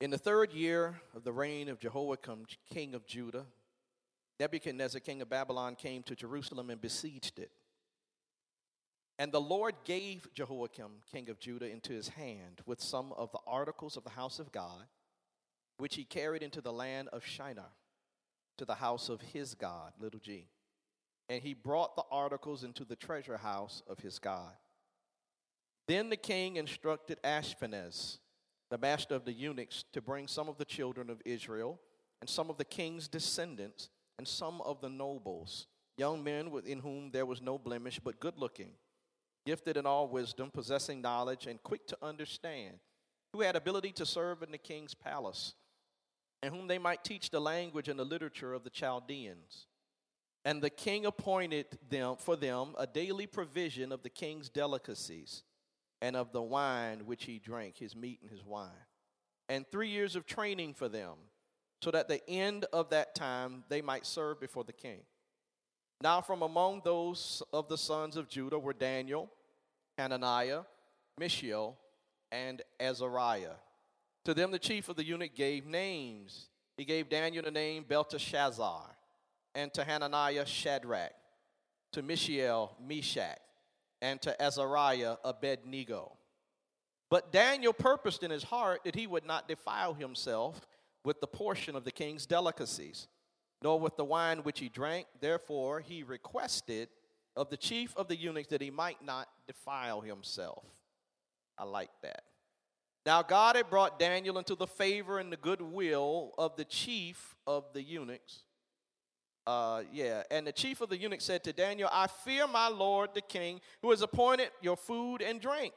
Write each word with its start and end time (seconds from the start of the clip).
In 0.00 0.08
the 0.08 0.18
third 0.18 0.54
year 0.54 0.98
of 1.14 1.24
the 1.24 1.32
reign 1.32 1.68
of 1.68 1.78
Jehoiakim, 1.78 2.46
king 2.72 2.94
of 2.94 3.06
Judah, 3.06 3.44
Nebuchadnezzar, 4.38 5.00
king 5.00 5.20
of 5.20 5.28
Babylon, 5.28 5.74
came 5.74 6.02
to 6.04 6.16
Jerusalem 6.16 6.70
and 6.70 6.80
besieged 6.80 7.38
it. 7.38 7.50
And 9.18 9.30
the 9.30 9.40
Lord 9.40 9.74
gave 9.84 10.26
Jehoiakim, 10.32 11.02
king 11.12 11.28
of 11.28 11.38
Judah, 11.38 11.68
into 11.68 11.92
his 11.92 12.08
hand 12.08 12.62
with 12.64 12.80
some 12.80 13.12
of 13.12 13.30
the 13.32 13.40
articles 13.46 13.98
of 13.98 14.04
the 14.04 14.10
house 14.10 14.38
of 14.38 14.50
God, 14.50 14.86
which 15.76 15.96
he 15.96 16.04
carried 16.04 16.42
into 16.42 16.62
the 16.62 16.72
land 16.72 17.08
of 17.12 17.22
Shinar, 17.22 17.72
to 18.56 18.64
the 18.64 18.76
house 18.76 19.10
of 19.10 19.20
his 19.20 19.54
God, 19.54 19.92
little 20.00 20.20
g. 20.20 20.46
And 21.28 21.42
he 21.42 21.52
brought 21.52 21.94
the 21.96 22.04
articles 22.10 22.64
into 22.64 22.86
the 22.86 22.96
treasure 22.96 23.36
house 23.36 23.82
of 23.86 23.98
his 23.98 24.18
God. 24.18 24.54
Then 25.86 26.08
the 26.08 26.16
king 26.16 26.56
instructed 26.56 27.18
Ashpenaz, 27.22 28.16
the 28.70 28.78
master 28.78 29.14
of 29.14 29.24
the 29.24 29.32
eunuchs, 29.32 29.84
to 29.92 30.00
bring 30.00 30.28
some 30.28 30.48
of 30.48 30.56
the 30.56 30.64
children 30.64 31.10
of 31.10 31.20
Israel 31.24 31.80
and 32.20 32.30
some 32.30 32.48
of 32.48 32.56
the 32.56 32.64
king's 32.64 33.08
descendants 33.08 33.90
and 34.18 34.26
some 34.26 34.60
of 34.62 34.80
the 34.80 34.88
nobles, 34.88 35.66
young 35.96 36.22
men 36.22 36.50
in 36.64 36.78
whom 36.78 37.10
there 37.10 37.26
was 37.26 37.42
no 37.42 37.58
blemish, 37.58 37.98
but 37.98 38.20
good 38.20 38.38
looking, 38.38 38.70
gifted 39.44 39.76
in 39.76 39.86
all 39.86 40.08
wisdom, 40.08 40.50
possessing 40.50 41.00
knowledge, 41.00 41.46
and 41.46 41.62
quick 41.62 41.86
to 41.88 41.98
understand, 42.00 42.76
who 43.32 43.40
had 43.40 43.56
ability 43.56 43.92
to 43.92 44.06
serve 44.06 44.42
in 44.42 44.52
the 44.52 44.58
king's 44.58 44.94
palace, 44.94 45.54
and 46.42 46.54
whom 46.54 46.68
they 46.68 46.78
might 46.78 47.02
teach 47.02 47.30
the 47.30 47.40
language 47.40 47.88
and 47.88 47.98
the 47.98 48.04
literature 48.04 48.54
of 48.54 48.62
the 48.62 48.70
Chaldeans. 48.70 49.66
And 50.44 50.62
the 50.62 50.70
king 50.70 51.04
appointed 51.04 51.66
them 51.88 52.16
for 52.18 52.36
them 52.36 52.74
a 52.78 52.86
daily 52.86 53.26
provision 53.26 53.92
of 53.92 54.02
the 54.02 54.08
king's 54.08 54.48
delicacies 54.48 55.42
and 56.02 56.16
of 56.16 56.32
the 56.32 56.42
wine 56.42 57.02
which 57.06 57.24
he 57.24 57.38
drank, 57.38 57.76
his 57.76 57.94
meat 57.94 58.20
and 58.22 58.30
his 58.30 58.44
wine, 58.44 58.68
and 59.48 59.66
three 59.66 59.88
years 59.88 60.16
of 60.16 60.26
training 60.26 60.74
for 60.74 60.88
them, 60.88 61.14
so 61.82 61.90
that 61.90 62.08
the 62.08 62.26
end 62.28 62.66
of 62.72 62.90
that 62.90 63.14
time 63.14 63.64
they 63.68 63.82
might 63.82 64.06
serve 64.06 64.40
before 64.40 64.64
the 64.64 64.72
king. 64.72 65.00
Now, 66.02 66.20
from 66.22 66.42
among 66.42 66.82
those 66.84 67.42
of 67.52 67.68
the 67.68 67.76
sons 67.76 68.16
of 68.16 68.28
Judah 68.28 68.58
were 68.58 68.72
Daniel, 68.72 69.30
Hananiah, 69.98 70.62
Mishael, 71.18 71.76
and 72.32 72.62
Azariah. 72.78 73.56
To 74.24 74.32
them, 74.32 74.50
the 74.50 74.58
chief 74.58 74.88
of 74.88 74.96
the 74.96 75.04
eunuch 75.04 75.34
gave 75.34 75.66
names. 75.66 76.48
He 76.78 76.84
gave 76.86 77.10
Daniel 77.10 77.44
the 77.44 77.50
name 77.50 77.84
Belteshazzar, 77.86 78.84
and 79.54 79.72
to 79.74 79.84
Hananiah, 79.84 80.46
Shadrach, 80.46 81.12
to 81.92 82.02
Mishael, 82.02 82.76
Meshach 82.82 83.40
and 84.02 84.20
to 84.22 84.42
Azariah 84.42 85.16
Abednego. 85.24 86.16
But 87.10 87.32
Daniel 87.32 87.72
purposed 87.72 88.22
in 88.22 88.30
his 88.30 88.44
heart 88.44 88.82
that 88.84 88.94
he 88.94 89.06
would 89.06 89.26
not 89.26 89.48
defile 89.48 89.94
himself 89.94 90.66
with 91.04 91.20
the 91.20 91.26
portion 91.26 91.74
of 91.74 91.84
the 91.84 91.90
king's 91.90 92.26
delicacies, 92.26 93.08
nor 93.62 93.80
with 93.80 93.96
the 93.96 94.04
wine 94.04 94.38
which 94.38 94.60
he 94.60 94.68
drank. 94.68 95.06
Therefore, 95.20 95.80
he 95.80 96.02
requested 96.02 96.88
of 97.36 97.50
the 97.50 97.56
chief 97.56 97.96
of 97.96 98.08
the 98.08 98.16
eunuchs 98.16 98.48
that 98.48 98.62
he 98.62 98.70
might 98.70 99.04
not 99.04 99.28
defile 99.46 100.00
himself. 100.00 100.64
I 101.58 101.64
like 101.64 101.90
that. 102.02 102.22
Now, 103.06 103.22
God 103.22 103.56
had 103.56 103.70
brought 103.70 103.98
Daniel 103.98 104.38
into 104.38 104.54
the 104.54 104.66
favor 104.66 105.18
and 105.18 105.32
the 105.32 105.36
goodwill 105.36 106.32
of 106.38 106.56
the 106.56 106.64
chief 106.64 107.34
of 107.46 107.64
the 107.72 107.82
eunuchs 107.82 108.44
uh, 109.46 109.82
yeah, 109.92 110.22
and 110.30 110.46
the 110.46 110.52
chief 110.52 110.80
of 110.80 110.88
the 110.88 110.96
eunuch 110.96 111.20
said 111.20 111.42
to 111.44 111.52
Daniel, 111.52 111.88
I 111.92 112.06
fear 112.06 112.46
my 112.46 112.68
lord 112.68 113.10
the 113.14 113.20
king, 113.20 113.60
who 113.82 113.90
has 113.90 114.02
appointed 114.02 114.50
your 114.60 114.76
food 114.76 115.22
and 115.22 115.40
drink. 115.40 115.72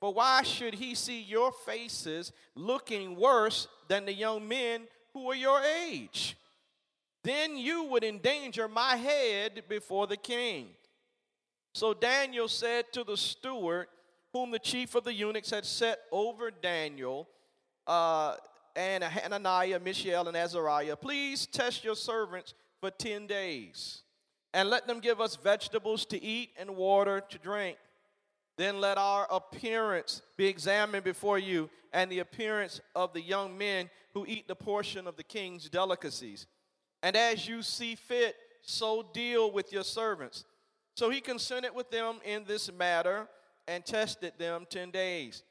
For 0.00 0.12
why 0.12 0.42
should 0.42 0.74
he 0.74 0.94
see 0.94 1.22
your 1.22 1.52
faces 1.64 2.32
looking 2.54 3.16
worse 3.16 3.68
than 3.88 4.04
the 4.04 4.12
young 4.12 4.46
men 4.46 4.82
who 5.14 5.30
are 5.30 5.34
your 5.34 5.60
age? 5.62 6.36
Then 7.24 7.56
you 7.56 7.84
would 7.84 8.04
endanger 8.04 8.68
my 8.68 8.96
head 8.96 9.62
before 9.68 10.06
the 10.06 10.16
king. 10.16 10.68
So 11.74 11.94
Daniel 11.94 12.48
said 12.48 12.92
to 12.92 13.04
the 13.04 13.16
steward, 13.16 13.88
whom 14.32 14.50
the 14.50 14.58
chief 14.58 14.94
of 14.94 15.04
the 15.04 15.14
eunuchs 15.14 15.50
had 15.50 15.64
set 15.64 16.00
over 16.12 16.50
Daniel, 16.50 17.28
uh, 17.86 18.36
and 18.76 19.02
Hananiah, 19.02 19.80
Mishael, 19.80 20.28
and 20.28 20.36
Azariah, 20.36 20.96
please 20.96 21.46
test 21.46 21.82
your 21.82 21.96
servants 21.96 22.54
for 22.80 22.90
10 22.90 23.26
days. 23.26 24.02
And 24.54 24.70
let 24.70 24.86
them 24.86 25.00
give 25.00 25.20
us 25.20 25.36
vegetables 25.36 26.06
to 26.06 26.22
eat 26.22 26.50
and 26.58 26.76
water 26.76 27.22
to 27.28 27.38
drink. 27.38 27.76
Then 28.56 28.80
let 28.80 28.96
our 28.96 29.26
appearance 29.30 30.22
be 30.36 30.46
examined 30.46 31.04
before 31.04 31.38
you, 31.38 31.68
and 31.92 32.10
the 32.10 32.20
appearance 32.20 32.80
of 32.94 33.12
the 33.12 33.20
young 33.20 33.58
men 33.58 33.90
who 34.14 34.24
eat 34.26 34.48
the 34.48 34.54
portion 34.54 35.06
of 35.06 35.16
the 35.16 35.22
king's 35.22 35.68
delicacies. 35.68 36.46
And 37.02 37.16
as 37.16 37.46
you 37.46 37.62
see 37.62 37.94
fit, 37.94 38.34
so 38.62 39.04
deal 39.12 39.50
with 39.50 39.72
your 39.72 39.84
servants. 39.84 40.44
So 40.96 41.10
he 41.10 41.20
consented 41.20 41.74
with 41.74 41.90
them 41.90 42.16
in 42.24 42.44
this 42.44 42.72
matter 42.72 43.28
and 43.68 43.84
tested 43.84 44.32
them 44.38 44.66
10 44.70 44.90
days. 44.90 45.42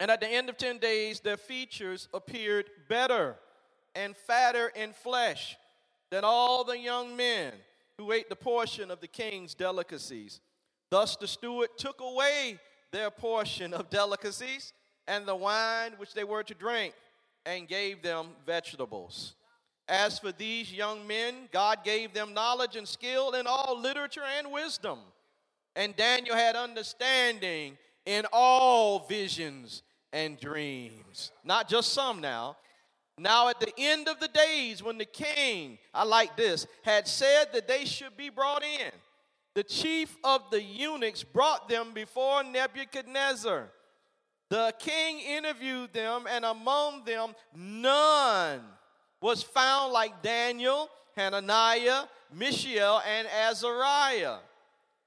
And 0.00 0.10
at 0.10 0.20
the 0.20 0.28
end 0.28 0.48
of 0.48 0.56
10 0.56 0.78
days, 0.78 1.20
their 1.20 1.36
features 1.36 2.08
appeared 2.12 2.68
better 2.88 3.36
and 3.94 4.16
fatter 4.16 4.68
in 4.74 4.92
flesh 4.92 5.56
than 6.10 6.24
all 6.24 6.64
the 6.64 6.78
young 6.78 7.16
men 7.16 7.52
who 7.98 8.12
ate 8.12 8.28
the 8.28 8.36
portion 8.36 8.90
of 8.90 9.00
the 9.00 9.08
king's 9.08 9.54
delicacies. 9.54 10.40
Thus 10.90 11.16
the 11.16 11.26
steward 11.26 11.70
took 11.76 12.00
away 12.00 12.58
their 12.92 13.10
portion 13.10 13.74
of 13.74 13.90
delicacies 13.90 14.72
and 15.08 15.26
the 15.26 15.34
wine 15.34 15.92
which 15.96 16.14
they 16.14 16.24
were 16.24 16.42
to 16.44 16.54
drink 16.54 16.94
and 17.44 17.68
gave 17.68 18.02
them 18.02 18.28
vegetables. 18.44 19.34
As 19.88 20.18
for 20.18 20.32
these 20.32 20.72
young 20.72 21.06
men, 21.06 21.48
God 21.52 21.84
gave 21.84 22.12
them 22.12 22.34
knowledge 22.34 22.76
and 22.76 22.88
skill 22.88 23.32
in 23.32 23.46
all 23.46 23.78
literature 23.78 24.24
and 24.38 24.50
wisdom. 24.50 24.98
And 25.76 25.94
Daniel 25.94 26.34
had 26.34 26.56
understanding 26.56 27.78
in 28.04 28.26
all 28.32 29.00
visions 29.00 29.82
and 30.12 30.40
dreams. 30.40 31.30
Not 31.44 31.68
just 31.68 31.92
some 31.92 32.20
now, 32.20 32.56
now, 33.18 33.48
at 33.48 33.60
the 33.60 33.72
end 33.78 34.08
of 34.08 34.20
the 34.20 34.28
days, 34.28 34.82
when 34.82 34.98
the 34.98 35.06
king, 35.06 35.78
I 35.94 36.04
like 36.04 36.36
this, 36.36 36.66
had 36.82 37.08
said 37.08 37.46
that 37.54 37.66
they 37.66 37.86
should 37.86 38.16
be 38.16 38.28
brought 38.28 38.62
in, 38.62 38.92
the 39.54 39.64
chief 39.64 40.14
of 40.22 40.42
the 40.50 40.62
eunuchs 40.62 41.22
brought 41.24 41.66
them 41.66 41.92
before 41.94 42.44
Nebuchadnezzar. 42.44 43.70
The 44.50 44.74
king 44.78 45.20
interviewed 45.20 45.94
them, 45.94 46.26
and 46.28 46.44
among 46.44 47.04
them, 47.04 47.34
none 47.54 48.60
was 49.22 49.42
found 49.42 49.94
like 49.94 50.22
Daniel, 50.22 50.90
Hananiah, 51.16 52.02
Mishael, 52.30 53.00
and 53.08 53.26
Azariah. 53.28 54.36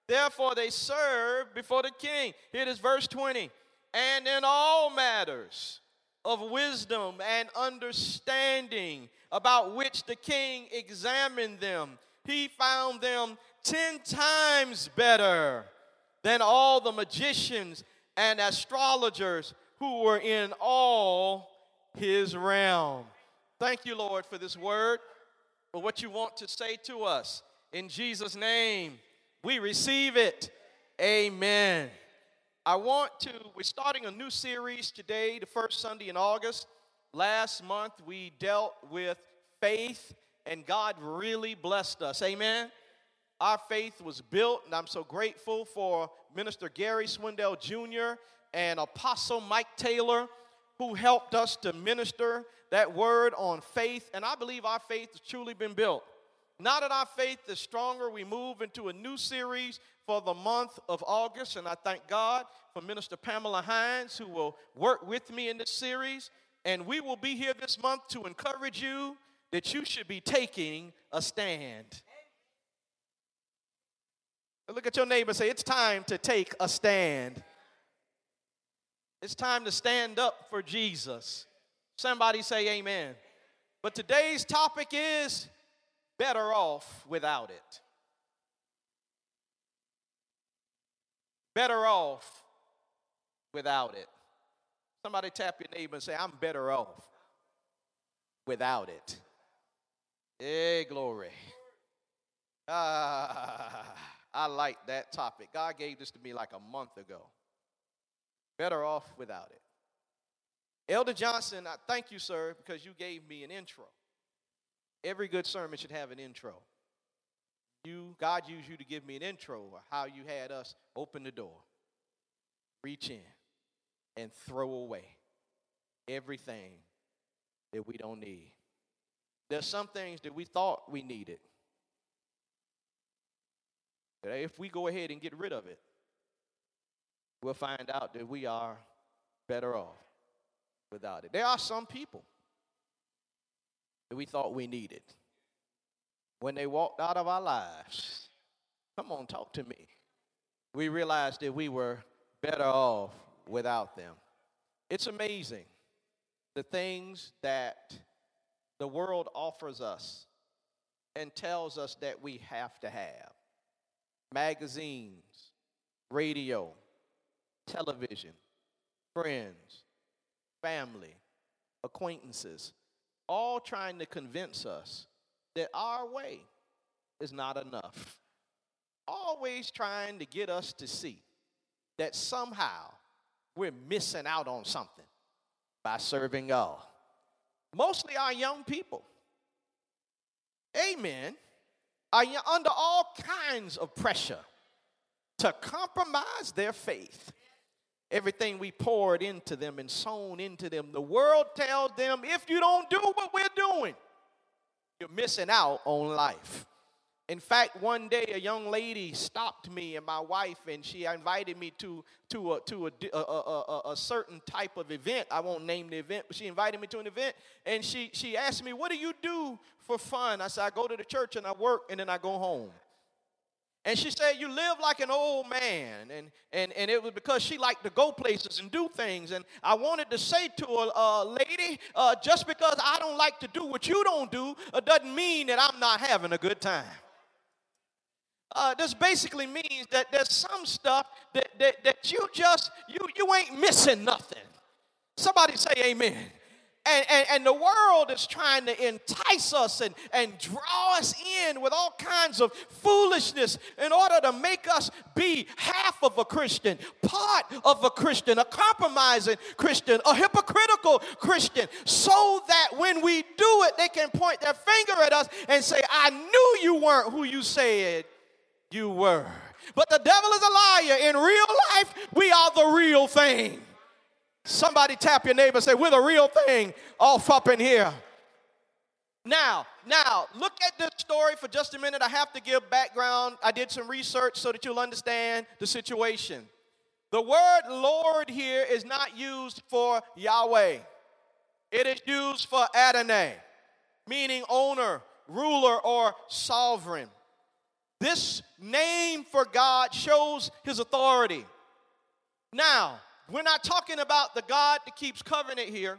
Therefore, 0.07 0.55
they 0.55 0.71
served 0.71 1.53
before 1.53 1.83
the 1.83 1.91
king. 1.91 2.33
Here 2.51 2.63
it 2.63 2.67
is, 2.67 2.79
verse 2.79 3.07
20. 3.07 3.51
And 3.93 4.27
in 4.27 4.41
all 4.43 4.89
matters, 4.89 5.81
of 6.25 6.41
wisdom 6.41 7.16
and 7.38 7.50
understanding 7.56 9.09
about 9.31 9.75
which 9.75 10.03
the 10.03 10.16
king 10.16 10.66
examined 10.72 11.59
them. 11.59 11.97
He 12.25 12.47
found 12.47 13.02
them 13.02 13.38
ten 13.63 14.00
times 14.00 14.90
better 14.96 15.66
than 16.24 16.41
all 16.41 16.81
the 16.81 16.91
magicians 16.91 17.84
and 18.18 18.40
astrologers 18.40 19.53
who 19.80 20.03
were 20.03 20.19
in 20.19 20.53
all 20.59 21.50
his 21.97 22.36
realm. 22.36 23.06
Thank 23.59 23.86
you, 23.86 23.97
Lord, 23.97 24.25
for 24.25 24.38
this 24.38 24.57
word, 24.57 25.00
for 25.72 25.81
what 25.81 26.01
you 26.01 26.09
want 26.09 26.38
to 26.38 26.47
say 26.47 26.78
to 26.84 27.03
us. 27.03 27.44
In 27.72 27.88
Jesus' 27.88 28.36
name, 28.36 29.00
we 29.44 29.59
receive 29.59 30.18
it. 30.18 30.51
Amen. 31.00 31.90
I 32.65 32.75
want 32.75 33.11
to, 33.21 33.31
we're 33.55 33.63
starting 33.63 34.05
a 34.05 34.11
new 34.11 34.29
series 34.29 34.91
today, 34.91 35.39
the 35.39 35.45
first 35.45 35.79
Sunday 35.79 36.09
in 36.09 36.17
August. 36.17 36.67
Last 37.13 37.63
month 37.63 37.94
we 38.06 38.33
dealt 38.38 38.75
with 38.91 39.17
faith, 39.61 40.13
and 40.45 40.65
God 40.65 40.95
really 41.00 41.56
blessed 41.56 42.01
us. 42.01 42.21
Amen. 42.21 42.69
Our 43.39 43.57
faith 43.69 44.01
was 44.01 44.19
built, 44.19 44.63
and 44.65 44.75
I'm 44.75 44.88
so 44.88 45.06
grateful 45.06 45.63
for 45.63 46.09
Minister 46.35 46.67
Gary 46.67 47.07
Swindell 47.07 47.59
Jr. 47.61 48.19
and 48.53 48.77
Apostle 48.77 49.39
Mike 49.39 49.77
Taylor, 49.77 50.27
who 50.79 50.94
helped 50.95 51.35
us 51.35 51.55
to 51.57 51.71
minister 51.71 52.44
that 52.71 52.94
word 52.94 53.33
on 53.38 53.62
faith. 53.62 54.09
And 54.13 54.25
I 54.25 54.35
believe 54.35 54.65
our 54.65 54.79
faith 54.79 55.12
has 55.13 55.21
truly 55.21 55.53
been 55.53 55.73
built. 55.73 56.03
Now 56.59 56.81
that 56.81 56.91
our 56.91 57.07
faith 57.17 57.39
is 57.47 57.57
stronger, 57.57 58.09
we 58.09 58.25
move 58.25 58.62
into 58.62 58.89
a 58.89 58.94
new 58.94 59.15
series 59.15 59.79
for 60.09 60.21
the 60.21 60.33
month 60.33 60.79
of 60.89 61.03
August. 61.06 61.56
And 61.56 61.67
I 61.67 61.75
thank 61.75 62.07
God 62.07 62.44
for 62.73 62.81
Minister 62.81 63.15
Pamela 63.15 63.61
Hines, 63.61 64.17
who 64.17 64.27
will 64.27 64.57
work 64.75 65.07
with 65.07 65.31
me 65.31 65.50
in 65.50 65.59
this 65.59 65.69
series. 65.69 66.31
And 66.65 66.88
we 66.88 67.00
will 67.00 67.15
be 67.15 67.35
here 67.35 67.53
this 67.53 67.79
month 67.79 68.07
to 68.07 68.23
encourage 68.23 68.81
you 68.81 69.17
that 69.51 69.71
you 69.71 69.85
should 69.85 70.07
be 70.07 70.19
taking 70.19 70.94
a 71.11 71.21
stand. 71.21 72.01
Look 74.67 74.88
at 74.88 74.97
your 74.97 75.06
neighbor 75.06 75.31
say, 75.31 75.47
It's 75.47 75.61
time 75.61 76.03
to 76.06 76.17
take 76.17 76.55
a 76.59 76.67
stand. 76.67 77.44
It's 79.21 79.35
time 79.35 79.63
to 79.65 79.71
stand 79.71 80.17
up 80.17 80.47
for 80.50 80.63
Jesus. 80.63 81.45
Somebody 82.00 82.41
say 82.41 82.79
amen. 82.79 83.13
But 83.83 83.94
today's 83.94 84.44
topic 84.44 84.88
is 84.91 85.47
better 86.17 86.51
off 86.51 87.05
without 87.07 87.51
it. 87.51 87.81
Better 91.59 91.85
off 91.85 92.25
without 93.53 93.94
it. 93.94 94.07
Somebody 95.03 95.29
tap 95.29 95.59
your 95.59 95.67
neighbor 95.77 95.97
and 95.97 96.01
say, 96.01 96.15
I'm 96.17 96.31
better 96.39 96.71
off 96.71 97.03
without 98.47 98.88
it. 98.88 99.19
Hey, 100.39 100.85
glory. 100.88 101.31
Ah, 102.69 103.94
I 104.33 104.45
like 104.45 104.77
that 104.88 105.11
topic. 105.11 105.50
God 105.53 105.77
gave 105.77 106.00
this 106.00 106.11
to 106.11 106.19
me 106.19 106.31
like 106.31 106.51
a 106.53 106.71
month 106.71 106.95
ago. 106.95 107.23
Better 108.57 108.85
off 108.85 109.13
without 109.17 109.50
it. 109.51 110.94
Elder 110.94 111.12
Johnson, 111.12 111.67
I 111.67 111.75
thank 111.89 112.09
you, 112.09 112.19
sir, 112.19 112.55
because 112.55 112.85
you 112.85 112.91
gave 112.97 113.27
me 113.27 113.44
an 113.44 113.51
intro. 113.51 113.83
Every 115.03 115.27
good 115.27 115.45
sermon 115.45 115.77
should 115.77 115.91
have 115.91 116.12
an 116.12 116.19
intro. 116.19 116.53
You, 117.85 118.15
God 118.19 118.43
used 118.47 118.67
you 118.67 118.77
to 118.77 118.83
give 118.83 119.05
me 119.05 119.15
an 119.15 119.21
intro 119.21 119.61
of 119.73 119.81
how 119.89 120.05
you 120.05 120.23
had 120.27 120.51
us 120.51 120.75
open 120.95 121.23
the 121.23 121.31
door, 121.31 121.57
reach 122.83 123.09
in, 123.09 123.19
and 124.17 124.31
throw 124.45 124.71
away 124.73 125.05
everything 126.07 126.71
that 127.71 127.87
we 127.87 127.95
don't 127.95 128.19
need. 128.19 128.51
There's 129.49 129.65
some 129.65 129.87
things 129.87 130.21
that 130.21 130.35
we 130.35 130.43
thought 130.43 130.91
we 130.91 131.01
needed. 131.01 131.39
That 134.23 134.41
if 134.41 134.59
we 134.59 134.69
go 134.69 134.87
ahead 134.87 135.11
and 135.11 135.21
get 135.21 135.37
rid 135.37 135.53
of 135.53 135.65
it, 135.65 135.79
we'll 137.41 137.53
find 137.53 137.89
out 137.93 138.13
that 138.13 138.27
we 138.27 138.45
are 138.45 138.75
better 139.47 139.75
off 139.75 139.95
without 140.91 141.23
it. 141.23 141.31
There 141.31 141.45
are 141.45 141.57
some 141.57 141.85
people 141.85 142.23
that 144.09 144.15
we 144.15 144.25
thought 144.25 144.53
we 144.53 144.67
needed. 144.67 145.01
When 146.39 146.56
they 146.56 146.68
walked 146.68 147.01
out 147.01 147.18
of 147.18 147.27
our 147.27 147.41
lives, 147.41 148.30
come 148.97 149.12
on, 149.12 149.25
talk 149.25 149.53
to 149.53 149.63
me. 149.63 149.88
We 150.74 150.89
realized 150.89 151.41
that 151.41 151.53
we 151.53 151.69
were 151.69 152.00
better 152.41 152.63
off 152.63 153.12
without 153.47 153.95
them. 153.95 154.13
It's 154.89 155.07
amazing 155.07 155.65
the 156.56 156.63
things 156.63 157.33
that 157.41 157.94
the 158.80 158.88
world 158.88 159.27
offers 159.33 159.81
us 159.81 160.25
and 161.15 161.36
tells 161.36 161.77
us 161.77 161.95
that 162.01 162.21
we 162.21 162.39
have 162.50 162.80
to 162.80 162.89
have 162.89 163.31
magazines, 164.33 165.51
radio, 166.12 166.69
television, 167.68 168.31
friends, 169.13 169.83
family, 170.62 171.15
acquaintances, 171.83 172.74
all 173.27 173.59
trying 173.59 174.00
to 174.00 174.06
convince 174.06 174.65
us 174.65 175.07
that 175.59 175.69
our 175.73 176.07
way 176.07 176.39
is 177.19 177.33
not 177.33 177.57
enough. 177.57 178.17
Always 179.06 179.69
trying 179.71 180.17
to 180.19 180.25
get 180.25 180.50
us 180.50 180.71
to 180.73 180.88
see 180.88 181.21
that 181.97 182.15
somehow 182.15 182.91
we're 183.57 183.73
missing 183.89 184.25
out 184.25 184.47
on 184.47 184.63
something 184.63 185.03
by 185.83 185.97
serving 185.97 186.47
God. 186.47 186.77
Mostly 187.75 188.15
our 188.15 188.31
young 188.31 188.63
people. 188.63 189.03
Amen. 190.91 191.35
Are 192.13 192.23
under 192.50 192.69
all 192.73 193.13
kinds 193.50 193.75
of 193.75 193.94
pressure 193.95 194.39
to 195.39 195.53
compromise 195.62 196.53
their 196.55 196.71
faith 196.71 197.33
everything 198.12 198.59
we 198.59 198.71
poured 198.71 199.21
into 199.21 199.55
them 199.55 199.77
and 199.77 199.91
sown 199.91 200.39
into 200.39 200.69
them. 200.69 200.88
The 200.91 201.01
world 201.01 201.47
tells 201.55 201.91
them 201.95 202.21
if 202.23 202.50
you 202.50 202.59
don't 202.59 202.89
do 202.89 203.00
what 203.13 203.33
we're 203.33 203.44
doing, 203.55 203.94
you're 205.00 205.10
missing 205.16 205.50
out 205.50 205.80
on 205.86 206.13
life. 206.13 206.66
In 207.30 207.40
fact, 207.40 207.81
one 207.81 208.10
day 208.10 208.34
a 208.34 208.40
young 208.40 208.69
lady 208.69 209.13
stopped 209.13 209.69
me 209.69 209.96
and 209.96 210.06
my 210.06 210.19
wife, 210.19 210.57
and 210.68 210.84
she 210.84 211.06
invited 211.06 211.57
me 211.57 211.72
to, 211.78 212.04
to, 212.30 212.54
a, 212.54 212.62
to 212.62 212.88
a, 212.88 212.92
a, 213.13 213.18
a, 213.18 213.81
a, 213.92 213.96
certain 213.96 214.42
type 214.46 214.75
of 214.75 214.92
event. 214.92 215.28
I 215.31 215.40
won't 215.40 215.63
name 215.63 215.90
the 215.90 215.98
event, 215.98 216.25
but 216.28 216.36
she 216.36 216.48
invited 216.48 216.81
me 216.81 216.88
to 216.88 217.00
an 217.00 217.07
event, 217.07 217.36
and 217.66 217.86
she, 217.86 218.10
she 218.13 218.36
asked 218.36 218.63
me, 218.63 218.74
What 218.74 218.92
do 218.92 218.98
you 218.98 219.13
do 219.22 219.57
for 219.78 219.98
fun? 219.98 220.42
I 220.42 220.48
said, 220.48 220.63
I 220.63 220.69
go 220.72 220.88
to 220.88 220.98
the 220.98 221.04
church 221.06 221.38
and 221.38 221.48
I 221.48 221.54
work, 221.54 221.84
and 221.90 222.00
then 222.00 222.10
I 222.10 222.18
go 222.18 222.38
home. 222.38 222.72
And 223.85 223.97
she 223.97 224.11
said, 224.11 224.33
You 224.37 224.49
live 224.49 224.77
like 224.81 224.99
an 224.99 225.09
old 225.09 225.49
man. 225.49 226.11
And, 226.11 226.31
and, 226.51 226.73
and 226.73 226.91
it 226.91 227.01
was 227.01 227.11
because 227.13 227.41
she 227.41 227.57
liked 227.57 227.83
to 227.83 227.89
go 227.91 228.11
places 228.11 228.59
and 228.59 228.69
do 228.69 228.89
things. 228.89 229.31
And 229.31 229.45
I 229.63 229.75
wanted 229.75 230.09
to 230.11 230.17
say 230.17 230.49
to 230.57 230.65
her, 230.65 230.89
uh, 230.95 231.23
Lady, 231.23 231.79
uh, 231.95 232.15
just 232.21 232.45
because 232.47 232.75
I 232.83 232.97
don't 232.99 233.17
like 233.17 233.39
to 233.39 233.47
do 233.47 233.65
what 233.65 233.87
you 233.87 234.03
don't 234.03 234.31
do 234.31 234.55
uh, 234.73 234.79
doesn't 234.79 235.13
mean 235.13 235.47
that 235.47 235.59
I'm 235.61 235.79
not 235.79 236.01
having 236.01 236.33
a 236.33 236.37
good 236.37 236.59
time. 236.59 236.85
Uh, 238.55 238.73
this 238.73 238.93
basically 238.93 239.45
means 239.45 239.85
that 239.91 240.07
there's 240.11 240.31
some 240.31 240.65
stuff 240.65 241.05
that, 241.33 241.47
that, 241.59 241.83
that 241.83 242.11
you 242.11 242.27
just, 242.33 242.71
you, 242.89 242.99
you 243.15 243.33
ain't 243.35 243.59
missing 243.59 244.03
nothing. 244.03 244.41
Somebody 245.15 245.55
say 245.55 245.73
amen. 245.77 246.17
And, 246.89 247.06
and, 247.09 247.27
and, 247.31 247.45
the 247.45 247.53
world 247.53 248.12
is 248.12 248.25
trying 248.25 248.65
to 248.65 248.88
entice 248.88 249.53
us 249.53 249.81
and, 249.81 249.94
and 250.12 250.38
draw 250.39 250.97
us 250.97 251.13
in 251.47 251.62
with 251.62 251.71
all 251.74 251.95
kinds 251.97 252.41
of 252.41 252.51
foolishness 252.53 253.59
in 253.83 253.91
order 253.91 254.15
to 254.24 254.31
make 254.31 254.68
us 254.68 254.89
be 255.15 255.47
half 255.56 256.03
of 256.03 256.18
a 256.18 256.25
Christian, 256.25 256.77
part 257.01 257.45
of 257.63 257.83
a 257.83 257.89
Christian, 257.89 258.39
a 258.39 258.45
compromising 258.45 259.38
Christian, 259.57 260.01
a 260.06 260.15
hypocritical 260.15 261.00
Christian, 261.19 261.68
so 261.86 262.44
that 262.47 262.69
when 262.77 263.01
we 263.01 263.21
do 263.21 263.63
it, 263.63 263.77
they 263.77 263.89
can 263.89 264.09
point 264.09 264.41
their 264.41 264.53
finger 264.53 265.01
at 265.03 265.13
us 265.13 265.30
and 265.47 265.63
say, 265.63 265.81
I 265.89 266.09
knew 266.09 266.57
you 266.62 266.75
weren't 266.75 267.12
who 267.12 267.24
you 267.24 267.44
said 267.44 268.06
you 268.71 268.89
were. 268.89 269.25
But 269.75 269.89
the 269.89 270.00
devil 270.03 270.30
is 270.31 270.41
a 270.41 270.51
liar. 270.51 271.09
In 271.09 271.18
real 271.18 271.45
life, 271.75 271.94
we 272.13 272.31
are 272.31 272.51
the 272.56 272.75
real 272.75 273.07
thing. 273.07 273.62
Somebody 274.50 274.96
tap 274.96 275.25
your 275.25 275.36
neighbor 275.36 275.62
say, 275.62 275.75
We're 275.75 275.92
the 275.92 276.00
real 276.00 276.28
thing 276.28 276.74
off 277.00 277.30
up 277.30 277.48
in 277.50 277.60
here. 277.60 277.94
Now, 279.24 279.68
now, 279.86 280.25
look 280.36 280.54
at 280.66 280.75
this 280.80 280.90
story 280.98 281.36
for 281.40 281.48
just 281.48 281.75
a 281.75 281.80
minute. 281.80 282.01
I 282.01 282.10
have 282.10 282.34
to 282.34 282.42
give 282.42 282.68
background. 282.72 283.38
I 283.44 283.51
did 283.51 283.69
some 283.69 283.88
research 283.88 284.38
so 284.40 284.51
that 284.51 284.66
you'll 284.66 284.80
understand 284.80 285.46
the 285.60 285.68
situation. 285.68 286.48
The 287.12 287.22
word 287.22 287.62
Lord 287.69 288.28
here 288.28 288.66
is 288.68 288.86
not 288.86 289.16
used 289.16 289.62
for 289.69 290.01
Yahweh, 290.16 290.78
it 291.72 291.88
is 291.88 292.01
used 292.07 292.48
for 292.48 292.66
Adonai, 292.75 293.34
meaning 294.08 294.44
owner, 294.50 295.03
ruler, 295.27 295.77
or 295.77 296.15
sovereign. 296.27 297.10
This 298.00 298.41
name 298.60 299.25
for 299.25 299.46
God 299.46 299.94
shows 299.94 300.50
his 300.63 300.79
authority. 300.79 301.46
Now, 302.51 303.00
we're 303.31 303.43
not 303.43 303.63
talking 303.63 304.00
about 304.00 304.33
the 304.36 304.43
God 304.48 304.79
that 304.86 304.95
keeps 304.95 305.21
covenant 305.21 305.69
here. 305.69 305.98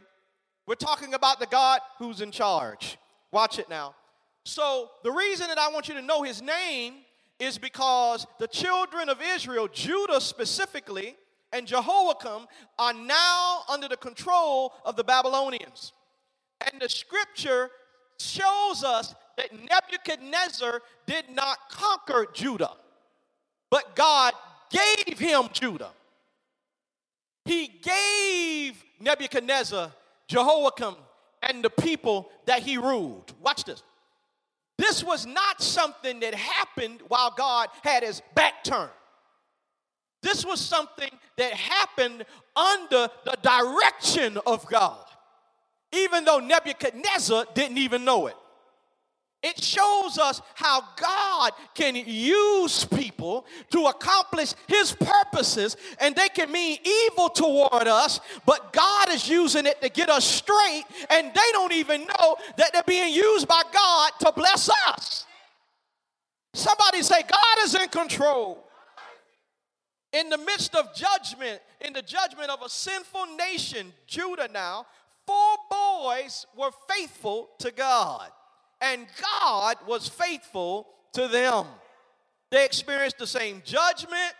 We're 0.67 0.75
talking 0.75 1.13
about 1.13 1.39
the 1.39 1.47
God 1.47 1.79
who's 1.97 2.21
in 2.21 2.31
charge. 2.31 2.97
Watch 3.31 3.59
it 3.59 3.69
now. 3.69 3.95
So, 4.43 4.89
the 5.03 5.11
reason 5.11 5.47
that 5.47 5.59
I 5.59 5.69
want 5.69 5.87
you 5.87 5.93
to 5.95 6.01
know 6.01 6.23
his 6.23 6.41
name 6.41 6.95
is 7.39 7.57
because 7.57 8.25
the 8.39 8.47
children 8.47 9.09
of 9.09 9.19
Israel, 9.21 9.67
Judah 9.67 10.21
specifically, 10.21 11.15
and 11.53 11.67
Jehoiakim 11.67 12.47
are 12.79 12.93
now 12.93 13.61
under 13.69 13.87
the 13.87 13.97
control 13.97 14.73
of 14.85 14.95
the 14.95 15.03
Babylonians. 15.03 15.93
And 16.71 16.81
the 16.81 16.89
scripture 16.89 17.69
shows 18.19 18.83
us 18.83 19.15
that 19.37 19.49
Nebuchadnezzar 19.53 20.81
did 21.07 21.29
not 21.29 21.57
conquer 21.69 22.27
Judah, 22.33 22.73
but 23.69 23.95
God 23.95 24.33
gave 24.69 25.17
him 25.17 25.49
Judah. 25.51 25.91
He 27.45 27.67
gave 27.67 28.83
Nebuchadnezzar, 28.99 29.91
Jehoiakim, 30.27 30.95
and 31.41 31.63
the 31.63 31.69
people 31.69 32.29
that 32.45 32.61
he 32.61 32.77
ruled. 32.77 33.33
Watch 33.41 33.63
this. 33.63 33.81
This 34.77 35.03
was 35.03 35.25
not 35.25 35.61
something 35.61 36.19
that 36.21 36.33
happened 36.33 37.01
while 37.07 37.31
God 37.35 37.69
had 37.83 38.03
his 38.03 38.21
back 38.35 38.63
turned. 38.63 38.89
This 40.23 40.45
was 40.45 40.59
something 40.59 41.09
that 41.37 41.53
happened 41.53 42.25
under 42.55 43.09
the 43.25 43.37
direction 43.41 44.37
of 44.45 44.65
God, 44.67 45.03
even 45.91 46.25
though 46.25 46.39
Nebuchadnezzar 46.39 47.45
didn't 47.53 47.79
even 47.79 48.05
know 48.05 48.27
it. 48.27 48.35
It 49.43 49.63
shows 49.63 50.19
us 50.19 50.39
how 50.53 50.83
God 50.95 51.53
can 51.73 51.95
use 51.95 52.85
people 52.85 53.47
to 53.71 53.85
accomplish 53.85 54.53
his 54.67 54.93
purposes, 54.93 55.77
and 55.99 56.15
they 56.15 56.29
can 56.29 56.51
mean 56.51 56.77
evil 56.83 57.29
toward 57.29 57.87
us, 57.87 58.19
but 58.45 58.71
God 58.71 59.09
is 59.09 59.27
using 59.27 59.65
it 59.65 59.81
to 59.81 59.89
get 59.89 60.09
us 60.09 60.25
straight, 60.25 60.83
and 61.09 61.33
they 61.33 61.51
don't 61.53 61.73
even 61.73 62.01
know 62.01 62.35
that 62.57 62.71
they're 62.71 62.83
being 62.85 63.13
used 63.13 63.47
by 63.47 63.63
God 63.73 64.11
to 64.19 64.31
bless 64.31 64.69
us. 64.87 65.25
Somebody 66.53 67.01
say, 67.01 67.21
God 67.21 67.57
is 67.63 67.73
in 67.73 67.87
control. 67.87 68.63
In 70.13 70.29
the 70.29 70.37
midst 70.37 70.75
of 70.75 70.93
judgment, 70.93 71.61
in 71.79 71.93
the 71.93 72.01
judgment 72.01 72.49
of 72.49 72.61
a 72.61 72.69
sinful 72.69 73.25
nation, 73.37 73.93
Judah 74.05 74.49
now, 74.53 74.85
four 75.25 75.55
boys 75.69 76.45
were 76.55 76.71
faithful 76.89 77.49
to 77.59 77.71
God, 77.71 78.29
and 78.81 79.05
God 79.21 79.77
was 79.87 80.07
faithful 80.07 80.87
to 81.13 81.27
them. 81.27 81.65
They 82.49 82.65
experienced 82.65 83.17
the 83.17 83.27
same 83.27 83.61
judgment, 83.63 84.33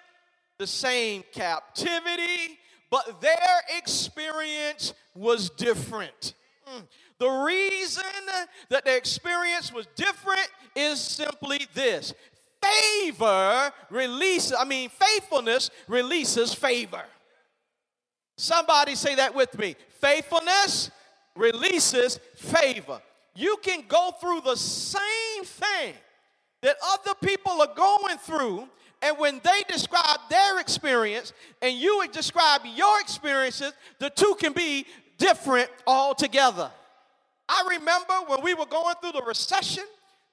the 0.58 0.68
same 0.68 1.24
captivity, 1.32 2.58
but 2.90 3.22
their 3.22 3.62
experience 3.78 4.94
was 5.16 5.50
different. 5.50 6.34
Mm. 6.68 6.88
The 7.20 7.30
reason 7.30 8.04
that 8.70 8.84
their 8.84 8.98
experience 8.98 9.72
was 9.72 9.88
different 9.96 10.48
is 10.76 11.00
simply 11.00 11.68
this 11.74 12.14
favor 12.62 13.72
releases, 13.90 14.54
I 14.58 14.66
mean, 14.66 14.90
faithfulness 14.90 15.70
releases 15.88 16.54
favor. 16.54 17.04
Somebody 18.38 18.96
say 18.96 19.16
that 19.16 19.36
with 19.36 19.58
me. 19.58 19.76
Faithfulness 20.00 20.92
releases 21.36 22.20
favor. 22.36 23.02
You 23.36 23.58
can 23.62 23.84
go 23.88 24.12
through 24.20 24.42
the 24.42 24.56
same 24.56 25.44
thing 25.44 25.94
that 26.62 26.76
other 26.94 27.14
people 27.24 27.62
are 27.62 27.74
going 27.76 28.18
through, 28.18 28.68
and 29.02 29.18
when 29.18 29.42
they 29.44 29.64
describe 29.68 30.20
their 30.30 30.60
experience 30.60 31.34
and 31.62 31.76
you 31.76 32.06
describe 32.12 32.62
your 32.66 33.00
experiences, 33.00 33.74
the 34.00 34.10
two 34.10 34.36
can 34.40 34.54
be 34.54 34.86
different 35.18 35.70
altogether. 35.88 36.70
I 37.50 37.78
remember 37.78 38.14
when 38.28 38.44
we 38.44 38.54
were 38.54 38.66
going 38.66 38.96
through 39.02 39.14
the 39.14 39.24
recession, 39.24 39.84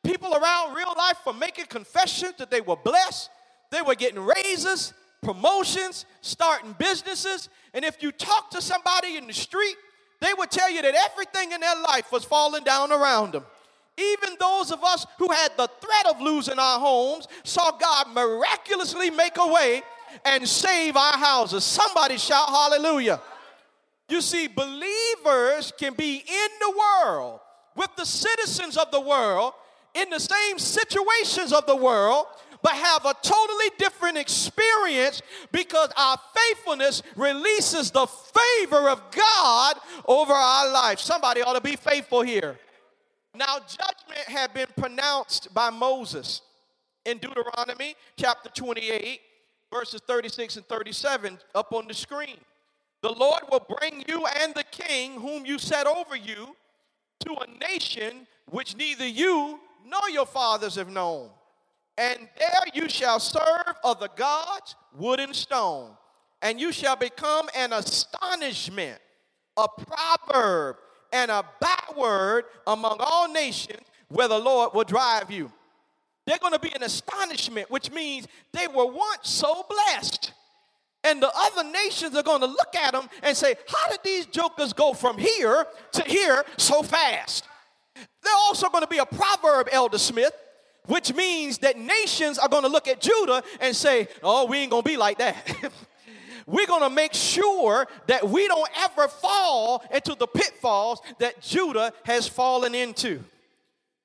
people 0.04 0.34
around 0.34 0.74
real 0.74 0.94
life 0.96 1.18
were 1.26 1.32
making 1.32 1.66
confessions 1.66 2.34
that 2.38 2.50
they 2.50 2.60
were 2.60 2.76
blessed, 2.76 3.30
they 3.70 3.82
were 3.82 3.94
getting 3.94 4.20
raises, 4.20 4.92
promotions, 5.22 6.06
starting 6.20 6.74
businesses. 6.78 7.48
And 7.74 7.84
if 7.84 8.02
you 8.02 8.12
talk 8.12 8.50
to 8.50 8.62
somebody 8.62 9.16
in 9.16 9.26
the 9.26 9.32
street, 9.32 9.76
they 10.20 10.34
would 10.34 10.50
tell 10.50 10.70
you 10.70 10.82
that 10.82 10.94
everything 11.10 11.52
in 11.52 11.60
their 11.60 11.80
life 11.82 12.10
was 12.10 12.24
falling 12.24 12.64
down 12.64 12.92
around 12.92 13.32
them. 13.32 13.44
Even 13.96 14.36
those 14.38 14.70
of 14.70 14.82
us 14.84 15.06
who 15.18 15.30
had 15.30 15.50
the 15.56 15.68
threat 15.80 16.14
of 16.14 16.20
losing 16.20 16.58
our 16.58 16.78
homes 16.78 17.26
saw 17.42 17.76
God 17.76 18.08
miraculously 18.14 19.10
make 19.10 19.36
a 19.38 19.46
way 19.46 19.82
and 20.24 20.48
save 20.48 20.96
our 20.96 21.16
houses. 21.16 21.64
Somebody 21.64 22.16
shout 22.16 22.48
hallelujah. 22.48 23.20
You 24.08 24.20
see, 24.20 24.46
believers 24.46 25.72
can 25.78 25.94
be 25.94 26.16
in 26.16 26.48
the 26.60 26.74
world 26.78 27.40
with 27.76 27.94
the 27.96 28.06
citizens 28.06 28.76
of 28.76 28.90
the 28.90 29.00
world 29.00 29.52
in 29.94 30.10
the 30.10 30.20
same 30.20 30.58
situations 30.58 31.52
of 31.52 31.66
the 31.66 31.76
world, 31.76 32.26
but 32.62 32.72
have 32.72 33.04
a 33.04 33.14
totally 33.22 33.70
different 33.78 34.16
experience 34.16 35.22
because 35.52 35.90
our 35.96 36.16
faithfulness 36.34 37.02
releases 37.16 37.90
the 37.90 38.06
favor 38.06 38.88
of 38.88 39.02
God 39.10 39.76
over 40.06 40.32
our 40.32 40.70
life. 40.72 40.98
Somebody 40.98 41.42
ought 41.42 41.54
to 41.54 41.60
be 41.60 41.76
faithful 41.76 42.22
here. 42.22 42.58
Now, 43.34 43.58
judgment 43.58 44.26
had 44.26 44.52
been 44.54 44.68
pronounced 44.76 45.52
by 45.54 45.70
Moses 45.70 46.42
in 47.04 47.18
Deuteronomy 47.18 47.94
chapter 48.16 48.50
28, 48.50 49.20
verses 49.72 50.00
36 50.06 50.56
and 50.56 50.66
37 50.66 51.38
up 51.54 51.72
on 51.72 51.86
the 51.86 51.94
screen. 51.94 52.36
The 53.02 53.12
Lord 53.12 53.42
will 53.50 53.64
bring 53.78 54.04
you 54.08 54.26
and 54.40 54.54
the 54.54 54.64
king 54.64 55.20
whom 55.20 55.46
you 55.46 55.58
set 55.58 55.86
over 55.86 56.16
you 56.16 56.56
to 57.20 57.32
a 57.32 57.68
nation 57.70 58.26
which 58.50 58.76
neither 58.76 59.06
you 59.06 59.60
nor 59.86 60.10
your 60.10 60.26
fathers 60.26 60.74
have 60.74 60.88
known. 60.88 61.30
And 61.98 62.28
there 62.38 62.62
you 62.74 62.88
shall 62.88 63.18
serve 63.18 63.74
other 63.82 64.08
gods, 64.14 64.76
wood 64.96 65.18
and 65.18 65.34
stone. 65.34 65.90
And 66.40 66.60
you 66.60 66.70
shall 66.70 66.94
become 66.94 67.48
an 67.56 67.72
astonishment, 67.72 69.00
a 69.56 69.66
proverb, 69.68 70.76
and 71.12 71.32
a 71.32 71.44
byword 71.60 72.44
among 72.68 72.98
all 73.00 73.32
nations 73.32 73.82
where 74.08 74.28
the 74.28 74.38
Lord 74.38 74.74
will 74.74 74.84
drive 74.84 75.32
you. 75.32 75.50
They're 76.24 76.38
going 76.38 76.52
to 76.52 76.60
be 76.60 76.72
an 76.72 76.84
astonishment, 76.84 77.68
which 77.68 77.90
means 77.90 78.28
they 78.52 78.68
were 78.68 78.86
once 78.86 79.28
so 79.28 79.66
blessed. 79.68 80.32
And 81.02 81.20
the 81.20 81.32
other 81.34 81.68
nations 81.68 82.14
are 82.14 82.22
going 82.22 82.42
to 82.42 82.46
look 82.46 82.76
at 82.76 82.92
them 82.92 83.08
and 83.24 83.36
say, 83.36 83.54
How 83.66 83.90
did 83.90 84.00
these 84.04 84.26
jokers 84.26 84.72
go 84.72 84.92
from 84.92 85.18
here 85.18 85.66
to 85.92 86.02
here 86.04 86.44
so 86.58 86.82
fast? 86.82 87.44
They're 87.94 88.34
also 88.36 88.68
going 88.68 88.84
to 88.84 88.88
be 88.88 88.98
a 88.98 89.06
proverb, 89.06 89.68
Elder 89.72 89.98
Smith, 89.98 90.32
which 90.88 91.14
means 91.14 91.58
that 91.58 91.78
nations 91.78 92.38
are 92.38 92.48
going 92.48 92.64
to 92.64 92.68
look 92.68 92.88
at 92.88 93.00
Judah 93.00 93.42
and 93.60 93.76
say, 93.76 94.08
Oh, 94.22 94.46
we 94.46 94.58
ain't 94.58 94.70
going 94.70 94.82
to 94.82 94.88
be 94.88 94.96
like 94.96 95.18
that. 95.18 95.54
We're 96.46 96.66
going 96.66 96.82
to 96.82 96.90
make 96.90 97.12
sure 97.12 97.86
that 98.06 98.26
we 98.26 98.48
don't 98.48 98.70
ever 98.78 99.06
fall 99.06 99.84
into 99.92 100.14
the 100.14 100.26
pitfalls 100.26 101.02
that 101.18 101.42
Judah 101.42 101.92
has 102.04 102.26
fallen 102.26 102.74
into. 102.74 103.22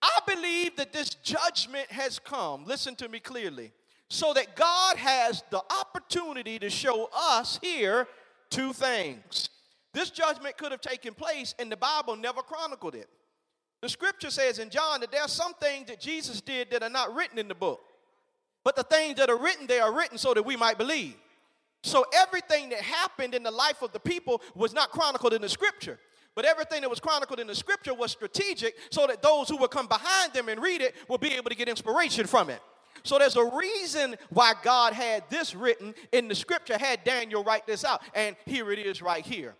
I 0.01 0.19
believe 0.27 0.75
that 0.75 0.91
this 0.91 1.11
judgment 1.11 1.89
has 1.89 2.19
come, 2.19 2.65
listen 2.65 2.95
to 2.95 3.07
me 3.07 3.21
clearly, 3.21 3.71
so 4.09 4.33
that 4.33 4.57
God 4.57 4.97
has 4.97 5.41
the 5.51 5.61
opportunity 5.79 6.59
to 6.59 6.69
show 6.69 7.09
us 7.15 7.57
here 7.61 8.09
two 8.49 8.73
things. 8.73 9.49
This 9.93 10.09
judgment 10.09 10.57
could 10.57 10.73
have 10.73 10.81
taken 10.81 11.13
place, 11.13 11.55
and 11.57 11.71
the 11.71 11.77
Bible 11.77 12.17
never 12.17 12.41
chronicled 12.41 12.95
it. 12.95 13.07
The 13.83 13.89
scripture 13.89 14.29
says 14.29 14.59
in 14.59 14.69
John 14.69 15.01
that 15.01 15.11
there 15.11 15.21
are 15.21 15.27
some 15.27 15.53
things 15.55 15.87
that 15.87 15.99
Jesus 15.99 16.39
did 16.39 16.71
that 16.71 16.83
are 16.83 16.89
not 16.89 17.13
written 17.13 17.37
in 17.37 17.49
the 17.49 17.53
book. 17.53 17.81
But 18.63 18.77
the 18.77 18.83
things 18.83 19.17
that 19.17 19.29
are 19.29 19.37
written, 19.37 19.67
they 19.67 19.81
are 19.81 19.93
written 19.93 20.17
so 20.17 20.33
that 20.33 20.43
we 20.43 20.55
might 20.55 20.77
believe. 20.77 21.15
So 21.83 22.05
everything 22.15 22.69
that 22.69 22.79
happened 22.79 23.35
in 23.35 23.43
the 23.43 23.51
life 23.51 23.81
of 23.81 23.91
the 23.91 23.99
people 23.99 24.41
was 24.55 24.73
not 24.73 24.91
chronicled 24.91 25.33
in 25.33 25.41
the 25.41 25.49
scripture. 25.49 25.99
But 26.33 26.45
everything 26.45 26.79
that 26.79 26.89
was 26.89 27.01
chronicled 27.01 27.41
in 27.41 27.47
the 27.47 27.55
scripture 27.55 27.93
was 27.93 28.11
strategic 28.11 28.73
so 28.89 29.05
that 29.05 29.21
those 29.21 29.49
who 29.49 29.57
would 29.57 29.71
come 29.71 29.87
behind 29.87 30.31
them 30.31 30.47
and 30.47 30.61
read 30.61 30.79
it 30.79 30.95
will 31.09 31.17
be 31.17 31.33
able 31.33 31.49
to 31.49 31.55
get 31.57 31.67
inspiration 31.67 32.25
from 32.25 32.49
it. 32.49 32.61
So 33.03 33.19
there's 33.19 33.35
a 33.35 33.43
reason 33.43 34.15
why 34.29 34.53
God 34.63 34.93
had 34.93 35.25
this 35.29 35.53
written 35.55 35.93
in 36.13 36.29
the 36.29 36.35
scripture, 36.35 36.77
had 36.77 37.03
Daniel 37.03 37.43
write 37.43 37.67
this 37.67 37.83
out. 37.83 38.01
And 38.15 38.37
here 38.45 38.71
it 38.71 38.79
is 38.79 39.01
right 39.01 39.25
here. 39.25 39.55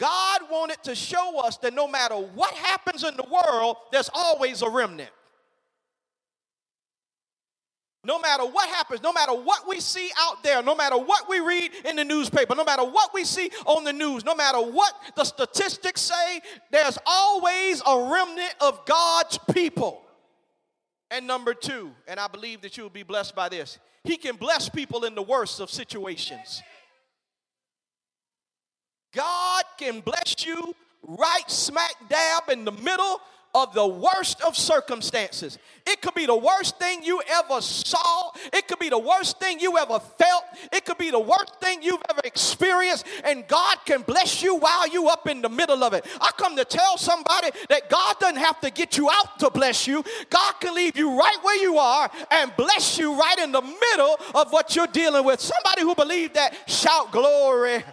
God 0.00 0.40
wanted 0.50 0.82
to 0.84 0.94
show 0.94 1.40
us 1.40 1.58
that 1.58 1.74
no 1.74 1.86
matter 1.86 2.14
what 2.14 2.54
happens 2.54 3.04
in 3.04 3.14
the 3.18 3.26
world, 3.30 3.76
there's 3.92 4.08
always 4.14 4.62
a 4.62 4.68
remnant. 4.68 5.10
No 8.02 8.18
matter 8.18 8.44
what 8.44 8.66
happens, 8.70 9.02
no 9.02 9.12
matter 9.12 9.34
what 9.34 9.68
we 9.68 9.78
see 9.78 10.10
out 10.18 10.42
there, 10.42 10.62
no 10.62 10.74
matter 10.74 10.96
what 10.96 11.28
we 11.28 11.40
read 11.40 11.72
in 11.84 11.96
the 11.96 12.04
newspaper, 12.04 12.54
no 12.54 12.64
matter 12.64 12.82
what 12.82 13.12
we 13.12 13.24
see 13.24 13.50
on 13.66 13.84
the 13.84 13.92
news, 13.92 14.24
no 14.24 14.34
matter 14.34 14.58
what 14.58 14.94
the 15.16 15.24
statistics 15.24 16.00
say, 16.00 16.40
there's 16.70 16.96
always 17.04 17.82
a 17.86 18.10
remnant 18.10 18.54
of 18.62 18.86
God's 18.86 19.38
people. 19.52 20.00
And 21.10 21.26
number 21.26 21.52
two, 21.52 21.90
and 22.08 22.18
I 22.18 22.26
believe 22.26 22.62
that 22.62 22.78
you'll 22.78 22.88
be 22.88 23.02
blessed 23.02 23.36
by 23.36 23.50
this, 23.50 23.78
He 24.04 24.16
can 24.16 24.36
bless 24.36 24.70
people 24.70 25.04
in 25.04 25.14
the 25.14 25.22
worst 25.22 25.60
of 25.60 25.68
situations. 25.68 26.62
God 29.12 29.64
can 29.76 30.00
bless 30.00 30.46
you 30.46 30.74
right 31.02 31.50
smack 31.50 31.94
dab 32.08 32.48
in 32.50 32.64
the 32.64 32.72
middle 32.72 33.20
of 33.52 33.74
the 33.74 33.86
worst 33.86 34.40
of 34.42 34.56
circumstances. 34.56 35.58
It 35.84 36.00
could 36.00 36.14
be 36.14 36.26
the 36.26 36.36
worst 36.36 36.78
thing 36.78 37.02
you 37.02 37.20
ever 37.28 37.60
saw. 37.60 38.30
It 38.52 38.68
could 38.68 38.78
be 38.78 38.90
the 38.90 38.98
worst 38.98 39.40
thing 39.40 39.58
you 39.58 39.76
ever 39.76 39.98
felt. 39.98 40.44
It 40.72 40.84
could 40.84 40.98
be 40.98 41.10
the 41.10 41.18
worst 41.18 41.58
thing 41.60 41.82
you've 41.82 42.02
ever 42.08 42.20
experienced. 42.22 43.06
And 43.24 43.46
God 43.48 43.78
can 43.84 44.02
bless 44.02 44.40
you 44.40 44.56
while 44.56 44.86
you 44.88 45.08
up 45.08 45.26
in 45.26 45.42
the 45.42 45.48
middle 45.48 45.82
of 45.82 45.94
it. 45.94 46.06
I 46.20 46.30
come 46.36 46.54
to 46.56 46.64
tell 46.64 46.96
somebody 46.96 47.50
that 47.68 47.90
God 47.90 48.16
doesn't 48.20 48.38
have 48.38 48.60
to 48.60 48.70
get 48.70 48.96
you 48.96 49.10
out 49.10 49.40
to 49.40 49.50
bless 49.50 49.86
you. 49.86 50.04
God 50.28 50.52
can 50.60 50.74
leave 50.74 50.96
you 50.96 51.18
right 51.18 51.38
where 51.42 51.60
you 51.60 51.76
are 51.78 52.08
and 52.30 52.52
bless 52.56 52.98
you 52.98 53.18
right 53.18 53.38
in 53.40 53.50
the 53.50 53.62
middle 53.62 54.16
of 54.36 54.52
what 54.52 54.76
you're 54.76 54.86
dealing 54.86 55.24
with. 55.24 55.40
Somebody 55.40 55.82
who 55.82 55.96
believes 55.96 56.34
that, 56.34 56.54
shout 56.68 57.10
glory. 57.10 57.82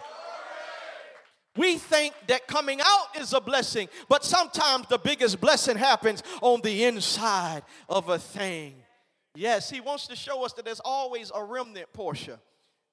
We 1.58 1.76
think 1.76 2.14
that 2.28 2.46
coming 2.46 2.80
out 2.80 3.20
is 3.20 3.32
a 3.32 3.40
blessing, 3.40 3.88
but 4.08 4.24
sometimes 4.24 4.86
the 4.86 4.96
biggest 4.98 5.40
blessing 5.40 5.76
happens 5.76 6.22
on 6.40 6.60
the 6.60 6.84
inside 6.84 7.64
of 7.88 8.08
a 8.08 8.18
thing. 8.18 8.76
Yes, 9.34 9.68
he 9.68 9.80
wants 9.80 10.06
to 10.06 10.16
show 10.16 10.44
us 10.44 10.52
that 10.52 10.64
there's 10.64 10.80
always 10.80 11.32
a 11.34 11.42
remnant 11.42 11.92
portion 11.92 12.38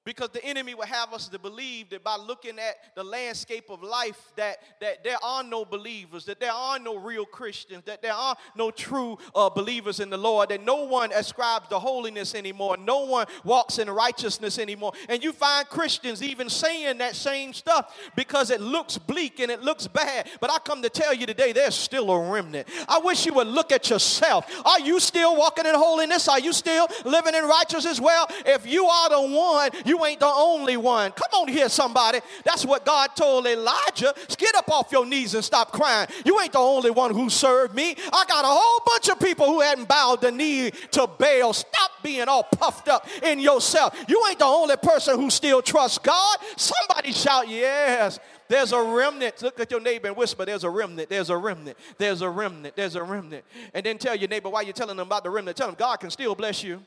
because 0.06 0.30
the 0.30 0.44
enemy 0.46 0.74
will 0.74 0.86
have 0.86 1.14
us 1.14 1.28
to 1.30 1.40
believe 1.40 1.90
that 1.90 2.04
by 2.04 2.16
looking 2.16 2.60
at 2.60 2.76
the 2.96 3.04
landscape 3.04 3.70
of 3.70 3.84
life 3.84 4.32
that, 4.36 4.58
that 4.80 5.04
there 5.04 5.18
are 5.24 5.44
no 5.44 5.66
believers 5.66 6.26
that 6.26 6.40
there 6.40 6.52
are 6.52 6.80
no 6.80 6.98
real 6.98 7.26
christians 7.26 7.84
that 7.86 8.02
there 8.02 8.14
are 8.14 8.36
no 8.56 8.72
true 8.72 9.18
uh, 9.34 9.50
believers 9.50 10.00
in 10.00 10.10
the 10.10 10.18
lord 10.18 10.50
that 10.50 10.64
no 10.64 10.86
one 10.86 11.12
ascribes 11.12 11.68
to 11.68 11.80
holiness 11.80 12.36
anymore 12.36 12.78
no 12.78 13.06
one 13.06 13.26
walks 13.44 13.80
in 13.80 13.90
righteousness 13.90 14.60
anymore. 14.60 14.94
And 15.10 15.24
you 15.24 15.32
find 15.32 15.68
christians 15.68 16.22
even 16.22 16.50
saying 16.50 17.00
that 17.00 17.16
same 17.16 17.54
stuff 17.54 17.98
because 18.16 18.52
it 18.52 18.62
looks 18.62 18.98
bleak 18.98 19.40
and 19.40 19.52
it 19.52 19.62
looks 19.62 19.88
bad. 19.88 20.30
But 20.40 20.52
i 20.52 20.58
come 20.60 20.82
to 20.82 20.90
tell 20.90 21.14
you 21.14 21.26
today 21.26 21.52
there's 21.52 21.76
still 21.76 22.12
a 22.12 22.32
remnant. 22.32 22.68
I 22.88 23.00
wish 23.00 23.26
you 23.26 23.34
would 23.34 23.48
look 23.48 23.72
at 23.72 23.90
yourself. 23.90 24.46
Are 24.66 24.80
you 24.80 25.00
still 25.00 25.36
walking 25.36 25.66
in 25.66 25.76
holiness? 25.76 26.28
Are 26.28 26.40
you 26.40 26.54
still 26.54 26.88
living 27.04 27.36
in 27.36 27.46
righteousness? 27.46 28.00
Well 28.00 28.28
if 28.46 28.68
you 28.68 28.86
are 28.86 29.10
the 29.10 29.36
one 29.36 29.72
you 29.86 29.95
You 29.96 30.04
ain't 30.04 30.20
the 30.20 30.26
only 30.28 30.76
one. 30.76 31.12
Come 31.12 31.42
on 31.42 31.48
here, 31.48 31.70
somebody. 31.70 32.20
That's 32.44 32.66
what 32.66 32.84
God 32.84 33.12
told 33.16 33.48
Elijah. 33.48 34.14
Get 34.38 34.54
up 34.56 34.70
off 34.70 34.92
your 34.92 35.06
knees 35.06 35.34
and 35.36 35.44
stop 35.44 35.72
crying. 35.72 36.10
You 36.26 36.38
ain't 36.42 36.52
the 36.52 36.60
only 36.60 36.92
one 36.92 37.14
who 37.14 37.30
served 37.30 37.74
me. 37.74 37.96
I 38.12 38.26
got 38.28 38.44
a 38.44 38.50
whole 38.50 38.82
bunch 38.86 39.08
of 39.08 39.22
people 39.22 39.46
who 39.46 39.62
hadn't 39.62 39.88
bowed 39.88 40.20
the 40.20 40.34
knee 40.34 40.72
to 40.92 41.08
Baal. 41.08 41.54
Stop 41.54 41.92
being 42.04 42.28
all 42.28 42.44
puffed 42.44 42.90
up 42.90 43.08
in 43.24 43.40
yourself. 43.40 43.98
You 44.10 44.22
ain't 44.28 44.40
the 44.40 44.46
only 44.46 44.76
person 44.76 45.16
who 45.16 45.30
still 45.30 45.62
trusts 45.62 45.98
God. 46.00 46.40
Somebody 46.58 47.14
shout, 47.14 47.48
Yes. 47.48 48.20
There's 48.50 48.74
a 48.74 48.84
remnant. 48.84 49.42
Look 49.42 49.60
at 49.62 49.72
your 49.72 49.80
neighbor 49.80 50.10
and 50.10 50.18
whisper, 50.18 50.44
There's 50.44 50.66
a 50.66 50.70
remnant. 50.70 51.08
There's 51.08 51.30
a 51.30 51.38
remnant. 51.38 51.78
There's 51.98 52.22
a 52.22 52.30
remnant. 52.30 52.76
There's 52.76 52.96
a 52.96 53.02
remnant. 53.02 53.46
And 53.74 53.86
then 53.86 53.98
tell 53.98 54.16
your 54.16 54.28
neighbor 54.28 54.50
why 54.50 54.62
you're 54.64 54.74
telling 54.74 54.98
them 54.98 55.08
about 55.08 55.24
the 55.24 55.30
remnant. 55.30 55.56
Tell 55.56 55.68
them 55.68 55.78
God 55.80 56.02
can 56.02 56.12
still 56.12 56.36
bless 56.36 56.66
you. 56.66 56.82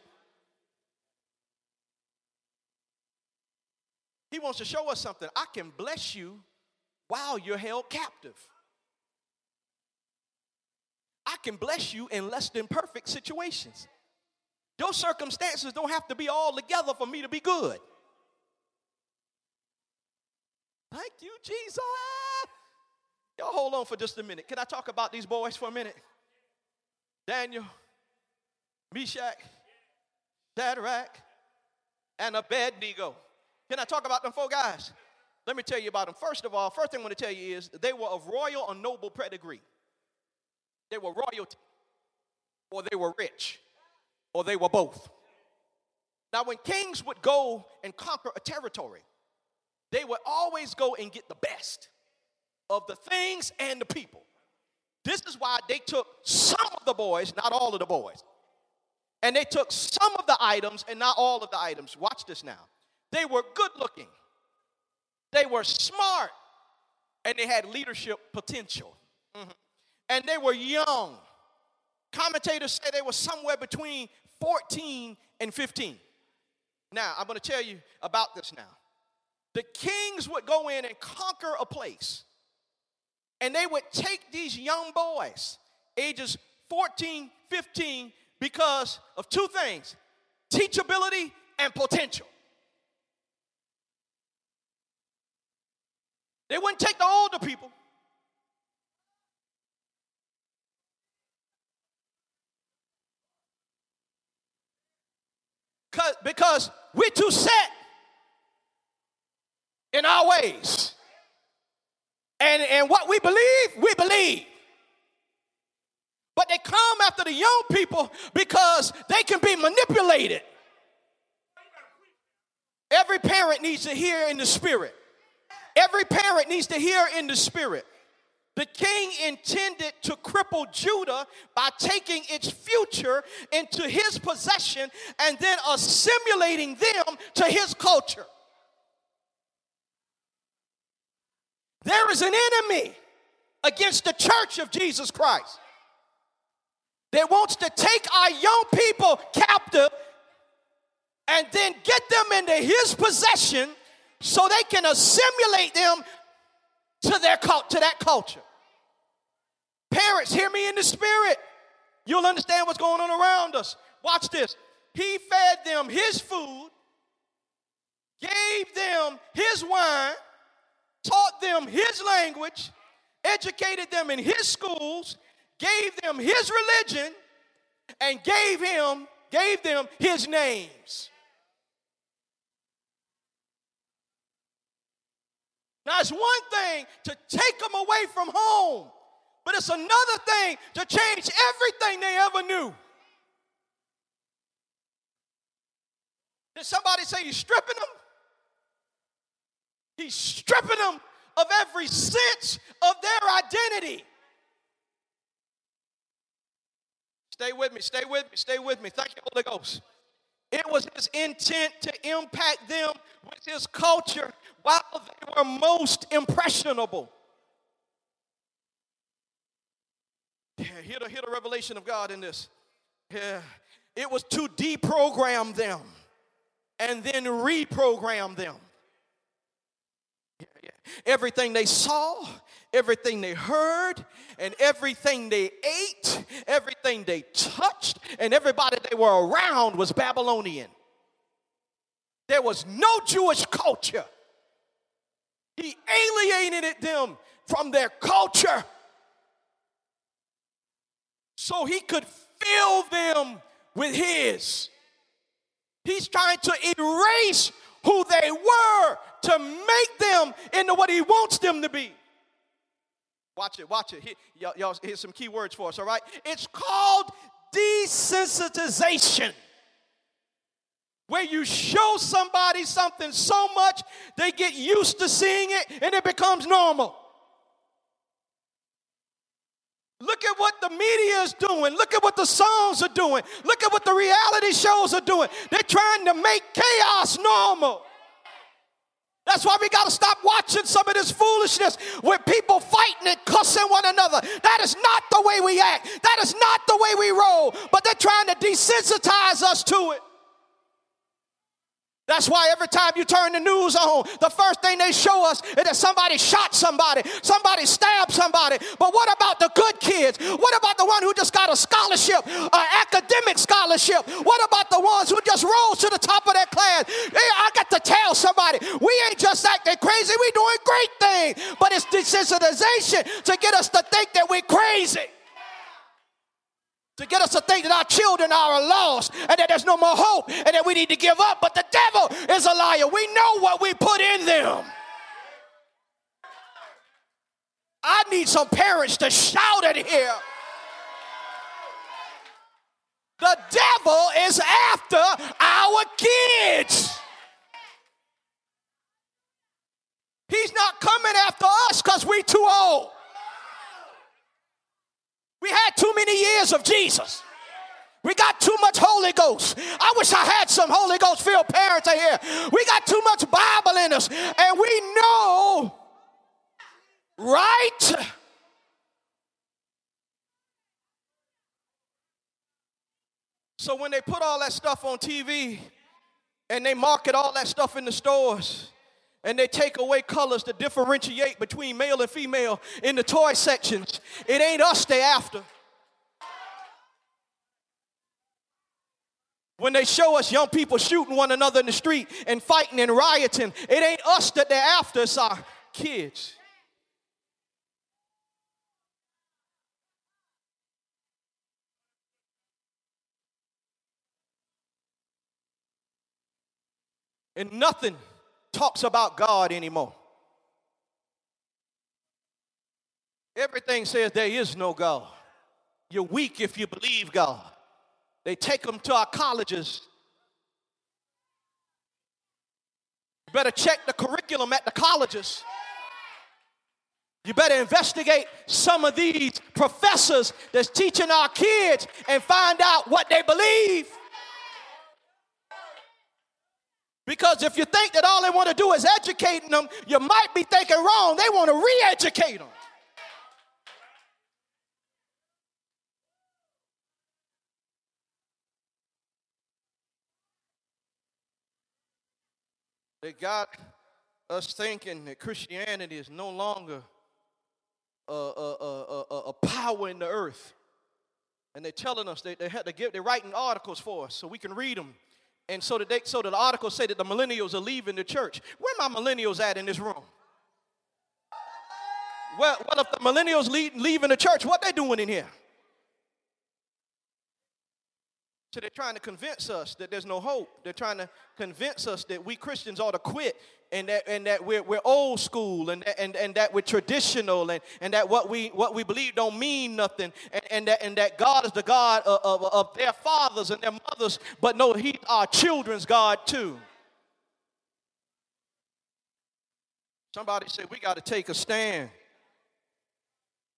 He 4.30 4.38
wants 4.38 4.58
to 4.58 4.64
show 4.64 4.90
us 4.90 5.00
something. 5.00 5.28
I 5.34 5.46
can 5.54 5.72
bless 5.76 6.14
you 6.14 6.40
while 7.08 7.38
you're 7.38 7.56
held 7.56 7.88
captive. 7.90 8.36
I 11.26 11.36
can 11.42 11.56
bless 11.56 11.92
you 11.92 12.08
in 12.08 12.30
less 12.30 12.50
than 12.50 12.66
perfect 12.66 13.08
situations. 13.08 13.86
Your 14.78 14.92
circumstances 14.92 15.72
don't 15.72 15.90
have 15.90 16.06
to 16.08 16.14
be 16.14 16.28
all 16.28 16.54
together 16.54 16.92
for 16.96 17.06
me 17.06 17.22
to 17.22 17.28
be 17.28 17.40
good. 17.40 17.78
Thank 20.92 21.12
you, 21.20 21.30
Jesus. 21.42 21.78
Y'all 23.38 23.52
hold 23.52 23.74
on 23.74 23.84
for 23.84 23.96
just 23.96 24.18
a 24.18 24.22
minute. 24.22 24.48
Can 24.48 24.58
I 24.58 24.64
talk 24.64 24.88
about 24.88 25.12
these 25.12 25.26
boys 25.26 25.56
for 25.56 25.68
a 25.68 25.70
minute? 25.70 25.96
Daniel, 27.26 27.64
Meshach, 28.92 29.38
Shadrach, 30.56 31.18
and 32.18 32.36
Abednego. 32.36 33.14
Can 33.70 33.78
I 33.78 33.84
talk 33.84 34.06
about 34.06 34.22
them 34.22 34.32
four 34.32 34.48
guys? 34.48 34.92
Let 35.46 35.56
me 35.56 35.62
tell 35.62 35.78
you 35.78 35.88
about 35.88 36.06
them. 36.06 36.14
First 36.18 36.44
of 36.44 36.54
all, 36.54 36.70
first 36.70 36.90
thing 36.90 37.00
I 37.00 37.02
want 37.04 37.16
to 37.16 37.24
tell 37.24 37.32
you 37.32 37.56
is 37.56 37.68
they 37.80 37.92
were 37.92 38.06
of 38.06 38.26
royal 38.26 38.64
or 38.68 38.74
noble 38.74 39.10
pedigree. 39.10 39.60
They 40.90 40.98
were 40.98 41.12
royalty, 41.12 41.58
or 42.70 42.82
they 42.82 42.96
were 42.96 43.12
rich, 43.18 43.60
or 44.32 44.44
they 44.44 44.56
were 44.56 44.68
both. 44.68 45.08
Now, 46.32 46.44
when 46.44 46.56
kings 46.64 47.04
would 47.04 47.20
go 47.22 47.66
and 47.82 47.96
conquer 47.96 48.30
a 48.36 48.40
territory, 48.40 49.00
they 49.90 50.04
would 50.04 50.18
always 50.26 50.74
go 50.74 50.94
and 50.94 51.10
get 51.10 51.28
the 51.28 51.36
best 51.36 51.88
of 52.70 52.86
the 52.86 52.96
things 52.96 53.52
and 53.58 53.80
the 53.80 53.86
people. 53.86 54.22
This 55.04 55.22
is 55.26 55.38
why 55.38 55.58
they 55.68 55.78
took 55.78 56.06
some 56.22 56.68
of 56.78 56.84
the 56.84 56.92
boys, 56.92 57.34
not 57.36 57.52
all 57.52 57.72
of 57.72 57.78
the 57.78 57.86
boys. 57.86 58.22
And 59.22 59.34
they 59.34 59.44
took 59.44 59.72
some 59.72 60.14
of 60.18 60.26
the 60.26 60.36
items 60.40 60.84
and 60.88 60.98
not 60.98 61.16
all 61.16 61.42
of 61.42 61.50
the 61.50 61.58
items. 61.58 61.96
Watch 61.96 62.26
this 62.26 62.44
now. 62.44 62.66
They 63.10 63.24
were 63.24 63.42
good 63.54 63.70
looking, 63.78 64.08
they 65.32 65.46
were 65.46 65.64
smart, 65.64 66.30
and 67.24 67.36
they 67.38 67.46
had 67.46 67.64
leadership 67.66 68.18
potential. 68.32 68.94
Mm-hmm. 69.34 69.50
And 70.10 70.24
they 70.24 70.38
were 70.38 70.54
young. 70.54 71.16
Commentators 72.12 72.80
say 72.82 72.90
they 72.92 73.02
were 73.02 73.12
somewhere 73.12 73.58
between 73.58 74.08
14 74.40 75.16
and 75.40 75.52
15. 75.52 75.96
Now, 76.92 77.12
I'm 77.18 77.26
going 77.26 77.38
to 77.38 77.50
tell 77.50 77.62
you 77.62 77.78
about 78.02 78.34
this 78.34 78.52
now. 78.56 78.76
The 79.54 79.62
kings 79.74 80.28
would 80.28 80.46
go 80.46 80.68
in 80.68 80.84
and 80.84 80.98
conquer 81.00 81.52
a 81.60 81.66
place, 81.66 82.24
and 83.40 83.54
they 83.54 83.66
would 83.66 83.82
take 83.92 84.20
these 84.32 84.58
young 84.58 84.92
boys, 84.94 85.58
ages 85.96 86.38
14, 86.70 87.30
15, 87.50 88.12
because 88.40 89.00
of 89.16 89.28
two 89.28 89.48
things 89.48 89.96
teachability 90.50 91.32
and 91.58 91.74
potential. 91.74 92.26
They 96.48 96.58
wouldn't 96.58 96.78
take 96.78 96.98
the 96.98 97.04
older 97.04 97.38
people. 97.38 97.70
Because 106.22 106.70
we're 106.94 107.10
too 107.10 107.30
set 107.30 107.70
in 109.92 110.04
our 110.04 110.28
ways. 110.28 110.94
And, 112.40 112.62
and 112.62 112.88
what 112.88 113.08
we 113.08 113.18
believe, 113.18 113.82
we 113.82 113.92
believe. 113.94 114.44
But 116.36 116.48
they 116.48 116.58
come 116.58 116.98
after 117.04 117.24
the 117.24 117.32
young 117.32 117.62
people 117.72 118.12
because 118.32 118.92
they 119.08 119.24
can 119.24 119.40
be 119.40 119.56
manipulated. 119.56 120.42
Every 122.92 123.18
parent 123.18 123.60
needs 123.60 123.82
to 123.84 123.90
hear 123.90 124.28
in 124.28 124.36
the 124.36 124.46
spirit. 124.46 124.94
Every 125.78 126.04
parent 126.04 126.48
needs 126.48 126.66
to 126.68 126.74
hear 126.74 127.06
in 127.16 127.28
the 127.28 127.36
spirit. 127.36 127.86
The 128.56 128.66
king 128.66 129.10
intended 129.28 129.92
to 130.02 130.16
cripple 130.16 130.70
Judah 130.72 131.24
by 131.54 131.68
taking 131.78 132.24
its 132.28 132.50
future 132.50 133.22
into 133.52 133.88
his 133.88 134.18
possession 134.18 134.90
and 135.20 135.38
then 135.38 135.56
assimilating 135.70 136.74
them 136.74 137.16
to 137.34 137.44
his 137.44 137.74
culture. 137.74 138.26
There 141.84 142.10
is 142.10 142.22
an 142.22 142.32
enemy 142.34 142.92
against 143.62 144.04
the 144.04 144.12
church 144.12 144.58
of 144.58 144.72
Jesus 144.72 145.12
Christ 145.12 145.60
that 147.12 147.30
wants 147.30 147.54
to 147.56 147.70
take 147.76 148.06
our 148.12 148.30
young 148.30 148.64
people 148.74 149.20
captive 149.32 149.90
and 151.28 151.46
then 151.52 151.74
get 151.84 152.02
them 152.08 152.32
into 152.32 152.54
his 152.54 152.96
possession 152.96 153.68
so 154.20 154.48
they 154.48 154.62
can 154.68 154.84
assimilate 154.84 155.74
them 155.74 156.02
to 157.02 157.18
their 157.20 157.36
cult, 157.36 157.70
to 157.70 157.80
that 157.80 157.98
culture. 158.00 158.40
Parents, 159.90 160.32
hear 160.32 160.50
me 160.50 160.68
in 160.68 160.74
the 160.74 160.82
spirit. 160.82 161.38
You'll 162.04 162.26
understand 162.26 162.66
what's 162.66 162.78
going 162.78 163.00
on 163.00 163.10
around 163.10 163.54
us. 163.54 163.76
Watch 164.02 164.28
this. 164.30 164.56
He 164.94 165.18
fed 165.18 165.58
them 165.64 165.88
his 165.88 166.20
food, 166.20 166.70
gave 168.20 168.74
them 168.74 169.18
his 169.34 169.64
wine, 169.64 170.14
taught 171.04 171.40
them 171.40 171.66
his 171.66 172.02
language, 172.04 172.70
educated 173.24 173.90
them 173.90 174.10
in 174.10 174.18
his 174.18 174.48
schools, 174.48 175.16
gave 175.58 175.96
them 176.02 176.18
his 176.18 176.50
religion, 176.50 177.12
and 178.00 178.20
gave 178.22 178.60
him 178.60 179.06
gave 179.30 179.62
them 179.62 179.86
his 179.98 180.26
names. 180.26 181.10
Now, 185.88 186.00
it's 186.00 186.12
one 186.12 186.20
thing 186.50 186.84
to 187.04 187.16
take 187.28 187.58
them 187.58 187.74
away 187.74 188.04
from 188.12 188.28
home, 188.34 188.88
but 189.42 189.54
it's 189.54 189.70
another 189.70 190.18
thing 190.26 190.58
to 190.74 190.84
change 190.84 191.30
everything 191.48 192.00
they 192.00 192.18
ever 192.18 192.42
knew. 192.42 192.74
Did 196.54 196.66
somebody 196.66 197.04
say 197.04 197.24
he's 197.24 197.38
stripping 197.38 197.76
them? 197.76 197.88
He's 199.96 200.14
stripping 200.14 200.76
them 200.78 201.00
of 201.38 201.46
every 201.62 201.86
sense 201.86 202.58
of 202.82 202.94
their 203.00 203.30
identity. 203.38 204.04
Stay 207.30 207.52
with 207.52 207.72
me, 207.72 207.80
stay 207.80 208.02
with 208.06 208.24
me, 208.24 208.30
stay 208.34 208.58
with 208.58 208.82
me. 208.82 208.90
Thank 208.90 209.14
you, 209.16 209.22
Holy 209.32 209.42
Ghost. 209.42 209.80
It 210.52 210.64
was 210.70 210.86
his 210.94 211.08
intent 211.14 211.72
to 211.80 211.92
impact 212.08 212.68
them 212.68 212.90
with 213.24 213.44
his 213.46 213.66
culture 213.66 214.32
they 214.92 215.32
were 215.36 215.44
most 215.44 216.06
impressionable. 216.12 217.10
Yeah, 220.56 220.66
hear 220.82 220.98
the, 221.00 221.08
hear 221.08 221.20
the 221.24 221.30
revelation 221.32 221.76
of 221.76 221.84
God 221.84 222.10
in 222.10 222.20
this. 222.20 222.48
Yeah, 223.12 223.40
it 223.94 224.10
was 224.10 224.24
to 224.24 224.48
deprogram 224.48 225.54
them 225.54 225.80
and 226.78 227.02
then 227.02 227.24
reprogram 227.24 228.36
them. 228.36 228.56
Yeah, 230.40 230.46
yeah. 230.62 230.70
Everything 231.06 231.52
they 231.52 231.64
saw, 231.64 232.26
everything 232.72 233.20
they 233.20 233.34
heard, 233.34 234.04
and 234.38 234.54
everything 234.58 235.28
they 235.28 235.50
ate, 235.64 236.24
everything 236.46 237.04
they 237.04 237.22
touched, 237.32 237.98
and 238.18 238.32
everybody 238.32 238.78
they 238.90 238.96
were 238.96 239.28
around 239.28 239.76
was 239.76 239.92
Babylonian. 239.92 240.68
There 242.28 242.42
was 242.42 242.66
no 242.66 243.00
Jewish 243.06 243.44
culture. 243.46 244.04
He 245.58 245.76
alienated 245.88 246.80
them 246.80 247.16
from 247.48 247.72
their 247.72 247.88
culture 247.88 248.64
so 251.36 251.64
he 251.64 251.80
could 251.80 252.04
fill 252.38 252.82
them 252.84 253.40
with 253.74 253.94
his. 253.94 254.68
He's 255.84 256.06
trying 256.06 256.38
to 256.42 256.52
erase 256.78 257.50
who 257.84 258.04
they 258.04 258.30
were 258.30 258.98
to 259.22 259.38
make 259.38 259.98
them 259.98 260.34
into 260.52 260.74
what 260.74 260.90
he 260.90 261.00
wants 261.00 261.38
them 261.38 261.62
to 261.62 261.68
be. 261.68 261.92
Watch 263.36 263.58
it, 263.58 263.68
watch 263.68 263.92
it. 263.92 264.02
Here, 264.02 264.14
y'all, 264.36 264.52
y'all, 264.56 264.76
here's 264.80 265.00
some 265.00 265.12
key 265.12 265.28
words 265.28 265.54
for 265.54 265.68
us, 265.68 265.78
all 265.78 265.86
right? 265.86 266.02
It's 266.24 266.46
called 266.46 267.10
desensitization. 267.54 269.32
Where 271.08 271.24
you 271.24 271.44
show 271.44 271.96
somebody 271.98 272.64
something 272.64 273.12
so 273.12 273.48
much 273.54 273.82
they 274.16 274.30
get 274.30 274.54
used 274.54 274.98
to 275.00 275.08
seeing 275.08 275.48
it 275.50 275.82
and 275.82 275.94
it 275.94 276.04
becomes 276.04 276.46
normal. 276.46 276.94
Look 280.00 280.24
at 280.24 280.38
what 280.38 280.54
the 280.60 280.70
media 280.70 281.22
is 281.22 281.32
doing. 281.32 281.72
Look 281.74 281.92
at 281.92 282.02
what 282.04 282.14
the 282.14 282.24
songs 282.24 282.82
are 282.82 282.94
doing. 282.94 283.22
Look 283.44 283.64
at 283.64 283.72
what 283.72 283.84
the 283.84 283.92
reality 283.92 284.52
shows 284.52 284.94
are 284.94 285.00
doing. 285.00 285.28
They're 285.50 285.60
trying 285.66 286.04
to 286.04 286.14
make 286.14 286.42
chaos 286.54 287.18
normal. 287.18 287.82
That's 289.26 289.44
why 289.44 289.58
we 289.60 289.68
got 289.68 289.84
to 289.84 289.90
stop 289.90 290.18
watching 290.24 290.64
some 290.64 290.86
of 290.88 290.94
this 290.94 291.10
foolishness 291.10 291.76
with 292.02 292.24
people 292.26 292.60
fighting 292.60 293.08
and 293.08 293.18
cussing 293.26 293.66
one 293.68 293.84
another. 293.84 294.20
That 294.42 294.60
is 294.62 294.76
not 294.76 295.02
the 295.10 295.22
way 295.22 295.40
we 295.40 295.60
act. 295.60 295.86
That 296.02 296.18
is 296.22 296.34
not 296.34 296.60
the 296.66 296.78
way 296.80 296.94
we 296.98 297.10
roll. 297.10 297.54
But 297.72 297.84
they're 297.84 297.94
trying 297.94 298.26
to 298.28 298.36
desensitize 298.36 299.42
us 299.42 299.64
to 299.64 299.92
it. 299.96 300.00
That's 302.08 302.26
why 302.28 302.48
every 302.50 302.68
time 302.68 302.92
you 302.96 303.04
turn 303.04 303.32
the 303.32 303.40
news 303.40 303.76
on, 303.76 304.08
the 304.18 304.30
first 304.30 304.62
thing 304.62 304.78
they 304.78 304.92
show 304.92 305.28
us 305.28 305.44
is 305.44 305.64
that 305.68 305.76
somebody 305.76 306.16
shot 306.16 306.54
somebody, 306.54 307.02
somebody 307.20 307.66
stabbed 307.66 308.12
somebody. 308.12 308.56
But 308.78 308.94
what 308.94 309.12
about 309.14 309.38
the 309.38 309.50
good 309.54 309.78
kids? 309.78 310.18
What 310.18 310.56
about 310.56 310.78
the 310.78 310.86
one 310.86 311.02
who 311.02 311.12
just 311.12 311.34
got 311.34 311.52
a 311.52 311.56
scholarship, 311.56 312.26
an 312.26 312.66
academic 312.80 313.36
scholarship? 313.36 314.08
What 314.24 314.40
about 314.48 314.70
the 314.70 314.80
ones 314.80 315.10
who 315.10 315.18
just 315.24 315.44
rose 315.44 315.78
to 315.84 315.90
the 315.92 315.98
top 315.98 316.26
of 316.26 316.32
their 316.32 316.46
class? 316.46 316.84
I 316.88 317.50
got 317.54 317.70
to 317.70 317.80
tell 317.80 318.14
somebody, 318.14 318.58
we 318.80 318.92
ain't 319.08 319.18
just 319.18 319.44
acting 319.44 319.76
crazy, 319.76 320.14
we 320.18 320.30
doing 320.32 320.56
great 320.64 320.90
things. 320.98 321.56
But 321.60 321.72
it's 321.72 321.84
desensitization 321.86 323.22
to 323.24 323.36
get 323.36 323.52
us 323.52 323.68
to 323.68 323.84
think 323.92 324.14
that 324.14 324.30
we're 324.30 324.40
crazy 324.42 325.12
to 326.98 327.06
get 327.06 327.22
us 327.22 327.30
to 327.30 327.40
think 327.40 327.64
that 327.64 327.72
our 327.72 327.84
children 327.84 328.32
are 328.32 328.60
lost 328.60 329.14
and 329.14 329.38
that 329.38 329.46
there's 329.48 329.64
no 329.64 329.76
more 329.76 329.94
hope 329.94 330.28
and 330.28 330.48
that 330.48 330.66
we 330.66 330.74
need 330.74 330.88
to 330.88 330.96
give 330.96 331.18
up. 331.20 331.40
But 331.40 331.54
the 331.54 331.64
devil 331.70 332.34
is 332.34 332.44
a 332.44 332.50
liar. 332.50 332.88
We 332.88 333.06
know 333.14 333.38
what 333.38 333.60
we 333.60 333.72
put 333.72 334.00
in 334.00 334.26
them. 334.26 334.64
I 337.84 338.02
need 338.10 338.28
some 338.28 338.48
parents 338.48 338.96
to 338.98 339.10
shout 339.10 339.62
it 339.62 339.86
here. 339.86 340.12
The 343.20 343.38
devil 343.50 344.06
is 344.26 344.40
after 344.40 345.24
our 345.40 345.84
kids. 345.96 346.98
He's 350.28 350.52
not 350.52 350.80
coming 350.80 351.12
after 351.26 351.46
us 351.70 351.80
because 351.80 352.04
we're 352.04 352.22
too 352.22 352.44
old. 352.48 352.90
We 355.40 355.50
had 355.50 355.70
too 355.76 355.92
many 355.94 356.20
years 356.20 356.52
of 356.52 356.64
Jesus. 356.64 357.22
We 358.04 358.14
got 358.14 358.40
too 358.40 358.56
much 358.60 358.78
Holy 358.78 359.12
Ghost. 359.12 359.58
I 359.58 359.92
wish 359.96 360.12
I 360.12 360.24
had 360.24 360.48
some 360.48 360.70
Holy 360.70 360.98
Ghost 360.98 361.22
filled 361.22 361.48
parents 361.48 361.88
in 361.88 361.94
here. 361.94 362.18
We 362.52 362.64
got 362.64 362.86
too 362.86 363.00
much 363.04 363.24
Bible 363.30 363.78
in 363.78 363.92
us, 363.92 364.08
and 364.08 364.58
we 364.58 364.80
know, 364.94 365.74
right? 367.18 367.96
So 373.58 373.74
when 373.74 373.90
they 373.90 374.00
put 374.00 374.22
all 374.22 374.38
that 374.40 374.52
stuff 374.52 374.84
on 374.84 374.98
TV 374.98 375.58
and 376.48 376.64
they 376.64 376.74
market 376.74 377.14
all 377.14 377.32
that 377.32 377.48
stuff 377.48 377.76
in 377.76 377.84
the 377.84 377.92
stores, 377.92 378.70
and 379.24 379.38
they 379.38 379.46
take 379.46 379.78
away 379.78 380.02
colors 380.02 380.42
to 380.44 380.52
differentiate 380.52 381.38
between 381.38 381.76
male 381.76 382.00
and 382.00 382.10
female 382.10 382.60
in 382.82 382.96
the 382.96 383.02
toy 383.02 383.32
sections. 383.32 384.00
It 384.26 384.40
ain't 384.40 384.62
us 384.62 384.84
they 384.84 385.02
after. 385.02 385.42
When 389.58 389.72
they 389.72 389.84
show 389.84 390.16
us 390.16 390.30
young 390.30 390.48
people 390.48 390.78
shooting 390.78 391.16
one 391.16 391.32
another 391.32 391.58
in 391.60 391.66
the 391.66 391.72
street 391.72 392.08
and 392.28 392.40
fighting 392.40 392.80
and 392.80 392.92
rioting, 392.92 393.52
it 393.68 393.82
ain't 393.82 394.06
us 394.06 394.30
that 394.32 394.48
they're 394.48 394.62
after, 394.62 395.00
it's 395.00 395.18
our 395.18 395.38
kids. 395.72 396.34
And 407.34 407.52
nothing 407.52 407.96
talks 408.52 408.82
about 408.82 409.16
God 409.16 409.52
anymore. 409.52 409.94
Everything 413.36 413.84
says 413.84 414.10
there 414.12 414.26
is 414.26 414.56
no 414.56 414.72
God. 414.74 415.06
You're 415.90 416.02
weak 416.02 416.40
if 416.40 416.58
you 416.58 416.66
believe 416.66 417.12
God. 417.12 417.44
They 418.24 418.34
take 418.34 418.62
them 418.62 418.78
to 418.80 418.94
our 418.94 419.06
colleges. 419.06 419.82
You 423.26 423.32
better 423.32 423.50
check 423.50 423.80
the 423.86 423.92
curriculum 423.92 424.52
at 424.52 424.64
the 424.64 424.70
colleges. 424.70 425.44
You 427.24 427.34
better 427.34 427.56
investigate 427.56 428.26
some 428.46 428.84
of 428.84 428.96
these 428.96 429.40
professors 429.54 430.32
that's 430.52 430.70
teaching 430.70 431.10
our 431.10 431.28
kids 431.28 431.86
and 432.08 432.22
find 432.22 432.58
out 432.62 432.88
what 432.88 433.08
they 433.10 433.22
believe. 433.22 433.86
Because 437.08 437.42
if 437.42 437.56
you 437.56 437.64
think 437.64 437.94
that 437.94 438.04
all 438.04 438.22
they 438.22 438.28
want 438.28 438.50
to 438.50 438.54
do 438.54 438.72
is 438.74 438.84
educating 438.84 439.48
them, 439.48 439.66
you 439.86 439.98
might 439.98 440.26
be 440.34 440.42
thinking 440.42 440.76
wrong. 440.76 441.16
They 441.16 441.30
want 441.30 441.48
to 441.48 441.56
re 441.56 441.82
educate 441.90 442.36
them. 442.36 442.48
They 453.00 453.12
got 453.12 453.48
us 454.28 454.52
thinking 454.52 455.06
that 455.06 455.18
Christianity 455.18 455.96
is 455.96 456.10
no 456.10 456.28
longer 456.28 456.82
a, 458.06 458.12
a, 458.12 459.04
a, 459.10 459.18
a, 459.28 459.32
power 459.32 459.88
in 459.88 459.98
the 459.98 460.06
earth. 460.06 460.52
And 461.54 461.64
they're 461.64 461.72
telling 461.72 462.06
us 462.06 462.20
they, 462.20 462.34
they 462.34 462.50
had 462.50 462.66
to 462.66 462.72
give, 462.72 462.92
they're 462.92 463.02
writing 463.02 463.32
articles 463.32 463.78
for 463.78 464.04
us 464.04 464.14
so 464.14 464.28
we 464.28 464.36
can 464.36 464.52
read 464.52 464.76
them 464.76 464.94
and 465.48 465.62
so 465.62 465.78
they, 465.78 466.00
so 466.04 466.20
the 466.20 466.36
article 466.36 466.70
say 466.70 466.86
that 466.86 466.98
the 466.98 467.04
millennials 467.04 467.54
are 467.54 467.60
leaving 467.60 467.96
the 467.96 468.04
church. 468.04 468.40
Where 468.58 468.74
are 468.78 468.88
my 468.88 469.00
millennials 469.00 469.40
at 469.40 469.56
in 469.56 469.66
this 469.66 469.78
room? 469.78 470.02
Well, 472.38 472.56
well 472.68 472.80
if 472.80 472.90
the 472.92 472.98
millennials 472.98 473.48
leave, 473.50 473.74
leaving 473.74 474.10
the 474.10 474.16
church, 474.16 474.44
what 474.44 474.62
they 474.62 474.72
doing 474.72 475.00
in 475.00 475.08
here? 475.08 475.26
So 478.58 478.62
they're 478.62 478.70
trying 478.70 478.94
to 478.94 479.00
convince 479.00 479.50
us 479.50 479.76
that 479.76 479.88
there's 479.88 480.04
no 480.04 480.18
hope. 480.18 480.64
They're 480.64 480.72
trying 480.72 480.98
to 480.98 481.08
convince 481.36 481.86
us 481.86 482.02
that 482.06 482.26
we 482.26 482.34
Christians 482.34 482.80
ought 482.80 482.90
to 482.90 482.98
quit 482.98 483.36
and 483.70 483.88
that, 483.88 484.08
and 484.08 484.26
that 484.26 484.44
we're, 484.44 484.64
we're 484.64 484.80
old 484.84 485.20
school 485.20 485.70
and, 485.70 485.86
and, 485.96 486.16
and 486.16 486.34
that 486.34 486.52
we're 486.52 486.62
traditional 486.62 487.48
and, 487.52 487.60
and 487.80 487.94
that 487.94 488.08
what 488.08 488.28
we, 488.28 488.48
what 488.48 488.74
we 488.74 488.82
believe 488.82 489.14
don't 489.14 489.38
mean 489.38 489.76
nothing 489.76 490.12
and, 490.32 490.42
and, 490.50 490.66
that, 490.66 490.82
and 490.82 490.98
that 490.98 491.18
God 491.18 491.46
is 491.46 491.52
the 491.52 491.62
God 491.62 492.02
of, 492.04 492.18
of, 492.24 492.52
of 492.52 492.74
their 492.76 492.92
fathers 492.92 493.52
and 493.52 493.62
their 493.62 493.70
mothers, 493.70 494.18
but 494.40 494.56
no, 494.56 494.72
He's 494.72 494.96
our 495.08 495.28
children's 495.28 495.86
God 495.86 496.18
too. 496.26 496.58
Somebody 500.16 500.46
said 500.48 500.64
we 500.68 500.80
got 500.80 500.96
to 500.96 501.00
take 501.00 501.28
a 501.28 501.34
stand. 501.34 501.90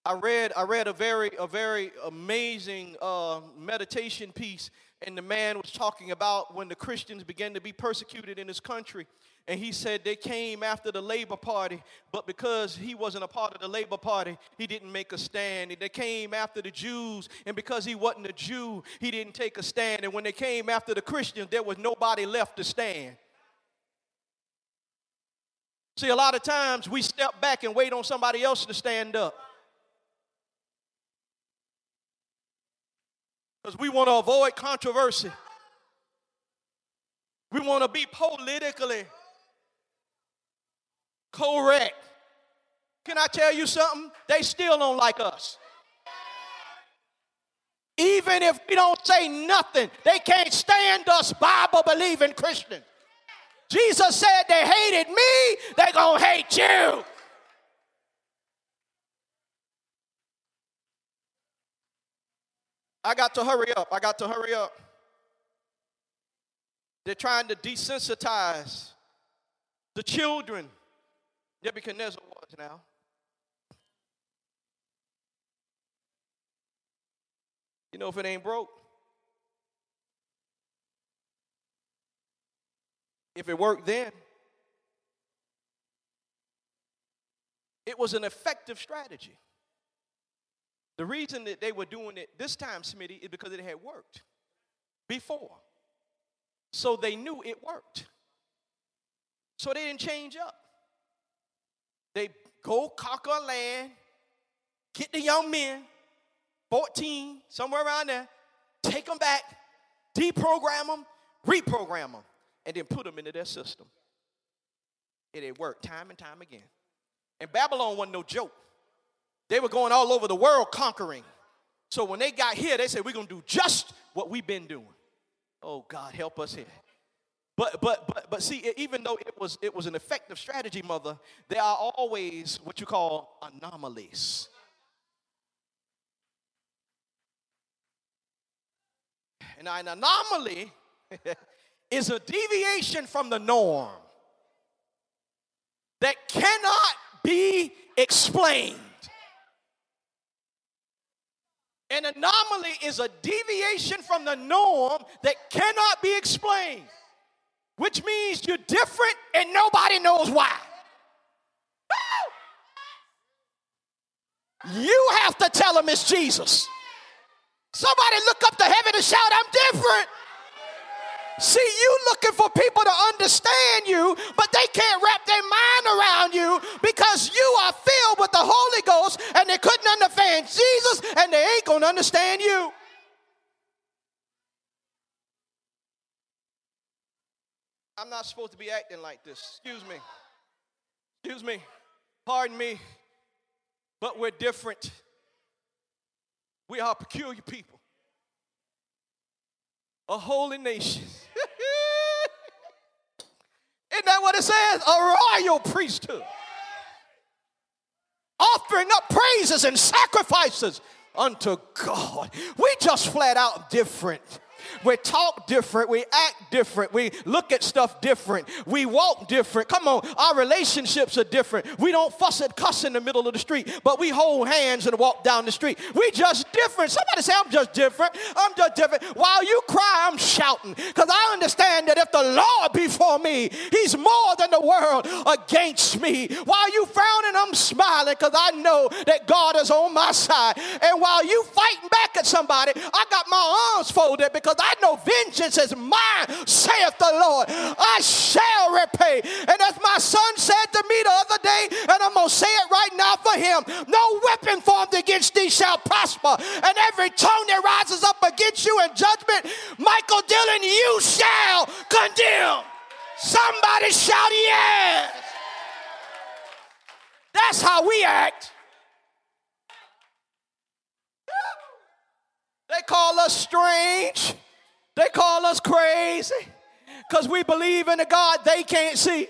I 0.03 0.13
read 0.13 0.51
I 0.57 0.63
read 0.63 0.87
a 0.87 0.93
very 0.93 1.29
a 1.37 1.45
very 1.45 1.91
amazing 2.05 2.95
uh, 3.01 3.41
meditation 3.57 4.31
piece, 4.31 4.71
and 5.03 5.15
the 5.15 5.21
man 5.21 5.57
was 5.57 5.71
talking 5.71 6.09
about 6.09 6.55
when 6.55 6.67
the 6.67 6.75
Christians 6.75 7.23
began 7.23 7.53
to 7.53 7.61
be 7.61 7.71
persecuted 7.71 8.39
in 8.39 8.47
his 8.47 8.59
country, 8.59 9.05
and 9.47 9.59
he 9.59 9.71
said 9.71 10.01
they 10.03 10.15
came 10.15 10.63
after 10.63 10.91
the 10.91 11.01
Labor 11.01 11.35
Party, 11.35 11.83
but 12.11 12.25
because 12.25 12.75
he 12.75 12.95
wasn't 12.95 13.23
a 13.23 13.27
part 13.27 13.53
of 13.53 13.61
the 13.61 13.67
Labor 13.67 13.97
Party, 13.97 14.39
he 14.57 14.65
didn't 14.65 14.91
make 14.91 15.13
a 15.13 15.19
stand. 15.19 15.69
And 15.69 15.79
they 15.79 15.89
came 15.89 16.33
after 16.33 16.63
the 16.63 16.71
Jews, 16.71 17.29
and 17.45 17.55
because 17.55 17.85
he 17.85 17.93
wasn't 17.93 18.25
a 18.25 18.33
Jew, 18.33 18.83
he 18.99 19.11
didn't 19.11 19.35
take 19.35 19.59
a 19.59 19.63
stand. 19.63 20.03
And 20.03 20.11
when 20.13 20.23
they 20.23 20.31
came 20.31 20.67
after 20.67 20.95
the 20.95 21.01
Christians, 21.01 21.49
there 21.51 21.61
was 21.61 21.77
nobody 21.77 22.25
left 22.25 22.57
to 22.57 22.63
stand. 22.63 23.17
See, 25.95 26.09
a 26.09 26.15
lot 26.15 26.33
of 26.33 26.41
times 26.41 26.89
we 26.89 27.03
step 27.03 27.39
back 27.39 27.63
and 27.63 27.75
wait 27.75 27.93
on 27.93 28.03
somebody 28.03 28.41
else 28.41 28.65
to 28.65 28.73
stand 28.73 29.15
up. 29.15 29.35
Because 33.63 33.77
we 33.77 33.89
want 33.89 34.07
to 34.07 34.13
avoid 34.13 34.55
controversy. 34.55 35.31
We 37.51 37.59
want 37.59 37.83
to 37.83 37.89
be 37.89 38.05
politically 38.11 39.03
correct. 41.31 41.95
Can 43.05 43.17
I 43.17 43.27
tell 43.27 43.53
you 43.53 43.67
something? 43.67 44.11
They 44.27 44.41
still 44.41 44.77
don't 44.77 44.97
like 44.97 45.19
us. 45.19 45.57
Even 47.97 48.41
if 48.41 48.59
we 48.67 48.75
don't 48.75 49.05
say 49.05 49.27
nothing, 49.27 49.89
they 50.03 50.19
can't 50.19 50.51
stand 50.51 51.07
us 51.09 51.33
Bible 51.33 51.83
believing 51.85 52.33
Christians. 52.33 52.83
Jesus 53.69 54.15
said 54.15 54.43
they 54.47 54.65
hated 54.65 55.09
me, 55.13 55.57
they're 55.77 55.93
going 55.93 56.19
to 56.19 56.25
hate 56.25 56.57
you. 56.57 57.03
I 63.03 63.15
got 63.15 63.33
to 63.35 63.43
hurry 63.43 63.73
up. 63.75 63.87
I 63.91 63.99
got 63.99 64.17
to 64.19 64.27
hurry 64.27 64.53
up. 64.53 64.73
they're 67.03 67.15
trying 67.15 67.47
to 67.47 67.55
desensitize 67.55 68.91
the 69.95 70.03
children. 70.03 70.67
Nebuchadnezzar 71.63 72.21
was 72.27 72.55
now. 72.57 72.81
You 77.91 77.99
know, 77.99 78.07
if 78.07 78.17
it 78.17 78.25
ain't 78.25 78.43
broke, 78.43 78.69
if 83.35 83.49
it 83.49 83.57
worked 83.57 83.85
then, 83.85 84.11
it 87.85 87.97
was 87.99 88.13
an 88.13 88.23
effective 88.23 88.79
strategy. 88.79 89.37
The 91.01 91.07
reason 91.07 91.43
that 91.45 91.59
they 91.59 91.71
were 91.71 91.85
doing 91.85 92.15
it 92.17 92.29
this 92.37 92.55
time, 92.55 92.83
Smitty, 92.83 93.23
is 93.23 93.29
because 93.29 93.51
it 93.51 93.59
had 93.59 93.81
worked 93.81 94.21
before. 95.09 95.49
So 96.71 96.95
they 96.95 97.15
knew 97.15 97.41
it 97.43 97.57
worked. 97.63 98.05
So 99.57 99.73
they 99.73 99.85
didn't 99.85 99.99
change 99.99 100.37
up. 100.37 100.53
They 102.13 102.29
go 102.61 102.87
conquer 102.89 103.31
land, 103.47 103.89
get 104.93 105.11
the 105.11 105.19
young 105.19 105.49
men, 105.49 105.81
14, 106.69 107.41
somewhere 107.49 107.83
around 107.83 108.09
there, 108.09 108.27
take 108.83 109.07
them 109.07 109.17
back, 109.17 109.41
deprogram 110.15 110.85
them, 110.85 111.05
reprogram 111.47 112.11
them, 112.11 112.23
and 112.67 112.75
then 112.75 112.83
put 112.83 113.05
them 113.05 113.17
into 113.17 113.31
their 113.31 113.45
system. 113.45 113.87
It 115.33 115.41
had 115.41 115.57
worked 115.57 115.81
time 115.81 116.11
and 116.11 116.19
time 116.19 116.43
again. 116.43 116.69
And 117.39 117.51
Babylon 117.51 117.97
wasn't 117.97 118.13
no 118.13 118.21
joke. 118.21 118.53
They 119.51 119.59
were 119.59 119.67
going 119.67 119.91
all 119.91 120.13
over 120.13 120.29
the 120.29 120.35
world 120.35 120.67
conquering. 120.71 121.25
So 121.89 122.05
when 122.05 122.19
they 122.19 122.31
got 122.31 122.55
here, 122.55 122.77
they 122.77 122.87
said, 122.87 123.03
We're 123.03 123.11
going 123.11 123.27
to 123.27 123.35
do 123.35 123.43
just 123.45 123.93
what 124.13 124.29
we've 124.29 124.47
been 124.47 124.65
doing. 124.65 124.87
Oh, 125.61 125.85
God, 125.89 126.13
help 126.15 126.39
us 126.39 126.55
here. 126.55 126.63
But, 127.57 127.81
but, 127.81 128.07
but, 128.07 128.27
but 128.29 128.41
see, 128.41 128.71
even 128.77 129.03
though 129.03 129.17
it 129.17 129.33
was, 129.37 129.59
it 129.61 129.75
was 129.75 129.87
an 129.87 129.95
effective 129.95 130.39
strategy, 130.39 130.81
mother, 130.81 131.19
there 131.49 131.61
are 131.61 131.75
always 131.75 132.61
what 132.63 132.79
you 132.79 132.85
call 132.85 133.39
anomalies. 133.41 134.47
And 139.59 139.67
an 139.67 139.89
anomaly 139.89 140.71
is 141.91 142.09
a 142.09 142.19
deviation 142.19 143.05
from 143.05 143.29
the 143.29 143.37
norm 143.37 143.89
that 145.99 146.15
cannot 146.29 146.95
be 147.21 147.73
explained. 147.97 148.79
An 151.91 152.05
anomaly 152.05 152.71
is 152.85 152.99
a 152.99 153.09
deviation 153.21 154.01
from 154.01 154.23
the 154.23 154.35
norm 154.35 155.03
that 155.23 155.35
cannot 155.49 156.01
be 156.01 156.15
explained, 156.17 156.85
which 157.75 158.03
means 158.05 158.47
you're 158.47 158.57
different 158.65 159.15
and 159.35 159.51
nobody 159.53 159.99
knows 159.99 160.29
why. 160.31 160.55
You 164.73 165.09
have 165.23 165.37
to 165.39 165.49
tell 165.49 165.73
them 165.73 165.89
it's 165.89 166.07
Jesus. 166.07 166.67
Somebody 167.73 168.15
look 168.25 168.43
up 168.43 168.57
to 168.57 168.63
heaven 168.63 168.91
and 168.95 169.03
shout, 169.03 169.19
I'm 169.31 169.73
different. 169.73 170.07
See, 171.39 171.59
you 171.59 171.97
looking 172.09 172.33
for 172.33 172.49
people 172.51 172.83
to 172.83 172.91
understand 173.13 173.87
you, 173.87 174.15
but 174.37 174.47
they 174.53 174.67
can't 174.71 175.03
wrap 175.03 175.25
their 175.25 175.41
mind 175.41 175.99
around 175.99 176.33
you 176.35 176.61
because 176.83 177.33
you 177.33 177.57
are 177.63 177.73
filled 177.73 178.00
understand 180.41 180.81
Jesus 180.81 181.01
and 181.17 181.33
they 181.33 181.45
ain't 181.55 181.65
gonna 181.65 181.85
understand 181.85 182.41
you. 182.41 182.71
I'm 187.97 188.09
not 188.09 188.25
supposed 188.25 188.53
to 188.53 188.57
be 188.57 188.71
acting 188.71 189.01
like 189.01 189.23
this. 189.23 189.59
Excuse 189.63 189.87
me. 189.87 189.95
Excuse 191.23 191.43
me. 191.43 191.61
Pardon 192.25 192.57
me. 192.57 192.79
But 193.99 194.17
we're 194.17 194.31
different. 194.31 194.91
We 196.67 196.79
are 196.79 196.95
peculiar 196.95 197.41
people, 197.41 197.79
a 200.07 200.17
holy 200.17 200.57
nation. 200.57 201.03
Isn't 203.93 204.05
that 204.05 204.21
what 204.21 204.35
it 204.35 204.43
says? 204.43 204.81
A 204.87 205.15
royal 205.45 205.59
priesthood. 205.59 206.23
Offering 208.41 208.87
up 208.93 209.09
praises 209.09 209.65
and 209.65 209.77
sacrifices 209.77 210.81
unto 211.15 211.57
God. 211.85 212.31
We 212.57 212.75
just 212.81 213.09
flat 213.09 213.37
out 213.37 213.69
different. 213.69 214.21
We 214.83 214.97
talk 214.97 215.47
different. 215.47 215.89
We 215.89 216.05
act 216.11 216.51
different. 216.51 216.93
We 216.93 217.11
look 217.25 217.51
at 217.51 217.63
stuff 217.63 218.01
different. 218.01 218.47
We 218.65 218.85
walk 218.85 219.27
different. 219.27 219.67
Come 219.67 219.87
on, 219.87 220.07
our 220.17 220.35
relationships 220.35 221.17
are 221.17 221.23
different. 221.23 221.79
We 221.79 221.91
don't 221.91 222.13
fuss 222.13 222.41
and 222.41 222.55
cuss 222.55 222.83
in 222.83 222.93
the 222.93 223.01
middle 223.01 223.27
of 223.27 223.33
the 223.33 223.39
street, 223.39 223.81
but 223.83 223.99
we 223.99 224.09
hold 224.09 224.47
hands 224.47 224.87
and 224.87 224.97
walk 224.97 225.23
down 225.23 225.45
the 225.45 225.51
street. 225.51 225.79
We 225.93 226.11
just 226.11 226.51
different. 226.51 226.91
Somebody 226.91 227.21
say, 227.21 227.33
I'm 227.35 227.51
just 227.51 227.73
different. 227.73 228.15
I'm 228.35 228.51
just 228.55 228.75
different. 228.75 229.03
While 229.15 229.43
you 229.43 229.61
cry, 229.67 230.09
I'm 230.09 230.17
shouting 230.17 230.73
because 230.73 231.09
I 231.09 231.33
understand 231.33 231.87
that 231.87 231.97
if 231.97 232.11
the 232.11 232.23
Lord 232.23 232.73
be 232.73 232.87
for 232.87 233.19
me, 233.19 233.49
He's 233.71 233.97
more 233.97 234.35
than 234.37 234.51
the 234.51 234.61
world 234.61 235.07
against 235.27 235.99
me. 235.99 236.27
While 236.45 236.73
you 236.73 236.85
frowning, 236.85 237.35
I'm 237.35 237.53
smiling 237.53 238.15
because 238.17 238.33
I 238.35 238.51
know 238.51 238.89
that 239.05 239.27
God 239.27 239.55
is 239.57 239.71
on 239.71 239.93
my 239.93 240.11
side. 240.11 240.57
And 240.57 241.01
while 241.01 241.25
you 241.25 241.43
fighting 241.43 241.89
back 241.89 242.17
at 242.17 242.25
somebody, 242.25 242.73
I 242.75 243.05
got 243.09 243.25
my 243.29 243.73
arms 243.75 243.91
folded 243.91 244.31
because 244.33 244.50
I 244.59 244.75
know 244.81 244.97
vengeance 244.97 245.57
is 245.57 245.75
mine, 245.75 246.45
saith 246.45 246.97
the 246.97 247.11
Lord. 247.13 247.47
I 247.49 247.99
shall 248.01 248.73
repay. 248.73 249.21
And 249.47 249.61
as 249.61 249.79
my 249.81 249.97
son 249.97 250.37
said 250.37 250.65
to 250.73 250.83
me 250.89 250.95
the 251.03 251.11
other 251.11 251.43
day, 251.43 251.67
and 251.81 251.99
I'm 252.01 252.13
going 252.13 252.27
to 252.27 252.33
say 252.33 252.47
it 252.47 252.71
right 252.71 252.93
now 252.95 253.15
for 253.17 253.37
him 253.37 253.63
no 253.87 254.19
weapon 254.23 254.61
formed 254.61 254.93
against 254.93 255.35
thee 255.35 255.49
shall 255.49 255.77
prosper. 255.77 256.35
And 256.39 256.75
every 256.91 257.09
tongue 257.11 257.45
that 257.47 257.61
rises 257.63 258.03
up 258.03 258.17
against 258.23 258.65
you 258.65 258.79
in 258.81 258.95
judgment, 258.95 259.53
Michael 259.77 260.21
Dillon, 260.27 260.63
you 260.63 260.99
shall 261.01 261.65
condemn. 261.89 262.63
Somebody 263.17 263.91
shout 263.91 264.31
yes. 264.31 265.13
That's 267.33 267.61
how 267.61 267.87
we 267.87 268.03
act. 268.03 268.51
They 272.71 272.81
call 272.87 273.19
us 273.19 273.35
strange. 273.35 274.33
They 274.95 275.07
call 275.13 275.45
us 275.45 275.59
crazy 275.59 276.47
because 277.09 277.27
we 277.27 277.43
believe 277.43 277.89
in 277.89 277.99
a 277.99 278.05
God 278.05 278.39
they 278.45 278.63
can't 278.63 278.97
see. 278.97 279.27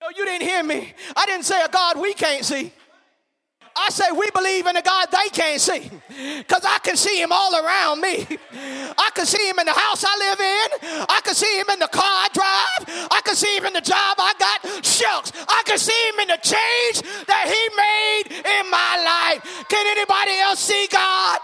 No, 0.00 0.08
you 0.16 0.24
didn't 0.24 0.46
hear 0.46 0.62
me. 0.62 0.92
I 1.16 1.24
didn't 1.26 1.44
say 1.44 1.62
a 1.62 1.68
God 1.68 2.00
we 2.00 2.12
can't 2.14 2.44
see. 2.44 2.72
I 3.76 3.90
say 3.90 4.04
we 4.12 4.28
believe 4.34 4.66
in 4.66 4.76
a 4.76 4.82
God 4.82 5.08
they 5.10 5.28
can't 5.30 5.60
see 5.60 5.90
because 6.38 6.64
I 6.64 6.78
can 6.82 6.96
see 6.96 7.20
him 7.20 7.32
all 7.32 7.54
around 7.54 8.00
me. 8.00 8.26
I 8.96 9.10
can 9.14 9.26
see 9.26 9.48
him 9.48 9.58
in 9.58 9.66
the 9.66 9.72
house 9.72 10.04
I 10.06 10.16
live 10.18 10.40
in. 10.40 11.06
I 11.08 11.20
can 11.24 11.34
see 11.34 11.58
him 11.58 11.66
in 11.70 11.78
the 11.78 11.88
car 11.88 12.02
I 12.02 12.28
drive. 12.32 13.08
I 13.10 13.20
can 13.24 13.34
see 13.34 13.56
him 13.56 13.66
in 13.66 13.72
the 13.72 13.80
job 13.80 14.16
I 14.18 14.32
got. 14.38 14.84
Shucks. 14.84 15.32
I 15.48 15.62
can 15.64 15.78
see 15.78 16.08
him 16.08 16.20
in 16.20 16.28
the 16.28 16.38
change 16.42 17.26
that 17.26 17.46
he 17.46 17.62
made 17.74 18.42
in 18.44 18.70
my 18.70 18.98
life. 19.02 19.68
Can 19.68 19.86
anybody 19.86 20.38
else 20.40 20.60
see 20.60 20.86
God? 20.90 21.40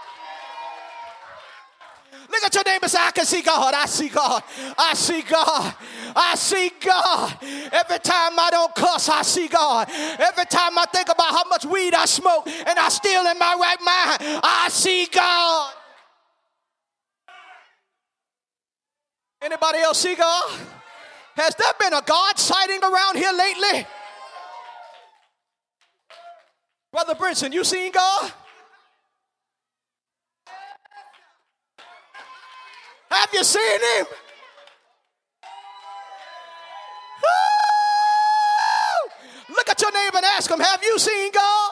Look 2.31 2.43
at 2.43 2.55
your 2.55 2.63
neighbor 2.63 2.87
say, 2.87 2.99
I 2.99 3.11
can 3.11 3.25
see 3.25 3.41
God. 3.41 3.73
I 3.73 3.85
see 3.85 4.07
God. 4.07 4.43
I 4.77 4.93
see 4.93 5.21
God. 5.21 5.75
I 6.15 6.35
see 6.35 6.71
God. 6.79 7.37
Every 7.71 7.99
time 7.99 8.39
I 8.39 8.49
don't 8.51 8.73
cuss, 8.73 9.09
I 9.09 9.21
see 9.21 9.47
God. 9.47 9.89
Every 9.89 10.45
time 10.45 10.77
I 10.77 10.85
think 10.93 11.09
about 11.09 11.31
how 11.31 11.43
much 11.49 11.65
weed 11.65 11.93
I 11.93 12.05
smoke 12.05 12.47
and 12.47 12.79
I 12.79 12.89
still 12.89 13.27
in 13.27 13.37
my 13.37 13.55
right 13.59 13.79
mind, 13.81 14.41
I 14.43 14.69
see 14.71 15.07
God. 15.11 15.73
Anybody 19.41 19.79
else 19.79 19.99
see 19.99 20.15
God? 20.15 20.59
Has 21.35 21.55
there 21.55 21.73
been 21.79 21.93
a 21.93 22.01
God 22.01 22.37
sighting 22.37 22.81
around 22.83 23.17
here 23.17 23.33
lately? 23.33 23.87
Brother 26.91 27.15
Brinson, 27.15 27.51
you 27.53 27.63
seen 27.63 27.91
God? 27.91 28.31
Have 33.11 33.29
you 33.33 33.43
seen 33.43 33.79
him? 33.97 34.05
Look 39.49 39.69
at 39.69 39.81
your 39.81 39.91
neighbor 39.91 40.17
and 40.17 40.25
ask 40.25 40.49
him, 40.49 40.59
Have 40.59 40.81
you 40.81 40.97
seen 40.97 41.31
God? 41.33 41.71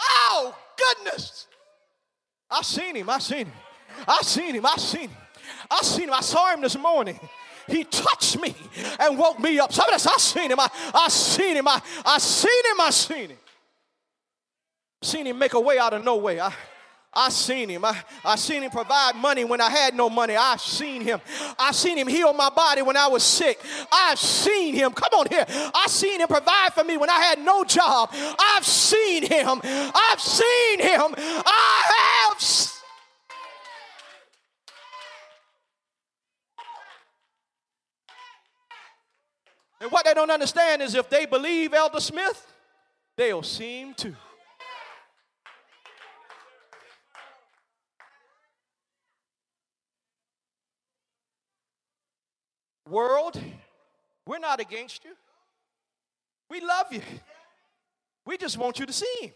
Oh, 0.00 0.56
goodness. 0.76 1.46
I 2.50 2.62
seen 2.62 2.96
him. 2.96 3.08
I 3.08 3.18
seen 3.18 3.46
him. 3.46 3.52
I 4.06 4.20
seen 4.22 4.54
him. 4.54 4.66
I 4.66 4.76
seen 4.76 5.08
him. 5.08 5.16
I 5.70 5.82
seen 5.82 6.08
him. 6.08 6.14
I 6.14 6.20
saw 6.20 6.52
him 6.52 6.60
this 6.60 6.76
morning. 6.76 7.18
He 7.68 7.84
touched 7.84 8.40
me 8.40 8.54
and 8.98 9.18
woke 9.18 9.38
me 9.38 9.58
up. 9.58 9.72
Somebody 9.72 9.98
said, 9.98 10.12
I 10.14 10.18
seen 10.18 10.50
him. 10.50 10.60
I, 10.60 10.68
I 10.94 11.08
seen 11.08 11.56
him. 11.56 11.68
I, 11.68 11.80
I 12.04 12.18
seen 12.18 12.64
him. 12.70 12.80
I 12.80 12.90
seen 12.90 13.30
him. 13.30 13.38
Seen 15.02 15.26
him 15.26 15.38
make 15.38 15.54
a 15.54 15.60
way 15.60 15.78
out 15.78 15.92
of 15.92 16.04
no 16.04 16.16
way. 16.16 16.40
I, 16.40 16.52
I 17.12 17.30
seen 17.30 17.68
him. 17.68 17.84
I, 17.84 17.96
I 18.24 18.36
seen 18.36 18.62
him 18.62 18.70
provide 18.70 19.16
money 19.16 19.44
when 19.44 19.60
I 19.60 19.70
had 19.70 19.94
no 19.94 20.10
money. 20.10 20.36
I 20.36 20.56
seen 20.56 21.02
him. 21.02 21.20
I 21.58 21.72
seen 21.72 21.96
him 21.96 22.06
heal 22.06 22.32
my 22.32 22.50
body 22.50 22.82
when 22.82 22.96
I 22.96 23.08
was 23.08 23.22
sick. 23.22 23.60
I've 23.90 24.18
seen 24.18 24.74
him. 24.74 24.92
Come 24.92 25.10
on 25.12 25.26
here. 25.28 25.44
I 25.48 25.86
seen 25.88 26.20
him 26.20 26.28
provide 26.28 26.74
for 26.74 26.84
me 26.84 26.96
when 26.96 27.10
I 27.10 27.18
had 27.18 27.38
no 27.38 27.64
job. 27.64 28.10
I've 28.12 28.64
seen 28.64 29.24
him. 29.24 29.60
I've 29.64 30.20
seen 30.20 30.80
him. 30.80 31.14
I 31.16 31.82
have. 31.96 32.17
And 39.80 39.90
what 39.92 40.04
they 40.04 40.14
don't 40.14 40.30
understand 40.30 40.82
is 40.82 40.94
if 40.94 41.08
they 41.08 41.26
believe 41.26 41.72
Elder 41.72 42.00
Smith, 42.00 42.52
they'll 43.16 43.42
seem 43.42 43.94
to. 43.94 44.14
World, 52.88 53.40
we're 54.26 54.38
not 54.38 54.60
against 54.60 55.04
you. 55.04 55.10
We 56.50 56.60
love 56.60 56.86
you. 56.90 57.02
We 58.24 58.38
just 58.38 58.56
want 58.56 58.78
you 58.78 58.86
to 58.86 58.92
see 58.92 59.14
him. 59.20 59.32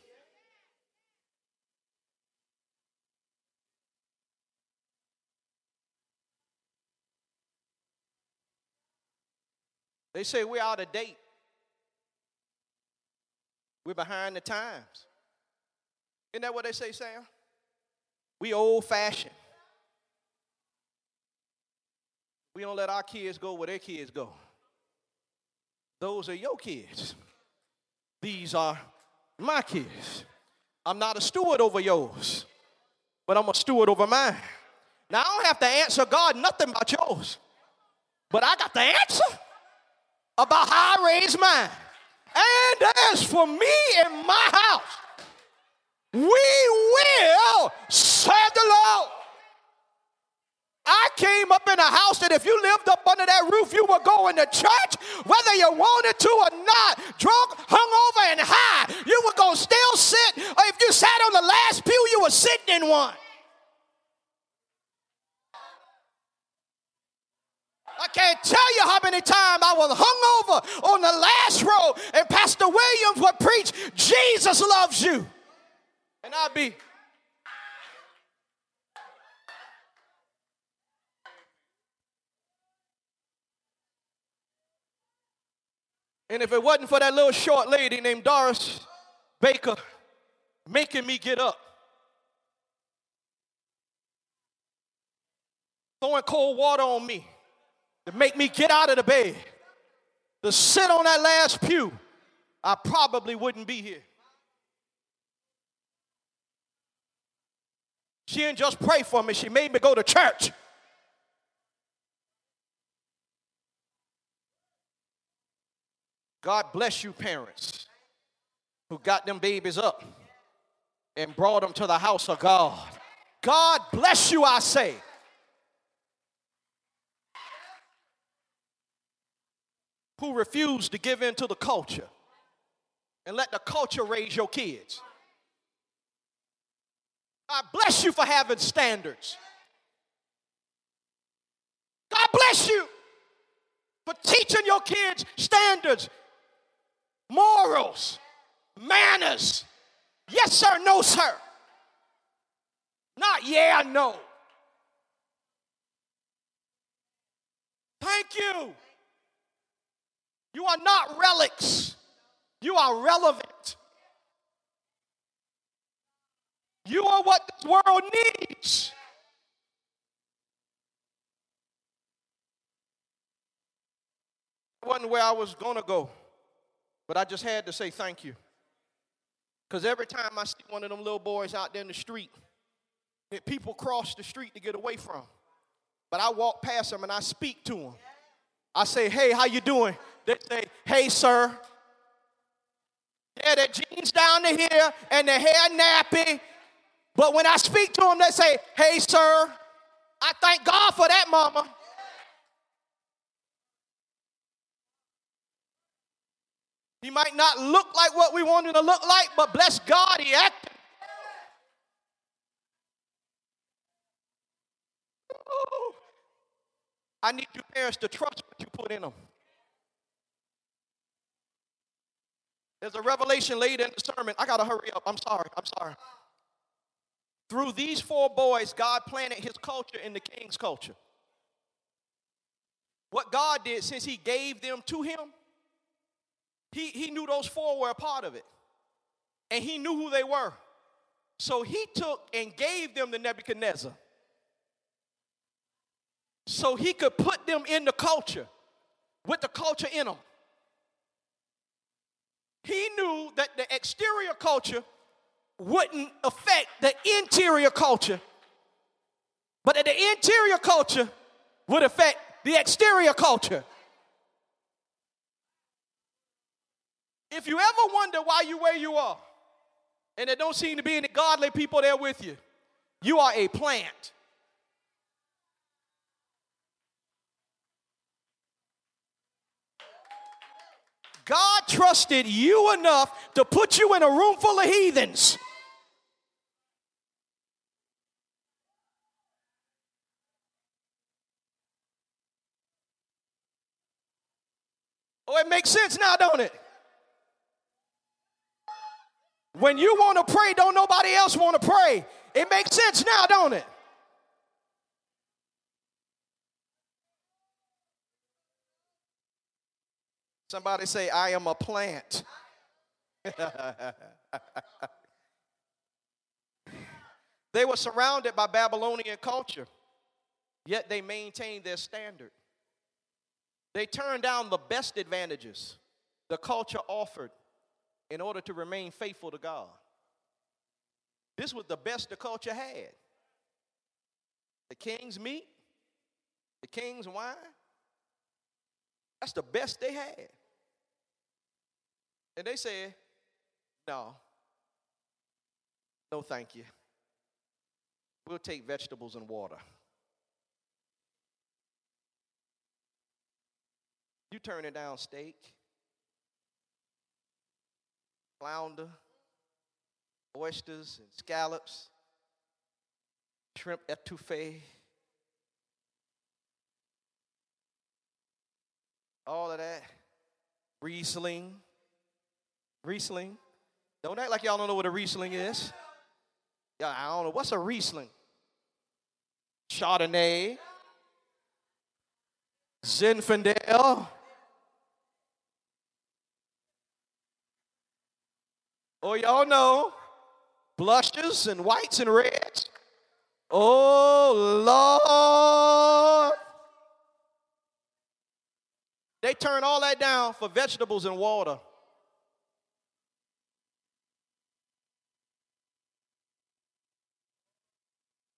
They 10.15 10.25
say 10.25 10.45
we're 10.45 10.63
out 10.63 10.81
of 10.81 10.93
date. 10.93 11.17
We're 13.85 13.95
behind 13.95 14.37
the 14.37 14.41
times. 14.41 15.07
Isn't 16.33 16.43
that 16.43 16.55
what 16.55 16.65
they 16.65 16.73
say, 16.73 16.93
Sam? 16.93 17.27
We 18.41 18.53
old 18.53 18.85
fashioned. 18.85 19.35
We 22.55 22.63
don't 22.63 22.77
let 22.77 22.91
our 22.91 23.03
kids 23.03 23.39
go 23.39 23.55
where 23.55 23.67
their 23.67 23.79
kids 23.79 24.11
go. 24.11 24.31
Those 26.01 26.29
are 26.29 26.35
your 26.35 26.57
kids. 26.57 27.15
These 28.21 28.55
are 28.55 28.79
my 29.39 29.63
kids. 29.63 30.25
I'm 30.85 30.99
not 30.99 31.17
a 31.17 31.21
steward 31.21 31.61
over 31.61 31.81
yours, 31.81 32.45
but 33.27 33.37
I'm 33.37 33.49
a 33.49 33.55
steward 33.55 33.89
over 33.89 34.07
mine. 34.07 34.37
Now, 35.11 35.21
I 35.21 35.25
don't 35.25 35.47
have 35.47 35.59
to 35.61 35.67
answer 35.67 36.05
God 36.05 36.37
nothing 36.37 36.71
about 36.71 36.91
yours, 36.91 37.39
but 38.31 38.43
I 38.43 38.57
got 38.57 38.75
the 38.75 38.81
answer 38.81 39.39
about 40.39 40.69
how 40.69 40.97
I 40.99 41.21
raised 41.21 41.39
mine. 41.39 41.71
And 42.35 42.91
as 43.13 43.23
for 43.23 43.47
me 43.47 43.77
and 44.05 44.27
my 44.27 44.51
house, 44.53 44.83
we 46.13 46.23
will 46.23 47.73
serve 47.89 48.53
the 48.55 48.63
Lord. 48.67 49.09
I 50.85 51.09
came 51.17 51.53
up 51.53 51.69
in 51.69 51.79
a 51.79 51.83
house 51.83 52.19
that 52.19 52.33
if 52.33 52.45
you 52.45 52.61
lived 52.61 52.89
up 52.89 53.07
under 53.07 53.25
that 53.25 53.49
roof, 53.53 53.73
you 53.73 53.87
were 53.89 54.01
going 54.05 54.37
to 54.37 54.47
church, 54.47 54.95
whether 55.25 55.55
you 55.55 55.71
wanted 55.73 56.19
to 56.19 56.29
or 56.29 56.65
not, 56.65 57.19
drunk, 57.19 57.51
hungover, 57.71 58.25
and 58.33 58.41
high. 58.43 58.93
You 59.07 59.23
were 59.25 59.33
going 59.37 59.55
to 59.55 59.63
still 59.63 59.95
sit, 59.95 60.45
or 60.45 60.65
if 60.67 60.77
you 60.81 60.91
sat 60.93 61.21
on 61.27 61.33
the 61.35 61.47
last 61.47 61.85
pew, 61.85 62.09
you 62.13 62.21
were 62.23 62.31
sitting 62.31 62.83
in 62.83 62.89
one. 62.89 63.15
I 68.01 68.02
can't 68.13 68.43
tell 68.43 68.75
you 68.77 68.83
how 68.83 68.99
many 69.03 69.21
times 69.21 69.63
I 69.63 69.75
was 69.77 69.91
hungover 69.97 70.85
on 70.85 71.01
the 71.01 71.13
last 71.13 71.63
row, 71.63 71.95
and 72.15 72.29
Pastor 72.29 72.69
Williams 72.69 73.21
would 73.21 73.39
preach, 73.39 73.73
Jesus 73.95 74.61
loves 74.61 75.03
you. 75.03 75.27
And 76.25 76.33
I'd 76.35 76.55
be, 76.55 76.75
And 86.33 86.43
if 86.43 86.51
it 86.51 86.63
wasn't 86.63 86.89
for 86.89 86.99
that 86.99 87.13
little 87.13 87.31
short 87.31 87.69
lady 87.69 88.01
named 88.01 88.25
Doris 88.25 88.81
Baker 89.39 89.77
making 90.67 91.05
me 91.05 91.19
get 91.19 91.39
up, 91.39 91.59
throwing 96.01 96.23
cold 96.23 96.57
water 96.57 96.85
on 96.85 97.07
me 97.07 97.27
to 98.07 98.13
make 98.13 98.37
me 98.37 98.49
get 98.49 98.71
out 98.71 98.91
of 98.91 98.97
the 98.97 99.03
bed, 99.03 99.35
to 100.43 100.51
sit 100.51 100.91
on 100.91 101.05
that 101.05 101.21
last 101.21 101.61
pew, 101.61 101.93
I 102.65 102.75
probably 102.75 103.35
wouldn't 103.35 103.67
be 103.67 103.81
here. 103.83 104.03
She 108.27 108.41
didn't 108.41 108.59
just 108.59 108.81
pray 108.81 109.03
for 109.03 109.23
me, 109.23 109.35
she 109.35 109.49
made 109.49 109.73
me 109.73 109.79
go 109.79 109.95
to 109.95 110.03
church. 110.03 110.53
God 116.43 116.67
bless 116.73 117.05
you, 117.05 117.13
parents 117.13 117.87
who 118.91 118.99
got 118.99 119.25
them 119.27 119.39
babies 119.39 119.79
up 119.79 120.05
and 121.17 121.35
brought 121.37 121.63
them 121.63 121.73
to 121.75 121.87
the 121.87 121.99
house 121.99 122.29
of 122.29 122.39
God. 122.41 122.79
God 123.43 123.81
bless 123.93 124.33
you, 124.33 124.45
I 124.45 124.59
say. 124.59 124.95
Who 130.23 130.35
refuse 130.35 130.89
to 130.91 130.99
give 130.99 131.21
in 131.21 131.35
to 131.35 131.49
the 131.49 131.57
culture 131.57 132.07
and 133.27 133.37
let 133.37 133.51
the 133.51 133.59
culture 133.59 134.05
raise 134.05 134.37
your 134.37 134.47
kids. 134.47 135.01
God 137.49 137.65
bless 137.73 138.05
you 138.05 138.13
for 138.13 138.25
having 138.25 138.59
standards. 138.59 139.37
God 142.15 142.29
bless 142.33 142.69
you 142.69 142.87
for 144.07 144.15
teaching 144.23 144.65
your 144.65 144.81
kids 144.83 145.25
standards 145.37 146.09
morals, 147.29 148.21
manners. 148.81 149.65
Yes, 150.31 150.53
sir, 150.53 150.79
no, 150.85 151.03
sir. 151.03 151.35
Not 153.19 153.45
yeah, 153.45 153.83
no. 153.85 154.15
Thank 158.01 158.27
you. 158.39 158.73
You 160.55 160.65
are 160.67 160.77
not 160.83 161.19
relics, 161.19 161.97
you 162.61 162.77
are 162.77 163.05
relevant. 163.05 163.77
You 166.85 167.05
are 167.07 167.23
what 167.23 167.49
this 167.49 167.71
world 167.71 168.03
needs. 168.13 168.93
wasn't 174.85 175.11
where 175.11 175.23
I 175.23 175.33
was 175.33 175.55
going 175.55 175.77
to 175.77 175.83
go. 175.83 176.11
But 177.09 177.17
I 177.17 177.25
just 177.25 177.43
had 177.43 177.67
to 177.67 177.73
say 177.73 177.91
thank 177.91 178.25
you. 178.25 178.35
Because 179.69 179.85
every 179.85 180.07
time 180.07 180.33
I 180.37 180.45
see 180.45 180.57
one 180.69 180.85
of 180.85 180.91
them 180.91 180.99
little 180.99 181.19
boys 181.19 181.55
out 181.55 181.73
there 181.73 181.83
in 181.83 181.89
the 181.89 181.95
street, 181.95 182.31
that 183.31 183.45
people 183.47 183.75
cross 183.75 184.15
the 184.15 184.23
street 184.23 184.55
to 184.55 184.61
get 184.61 184.75
away 184.75 184.97
from. 184.97 185.23
But 186.11 186.21
I 186.21 186.31
walk 186.31 186.63
past 186.63 186.91
them 186.91 187.03
and 187.03 187.13
I 187.13 187.21
speak 187.21 187.65
to 187.65 187.75
them. 187.75 187.95
I 188.75 188.85
say, 188.85 189.09
hey, 189.09 189.33
how 189.33 189.47
you 189.47 189.61
doing? 189.61 189.97
They 190.25 190.37
say, 190.49 190.65
hey, 190.85 191.09
sir. 191.09 191.57
Yeah, 193.43 193.55
their 193.55 193.67
jeans 193.69 194.13
down 194.13 194.43
to 194.43 194.49
here 194.49 194.93
and 195.11 195.27
their 195.27 195.39
hair 195.39 195.69
nappy. 195.71 196.41
But 197.15 197.35
when 197.35 197.47
I 197.47 197.57
speak 197.57 197.93
to 197.95 198.01
them, 198.03 198.19
they 198.19 198.31
say, 198.31 198.57
hey, 198.77 198.99
sir. 198.99 199.51
I 200.21 200.33
thank 200.41 200.65
God 200.65 200.93
for 200.93 201.09
that, 201.09 201.27
mama. 201.31 201.67
He 207.03 207.11
might 207.11 207.35
not 207.35 207.59
look 207.59 207.89
like 207.97 208.17
what 208.17 208.33
we 208.33 208.45
want 208.45 208.67
him 208.67 208.75
to 208.75 208.81
look 208.81 209.03
like, 209.07 209.31
but 209.37 209.53
bless 209.53 209.81
God, 209.81 210.21
he 210.21 210.33
acted. 210.33 210.71
I 217.25 217.33
need 217.33 217.49
you 217.55 217.61
parents 217.75 217.97
to 217.99 218.09
trust 218.09 218.43
what 218.49 218.61
you 218.61 218.67
put 218.73 218.93
in 218.93 219.03
them. 219.03 219.13
There's 222.83 222.97
a 222.97 223.01
revelation 223.01 223.61
later 223.61 223.85
in 223.85 223.91
the 223.97 224.13
sermon. 224.13 224.35
I 224.37 224.45
got 224.45 224.57
to 224.57 224.65
hurry 224.65 224.91
up. 224.93 225.05
I'm 225.07 225.17
sorry. 225.17 225.49
I'm 225.57 225.65
sorry. 225.79 225.95
Through 227.49 227.73
these 227.73 228.01
four 228.01 228.29
boys, 228.29 228.73
God 228.73 229.03
planted 229.07 229.39
his 229.39 229.53
culture 229.63 230.01
in 230.05 230.13
the 230.13 230.19
king's 230.19 230.57
culture. 230.57 230.97
What 233.11 233.31
God 233.31 233.61
did, 233.65 233.85
since 233.85 234.05
he 234.05 234.17
gave 234.17 234.61
them 234.61 234.83
to 234.87 235.03
him, 235.03 235.21
he, 236.73 236.89
he 236.89 237.13
knew 237.13 237.25
those 237.25 237.47
four 237.47 237.79
were 237.79 237.91
a 237.91 237.95
part 237.95 238.25
of 238.25 238.35
it. 238.35 238.45
And 239.53 239.63
he 239.63 239.79
knew 239.79 239.95
who 239.95 240.11
they 240.11 240.25
were. 240.25 240.53
So 241.39 241.63
he 241.63 241.87
took 241.95 242.27
and 242.35 242.57
gave 242.57 242.97
them 242.97 243.13
to 243.13 243.19
Nebuchadnezzar. 243.19 243.93
So 246.49 246.75
he 246.75 246.95
could 246.95 247.17
put 247.17 247.47
them 247.47 247.63
in 247.69 247.85
the 247.85 247.93
culture 247.93 248.49
with 249.25 249.41
the 249.41 249.49
culture 249.49 249.89
in 249.93 250.07
them. 250.07 250.17
He 252.65 252.89
knew 252.97 253.33
that 253.37 253.57
the 253.57 253.67
exterior 253.75 254.35
culture 254.39 254.83
wouldn't 255.59 256.11
affect 256.23 256.67
the 256.81 256.95
interior 257.19 257.71
culture, 257.71 258.21
but 259.65 259.75
that 259.75 259.85
the 259.85 260.11
interior 260.11 260.59
culture 260.59 261.09
would 261.69 261.83
affect 261.83 262.19
the 262.45 262.55
exterior 262.57 263.15
culture. 263.15 263.65
If 267.31 267.47
you 267.47 267.59
ever 267.59 267.95
wonder 267.95 268.19
why 268.23 268.43
you 268.47 268.59
where 268.59 268.77
you 268.77 268.95
are, 268.95 269.17
and 270.19 270.29
there 270.29 270.37
don't 270.37 270.55
seem 270.55 270.77
to 270.77 270.83
be 270.83 270.97
any 270.97 271.09
godly 271.09 271.51
people 271.51 271.81
there 271.81 271.97
with 271.97 272.25
you, 272.25 272.37
you 273.03 273.19
are 273.19 273.33
a 273.35 273.49
plant. 273.49 274.13
God 281.25 281.63
trusted 281.69 282.27
you 282.27 282.75
enough 282.75 283.35
to 283.35 283.45
put 283.45 283.79
you 283.79 283.95
in 283.95 284.03
a 284.03 284.09
room 284.09 284.37
full 284.37 284.59
of 284.59 284.67
heathens. 284.67 285.39
Oh, 295.29 295.39
it 295.39 295.49
makes 295.49 295.71
sense 295.71 295.99
now, 295.99 296.17
don't 296.17 296.41
it? 296.41 296.53
When 299.59 299.79
you 299.79 299.95
want 299.99 300.27
to 300.27 300.33
pray, 300.33 300.55
don't 300.55 300.75
nobody 300.75 301.13
else 301.15 301.37
want 301.37 301.61
to 301.61 301.69
pray. 301.69 302.05
It 302.35 302.51
makes 302.51 302.75
sense 302.75 303.05
now, 303.05 303.27
don't 303.29 303.53
it? 303.53 303.65
Somebody 310.53 310.85
say, 310.85 311.09
I 311.09 311.31
am 311.31 311.47
a 311.47 311.55
plant. 311.55 312.25
they 317.55 317.65
were 317.65 317.75
surrounded 317.75 318.37
by 318.37 318.47
Babylonian 318.49 319.17
culture, 319.23 319.67
yet 320.67 320.91
they 320.91 321.01
maintained 321.01 321.65
their 321.65 321.79
standard. 321.79 322.33
They 323.73 323.87
turned 323.87 324.25
down 324.25 324.51
the 324.51 324.59
best 324.59 324.99
advantages 324.99 325.79
the 326.29 326.37
culture 326.37 326.81
offered 326.87 327.31
in 328.11 328.21
order 328.21 328.43
to 328.43 328.53
remain 328.53 328.91
faithful 328.91 329.31
to 329.31 329.39
God. 329.39 329.71
This 331.39 331.55
was 331.55 331.65
the 331.67 331.79
best 331.79 332.11
the 332.11 332.17
culture 332.17 332.53
had 332.53 332.91
the 334.69 334.75
king's 334.75 335.19
meat, 335.19 335.49
the 336.61 336.69
king's 336.69 337.09
wine. 337.09 337.37
That's 339.19 339.33
the 339.33 339.43
best 339.43 339.81
they 339.81 339.95
had. 339.95 340.29
And 342.37 342.47
they 342.47 342.57
said, 342.57 342.95
No, 343.87 344.15
no, 346.11 346.23
thank 346.23 346.55
you. 346.55 346.65
We'll 348.29 348.39
take 348.39 348.67
vegetables 348.67 349.17
and 349.17 349.29
water. 349.29 349.57
You 354.31 354.39
turn 354.39 354.65
it 354.65 354.75
down 354.75 354.97
steak, 354.97 355.37
flounder, 358.41 358.89
oysters 360.37 361.01
and 361.01 361.09
scallops, 361.15 361.89
shrimp 363.57 363.83
etouffee, 363.89 364.61
all 369.27 369.51
of 369.51 369.59
that, 369.59 369.83
Riesling. 370.81 371.55
Riesling. 372.85 373.37
Don't 374.03 374.19
act 374.19 374.31
like 374.31 374.43
y'all 374.43 374.59
don't 374.59 374.67
know 374.67 374.75
what 374.75 374.87
a 374.87 374.91
Riesling 374.91 375.33
is. 375.35 375.73
Yeah, 376.81 376.95
I 376.97 377.09
don't 377.09 377.25
know. 377.25 377.31
What's 377.31 377.53
a 377.53 377.59
Riesling? 377.59 378.09
Chardonnay. 379.71 380.59
Zinfandel. 382.85 384.09
Oh, 389.05 389.15
y'all 389.15 389.47
know 389.47 389.93
blushes 390.77 391.47
and 391.47 391.65
whites 391.65 392.01
and 392.01 392.13
reds. 392.13 392.69
Oh, 393.51 394.63
Lord. 394.65 396.39
They 399.23 399.35
turn 399.35 399.63
all 399.63 399.81
that 399.81 400.01
down 400.01 400.35
for 400.35 400.49
vegetables 400.49 401.05
and 401.05 401.17
water. 401.17 401.59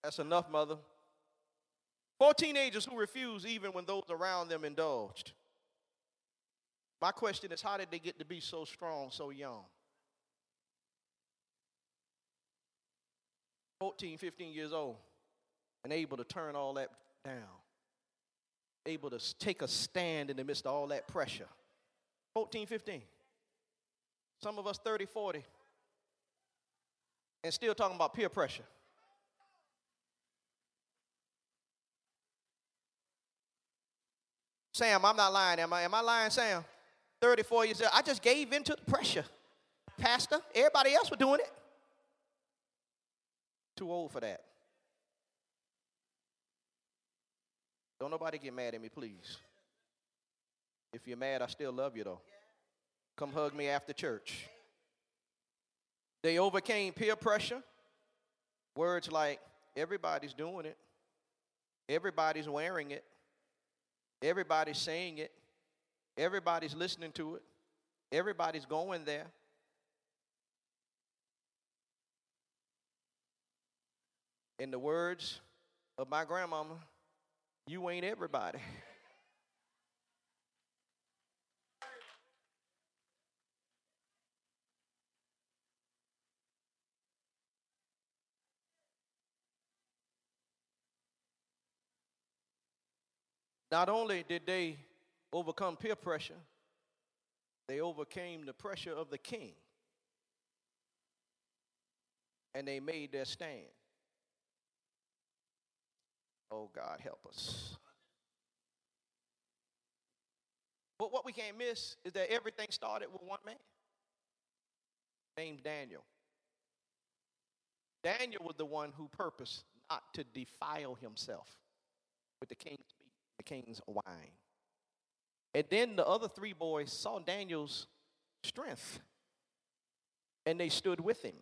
That's 0.05 0.19
enough, 0.19 0.51
mother. 0.51 0.77
Four 2.19 2.35
teenagers 2.35 2.85
who 2.85 2.95
refused 2.95 3.43
even 3.47 3.71
when 3.71 3.85
those 3.85 4.03
around 4.11 4.49
them 4.49 4.63
indulged. 4.63 5.31
My 7.01 7.09
question 7.09 7.51
is 7.51 7.59
how 7.59 7.77
did 7.77 7.87
they 7.89 7.97
get 7.97 8.19
to 8.19 8.25
be 8.25 8.39
so 8.39 8.65
strong 8.65 9.09
so 9.09 9.31
young? 9.31 9.63
14, 13.79 14.19
15 14.19 14.53
years 14.53 14.73
old, 14.73 14.97
and 15.83 15.91
able 15.91 16.17
to 16.17 16.23
turn 16.23 16.55
all 16.55 16.75
that 16.75 16.89
down, 17.23 17.33
able 18.85 19.09
to 19.09 19.37
take 19.39 19.63
a 19.63 19.67
stand 19.67 20.29
in 20.29 20.37
the 20.37 20.43
midst 20.43 20.67
of 20.67 20.71
all 20.73 20.85
that 20.89 21.07
pressure. 21.07 21.49
14, 22.35 22.67
15. 22.67 23.01
Some 24.43 24.59
of 24.59 24.67
us 24.67 24.77
30, 24.77 25.07
40, 25.07 25.43
and 27.43 27.51
still 27.51 27.73
talking 27.73 27.95
about 27.95 28.13
peer 28.13 28.29
pressure. 28.29 28.65
Sam, 34.75 35.05
I'm 35.05 35.15
not 35.15 35.31
lying. 35.31 35.59
Am 35.59 35.71
I, 35.71 35.83
am 35.83 35.93
I 35.93 36.01
lying, 36.01 36.29
Sam? 36.29 36.65
34 37.21 37.65
years 37.65 37.81
old. 37.81 37.91
I 37.93 38.01
just 38.01 38.21
gave 38.21 38.51
in 38.51 38.61
to 38.63 38.75
the 38.75 38.91
pressure. 38.91 39.23
Pastor, 39.97 40.39
everybody 40.53 40.93
else 40.93 41.09
was 41.09 41.17
doing 41.17 41.39
it. 41.39 41.49
Too 43.77 43.89
old 43.89 44.11
for 44.11 44.19
that. 44.19 44.41
Don't 48.01 48.11
nobody 48.11 48.37
get 48.37 48.53
mad 48.53 48.75
at 48.75 48.81
me, 48.81 48.89
please. 48.89 49.37
If 50.91 51.07
you're 51.07 51.15
mad, 51.15 51.41
I 51.41 51.47
still 51.47 51.71
love 51.71 51.95
you, 51.95 52.03
though. 52.03 52.19
Come 53.15 53.31
hug 53.31 53.55
me 53.55 53.69
after 53.69 53.93
church. 53.93 54.45
They 56.21 56.37
overcame 56.37 56.91
peer 56.91 57.15
pressure. 57.15 57.63
Words 58.75 59.09
like, 59.09 59.39
everybody's 59.77 60.33
doing 60.33 60.65
it, 60.65 60.75
everybody's 61.87 62.49
wearing 62.49 62.91
it, 62.91 63.05
everybody's 64.25 64.77
saying 64.77 65.19
it, 65.19 65.31
everybody's 66.17 66.75
listening 66.75 67.11
to 67.13 67.35
it, 67.35 67.43
everybody's 68.11 68.65
going 68.65 69.05
there. 69.05 69.27
In 74.59 74.71
the 74.71 74.79
words 74.79 75.41
of 75.97 76.09
my 76.09 76.23
grandmama, 76.25 76.75
you 77.67 77.89
ain't 77.89 78.05
everybody. 78.05 78.59
Not 93.75 93.89
only 93.89 94.23
did 94.25 94.43
they 94.45 94.77
overcome 95.33 95.75
peer 95.75 95.97
pressure, 95.97 96.39
they 97.67 97.81
overcame 97.81 98.45
the 98.45 98.53
pressure 98.53 98.93
of 98.93 99.09
the 99.09 99.17
king. 99.17 99.51
And 102.53 102.65
they 102.65 102.79
made 102.79 103.11
their 103.11 103.25
stand. 103.25 103.67
Oh, 106.51 106.69
God, 106.73 107.01
help 107.03 107.19
us. 107.27 107.75
But 110.97 111.11
what 111.11 111.25
we 111.25 111.33
can't 111.33 111.57
miss 111.57 111.97
is 112.05 112.13
that 112.13 112.31
everything 112.31 112.67
started 112.69 113.09
with 113.11 113.23
one 113.23 113.39
man 113.45 113.55
named 115.35 115.63
Daniel. 115.65 116.05
Daniel 118.05 118.45
was 118.45 118.55
the 118.57 118.63
one 118.63 118.93
who 118.95 119.09
purposed 119.09 119.65
not 119.89 120.01
to 120.13 120.23
defile 120.33 120.97
himself 121.01 121.49
with 122.39 122.47
the 122.47 122.55
king's 122.55 122.94
the 123.37 123.43
king's 123.43 123.81
wine. 123.87 124.33
And 125.53 125.65
then 125.69 125.95
the 125.95 126.05
other 126.05 126.27
three 126.27 126.53
boys 126.53 126.91
saw 126.91 127.19
Daniel's 127.19 127.87
strength 128.43 128.99
and 130.45 130.59
they 130.59 130.69
stood 130.69 130.99
with 130.99 131.21
him. 131.23 131.35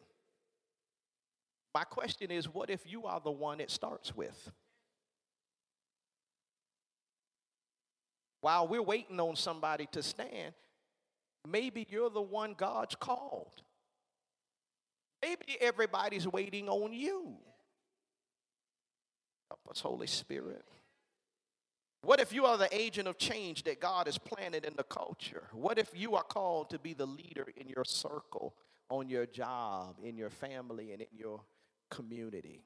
My 1.74 1.84
question 1.84 2.32
is 2.32 2.48
what 2.48 2.70
if 2.70 2.82
you 2.86 3.06
are 3.06 3.20
the 3.20 3.32
one 3.32 3.60
it 3.60 3.72
starts 3.72 4.16
with? 4.16 4.52
while 8.44 8.68
we're 8.68 8.84
waiting 8.84 9.22
on 9.22 9.38
somebody 9.38 9.88
to 9.94 10.04
stand, 10.04 10.54
maybe 11.48 11.88
you're 11.90 12.10
the 12.10 12.22
one 12.22 12.54
God's 12.58 12.94
called. 12.94 13.54
Maybe 15.22 15.58
everybody's 15.62 16.28
waiting 16.28 16.68
on 16.68 16.92
you. 16.92 17.38
Help 19.50 19.62
us, 19.72 19.80
Holy 19.80 20.08
Spirit. 20.08 20.66
What 22.04 22.20
if 22.20 22.34
you 22.34 22.46
are 22.46 22.58
the 22.58 22.68
agent 22.76 23.08
of 23.08 23.18
change 23.18 23.64
that 23.64 23.80
God 23.80 24.08
has 24.08 24.18
planted 24.18 24.66
in 24.66 24.74
the 24.76 24.84
culture? 24.84 25.48
What 25.54 25.80
if 25.80 25.90
you 25.96 26.16
are 26.16 26.24
called 26.24 26.70
to 26.72 26.80
be 26.80 26.94
the 26.94 27.06
leader 27.06 27.48
in 27.56 27.70
your 27.70 27.86
circle, 27.86 28.56
on 28.90 29.08
your 29.08 29.26
job, 29.26 29.96
in 30.04 30.18
your 30.18 30.30
family, 30.30 30.92
and 30.92 31.02
in 31.02 31.08
your 31.18 31.40
community? 31.90 32.66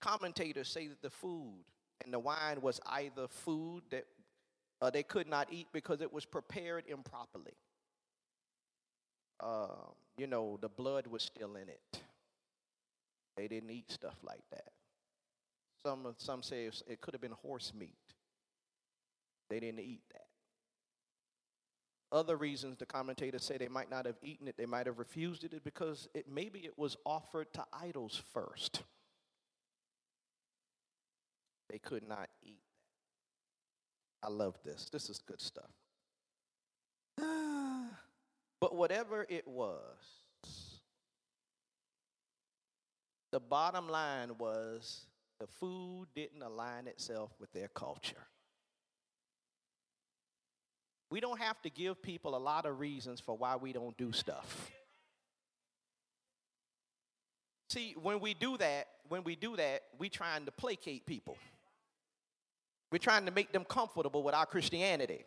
Commentators 0.00 0.68
say 0.68 0.88
that 0.88 1.02
the 1.02 1.10
food 1.10 1.64
and 2.02 2.14
the 2.14 2.18
wine 2.18 2.62
was 2.62 2.80
either 2.86 3.28
food 3.28 3.82
that 3.90 4.06
uh, 4.80 4.88
they 4.88 5.02
could 5.02 5.28
not 5.28 5.48
eat 5.50 5.66
because 5.70 6.00
it 6.00 6.10
was 6.10 6.24
prepared 6.24 6.84
improperly. 6.88 7.56
Uh, 9.38 9.68
you 10.16 10.26
know, 10.26 10.58
the 10.62 10.68
blood 10.70 11.06
was 11.06 11.22
still 11.22 11.56
in 11.56 11.68
it. 11.68 12.00
They 13.36 13.48
didn't 13.48 13.70
eat 13.70 13.90
stuff 13.90 14.16
like 14.22 14.44
that. 14.50 14.70
Some, 15.84 16.14
some 16.16 16.42
say 16.42 16.70
it 16.86 17.00
could 17.00 17.14
have 17.14 17.20
been 17.20 17.32
horse 17.42 17.72
meat. 17.78 17.98
They 19.50 19.60
didn't 19.60 19.80
eat 19.80 20.02
that. 20.12 20.26
Other 22.10 22.36
reasons 22.36 22.78
the 22.78 22.86
commentators 22.86 23.44
say 23.44 23.58
they 23.58 23.68
might 23.68 23.90
not 23.90 24.06
have 24.06 24.16
eaten 24.22 24.48
it, 24.48 24.56
they 24.56 24.66
might 24.66 24.86
have 24.86 24.98
refused 24.98 25.44
it, 25.44 25.52
is 25.52 25.60
because 25.60 26.08
it 26.14 26.26
maybe 26.30 26.60
it 26.60 26.78
was 26.78 26.96
offered 27.04 27.52
to 27.54 27.64
idols 27.72 28.22
first. 28.32 28.82
They 31.68 31.78
could 31.78 32.08
not 32.08 32.28
eat 32.42 32.60
I 34.24 34.30
love 34.30 34.56
this. 34.64 34.88
This 34.90 35.10
is 35.10 35.18
good 35.18 35.40
stuff. 35.40 35.70
but 38.60 38.74
whatever 38.74 39.26
it 39.28 39.46
was, 39.46 39.98
the 43.32 43.40
bottom 43.40 43.88
line 43.88 44.30
was 44.38 45.04
the 45.44 45.52
food 45.60 46.06
didn't 46.14 46.40
align 46.40 46.86
itself 46.86 47.30
with 47.38 47.52
their 47.52 47.68
culture. 47.68 48.26
We 51.10 51.20
don't 51.20 51.38
have 51.38 51.60
to 51.62 51.70
give 51.70 52.00
people 52.00 52.34
a 52.34 52.38
lot 52.38 52.64
of 52.64 52.80
reasons 52.80 53.20
for 53.20 53.36
why 53.36 53.56
we 53.56 53.74
don't 53.74 53.94
do 53.98 54.10
stuff. 54.10 54.70
See, 57.68 57.94
when 58.00 58.20
we 58.20 58.32
do 58.32 58.56
that, 58.56 58.86
when 59.10 59.22
we 59.22 59.36
do 59.36 59.54
that, 59.56 59.82
we're 59.98 60.08
trying 60.08 60.46
to 60.46 60.50
placate 60.50 61.04
people. 61.04 61.36
We're 62.90 62.96
trying 62.96 63.26
to 63.26 63.30
make 63.30 63.52
them 63.52 63.66
comfortable 63.66 64.22
with 64.22 64.34
our 64.34 64.46
Christianity. 64.46 65.24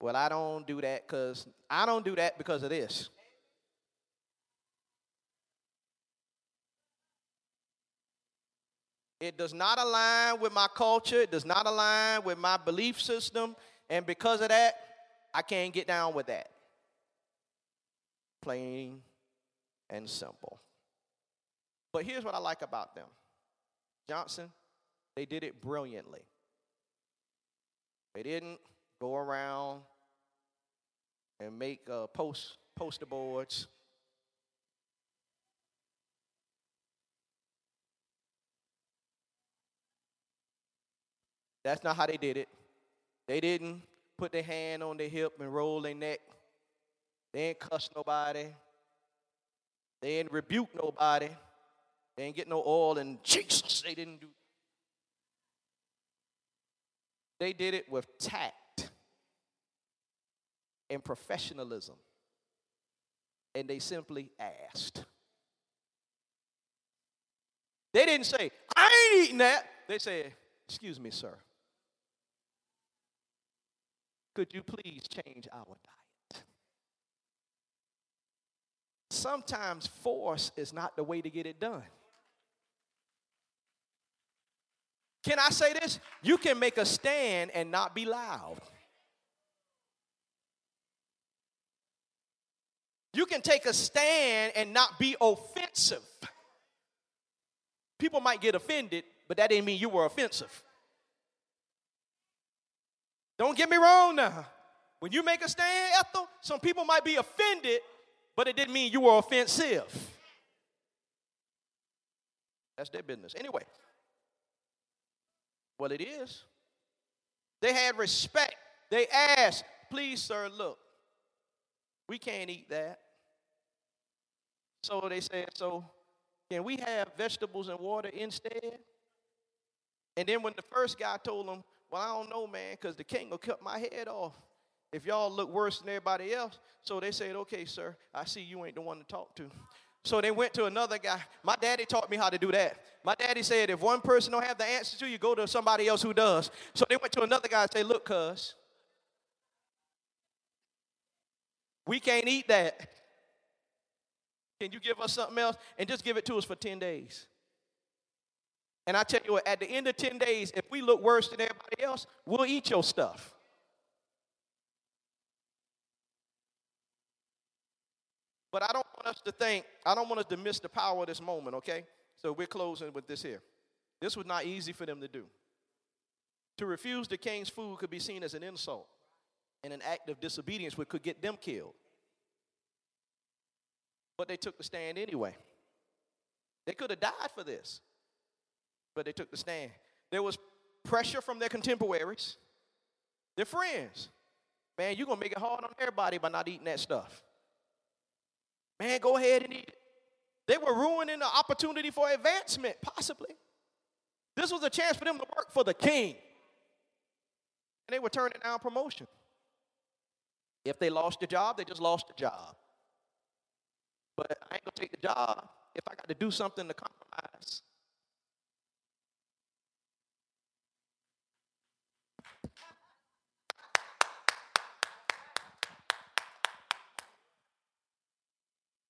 Well, 0.00 0.16
I 0.16 0.28
don't 0.28 0.66
do 0.66 0.80
that 0.80 1.06
because 1.06 1.46
I 1.70 1.86
don't 1.86 2.04
do 2.04 2.16
that 2.16 2.38
because 2.38 2.64
of 2.64 2.70
this. 2.70 3.08
It 9.20 9.38
does 9.38 9.54
not 9.54 9.78
align 9.78 10.40
with 10.40 10.52
my 10.52 10.68
culture. 10.74 11.22
It 11.22 11.30
does 11.30 11.44
not 11.44 11.66
align 11.66 12.22
with 12.24 12.38
my 12.38 12.56
belief 12.56 13.00
system. 13.00 13.56
And 13.88 14.04
because 14.04 14.40
of 14.40 14.48
that, 14.48 14.74
I 15.32 15.42
can't 15.42 15.72
get 15.72 15.86
down 15.86 16.14
with 16.14 16.26
that. 16.26 16.50
Plain 18.42 19.00
and 19.88 20.08
simple. 20.08 20.60
But 21.92 22.04
here's 22.04 22.24
what 22.24 22.34
I 22.34 22.38
like 22.38 22.62
about 22.62 22.94
them 22.94 23.06
Johnson, 24.08 24.50
they 25.14 25.24
did 25.24 25.44
it 25.44 25.60
brilliantly. 25.60 26.20
They 28.14 28.22
didn't 28.22 28.58
go 29.00 29.16
around 29.16 29.80
and 31.40 31.58
make 31.58 31.88
uh, 31.90 32.06
post 32.08 32.56
poster 32.76 33.06
boards. 33.06 33.66
That's 41.66 41.82
not 41.82 41.96
how 41.96 42.06
they 42.06 42.16
did 42.16 42.36
it. 42.36 42.48
They 43.26 43.40
didn't 43.40 43.82
put 44.16 44.30
their 44.30 44.44
hand 44.44 44.84
on 44.84 44.96
their 44.96 45.08
hip 45.08 45.32
and 45.40 45.52
roll 45.52 45.80
their 45.80 45.96
neck. 45.96 46.20
They 47.32 47.48
ain't 47.48 47.58
cuss 47.58 47.90
nobody. 47.94 48.46
They 50.00 50.20
ain't 50.20 50.30
rebuke 50.30 50.68
nobody. 50.80 51.28
They 52.16 52.22
ain't 52.22 52.36
get 52.36 52.48
no 52.48 52.62
oil 52.64 52.98
and 52.98 53.18
Jesus. 53.24 53.82
They 53.82 53.96
didn't 53.96 54.20
do 54.20 54.28
they 57.40 57.52
did 57.52 57.74
it 57.74 57.90
with 57.90 58.16
tact 58.18 58.90
and 60.88 61.02
professionalism. 61.02 61.96
And 63.56 63.66
they 63.68 63.80
simply 63.80 64.30
asked. 64.38 65.04
They 67.92 68.06
didn't 68.06 68.26
say, 68.26 68.52
I 68.76 69.10
ain't 69.14 69.24
eating 69.24 69.38
that. 69.38 69.66
They 69.88 69.98
said, 69.98 70.32
Excuse 70.68 70.98
me, 70.98 71.10
sir. 71.10 71.34
Could 74.36 74.52
you 74.52 74.62
please 74.62 75.08
change 75.08 75.48
our 75.50 75.64
diet? 75.64 76.44
Sometimes 79.08 79.86
force 79.86 80.52
is 80.58 80.74
not 80.74 80.94
the 80.94 81.02
way 81.02 81.22
to 81.22 81.30
get 81.30 81.46
it 81.46 81.58
done. 81.58 81.84
Can 85.24 85.38
I 85.38 85.48
say 85.48 85.72
this? 85.72 86.00
You 86.22 86.36
can 86.36 86.58
make 86.58 86.76
a 86.76 86.84
stand 86.84 87.50
and 87.54 87.70
not 87.70 87.94
be 87.94 88.04
loud. 88.04 88.58
You 93.14 93.24
can 93.24 93.40
take 93.40 93.64
a 93.64 93.72
stand 93.72 94.52
and 94.54 94.74
not 94.74 94.98
be 94.98 95.16
offensive. 95.18 96.04
People 97.98 98.20
might 98.20 98.42
get 98.42 98.54
offended, 98.54 99.04
but 99.28 99.38
that 99.38 99.48
didn't 99.48 99.64
mean 99.64 99.80
you 99.80 99.88
were 99.88 100.04
offensive. 100.04 100.62
Don't 103.38 103.56
get 103.56 103.68
me 103.68 103.76
wrong 103.76 104.16
now. 104.16 104.46
When 105.00 105.12
you 105.12 105.22
make 105.22 105.44
a 105.44 105.48
stand, 105.48 105.92
Ethel, 105.98 106.28
some 106.40 106.58
people 106.58 106.84
might 106.84 107.04
be 107.04 107.16
offended, 107.16 107.80
but 108.34 108.48
it 108.48 108.56
didn't 108.56 108.72
mean 108.72 108.90
you 108.90 109.00
were 109.02 109.18
offensive. 109.18 109.84
That's 112.76 112.90
their 112.90 113.02
business. 113.02 113.34
Anyway, 113.38 113.62
well, 115.78 115.92
it 115.92 116.00
is. 116.00 116.44
They 117.60 117.72
had 117.72 117.98
respect. 117.98 118.54
They 118.90 119.06
asked, 119.08 119.64
please, 119.90 120.22
sir, 120.22 120.48
look, 120.56 120.78
we 122.08 122.18
can't 122.18 122.48
eat 122.50 122.68
that. 122.70 123.00
So 124.82 125.06
they 125.08 125.20
said, 125.20 125.48
so 125.54 125.84
can 126.50 126.64
we 126.64 126.76
have 126.76 127.10
vegetables 127.16 127.68
and 127.68 127.78
water 127.78 128.10
instead? 128.12 128.78
And 130.16 130.28
then 130.28 130.42
when 130.42 130.54
the 130.56 130.62
first 130.62 130.98
guy 130.98 131.16
told 131.22 131.48
them, 131.48 131.64
well, 131.90 132.02
I 132.02 132.06
don't 132.08 132.30
know, 132.30 132.46
man, 132.46 132.76
because 132.80 132.96
the 132.96 133.04
king 133.04 133.30
will 133.30 133.38
cut 133.38 133.62
my 133.62 133.78
head 133.78 134.08
off 134.08 134.34
if 134.92 135.06
y'all 135.06 135.30
look 135.30 135.52
worse 135.52 135.80
than 135.80 135.88
everybody 135.88 136.34
else. 136.34 136.58
So 136.82 137.00
they 137.00 137.10
said, 137.10 137.36
okay, 137.36 137.64
sir, 137.64 137.96
I 138.14 138.24
see 138.24 138.42
you 138.42 138.64
ain't 138.64 138.74
the 138.74 138.80
one 138.80 138.98
to 138.98 139.04
talk 139.04 139.34
to. 139.36 139.50
So 140.04 140.20
they 140.20 140.30
went 140.30 140.54
to 140.54 140.66
another 140.66 140.98
guy. 140.98 141.20
My 141.42 141.56
daddy 141.60 141.84
taught 141.84 142.08
me 142.10 142.16
how 142.16 142.30
to 142.30 142.38
do 142.38 142.52
that. 142.52 142.78
My 143.04 143.16
daddy 143.16 143.42
said, 143.42 143.70
if 143.70 143.80
one 143.80 144.00
person 144.00 144.32
don't 144.32 144.44
have 144.44 144.56
the 144.56 144.64
answer 144.64 144.96
to 144.98 145.08
you, 145.08 145.18
go 145.18 145.34
to 145.34 145.48
somebody 145.48 145.88
else 145.88 146.02
who 146.02 146.14
does. 146.14 146.50
So 146.74 146.84
they 146.88 146.96
went 146.96 147.12
to 147.12 147.22
another 147.22 147.48
guy 147.48 147.62
and 147.62 147.72
say, 147.72 147.82
look, 147.82 148.04
cuz, 148.04 148.54
we 151.86 152.00
can't 152.00 152.28
eat 152.28 152.48
that. 152.48 152.88
Can 154.60 154.72
you 154.72 154.80
give 154.80 155.00
us 155.00 155.12
something 155.12 155.38
else? 155.38 155.56
And 155.78 155.88
just 155.88 156.04
give 156.04 156.16
it 156.16 156.24
to 156.26 156.36
us 156.36 156.44
for 156.44 156.54
10 156.54 156.78
days. 156.78 157.26
And 158.86 158.96
I 158.96 159.02
tell 159.02 159.20
you 159.24 159.32
what, 159.32 159.46
at 159.46 159.58
the 159.58 159.66
end 159.66 159.88
of 159.88 159.96
10 159.96 160.18
days, 160.18 160.52
if 160.54 160.70
we 160.70 160.80
look 160.80 161.02
worse 161.02 161.28
than 161.28 161.40
everybody 161.40 161.82
else, 161.82 162.06
we'll 162.24 162.46
eat 162.46 162.70
your 162.70 162.84
stuff. 162.84 163.34
But 168.52 168.62
I 168.62 168.72
don't 168.72 168.86
want 168.96 169.06
us 169.06 169.20
to 169.24 169.32
think, 169.32 169.64
I 169.84 169.94
don't 169.94 170.08
want 170.08 170.20
us 170.20 170.26
to 170.26 170.36
miss 170.36 170.60
the 170.60 170.68
power 170.68 171.00
of 171.00 171.08
this 171.08 171.20
moment, 171.20 171.56
okay? 171.56 171.84
So 172.16 172.32
we're 172.32 172.46
closing 172.46 172.92
with 172.92 173.06
this 173.06 173.22
here. 173.22 173.42
This 174.00 174.16
was 174.16 174.24
not 174.24 174.46
easy 174.46 174.72
for 174.72 174.86
them 174.86 175.00
to 175.00 175.08
do. 175.08 175.24
To 176.58 176.66
refuse 176.66 177.08
the 177.08 177.18
king's 177.18 177.50
food 177.50 177.78
could 177.78 177.90
be 177.90 177.98
seen 177.98 178.22
as 178.22 178.34
an 178.34 178.42
insult 178.42 178.86
and 179.62 179.72
an 179.72 179.82
act 179.82 180.08
of 180.08 180.20
disobedience 180.20 180.78
which 180.78 180.88
could 180.88 181.02
get 181.02 181.20
them 181.20 181.36
killed. 181.38 181.74
But 184.16 184.28
they 184.28 184.36
took 184.36 184.56
the 184.56 184.64
stand 184.64 184.96
anyway. 184.96 185.36
They 186.66 186.72
could 186.72 186.90
have 186.90 187.00
died 187.00 187.30
for 187.34 187.44
this, 187.44 187.80
but 188.96 189.04
they 189.04 189.12
took 189.12 189.30
the 189.30 189.36
stand. 189.36 189.70
There 190.10 190.22
was 190.22 190.36
pressure 190.82 191.20
from 191.20 191.38
their 191.38 191.50
contemporaries, 191.50 192.38
their 193.36 193.44
friends. 193.44 194.08
Man, 194.78 194.96
you're 194.96 195.06
going 195.06 195.18
to 195.18 195.24
make 195.24 195.32
it 195.32 195.38
hard 195.38 195.62
on 195.62 195.70
everybody 195.78 196.18
by 196.18 196.28
not 196.30 196.48
eating 196.48 196.64
that 196.64 196.80
stuff. 196.80 197.22
Man, 198.80 198.98
go 199.00 199.16
ahead 199.16 199.42
and 199.42 199.52
eat 199.52 199.68
it. 199.68 199.78
They 200.48 200.58
were 200.58 200.74
ruining 200.74 201.18
the 201.18 201.26
opportunity 201.26 201.90
for 201.90 202.08
advancement, 202.10 202.76
possibly. 202.82 203.36
This 204.34 204.52
was 204.52 204.62
a 204.62 204.70
chance 204.70 204.96
for 204.96 205.04
them 205.04 205.18
to 205.18 205.24
work 205.36 205.52
for 205.52 205.64
the 205.64 205.74
king. 205.74 206.16
And 207.88 207.94
they 207.94 207.98
were 207.98 208.10
turning 208.10 208.38
down 208.42 208.58
promotion. 208.58 209.06
If 210.64 210.78
they 210.78 210.90
lost 210.90 211.20
the 211.20 211.26
job, 211.26 211.56
they 211.56 211.64
just 211.64 211.80
lost 211.80 212.08
the 212.08 212.14
job. 212.14 212.56
but 214.16 214.38
I 214.50 214.56
ain't 214.56 214.64
gonna 214.64 214.72
take 214.74 214.90
the 214.90 215.06
job 215.06 215.48
if 215.74 215.82
I 215.88 215.94
got 215.94 216.08
to 216.08 216.14
do 216.14 216.30
something 216.30 216.66
to 216.66 216.74
compromise. 216.74 217.62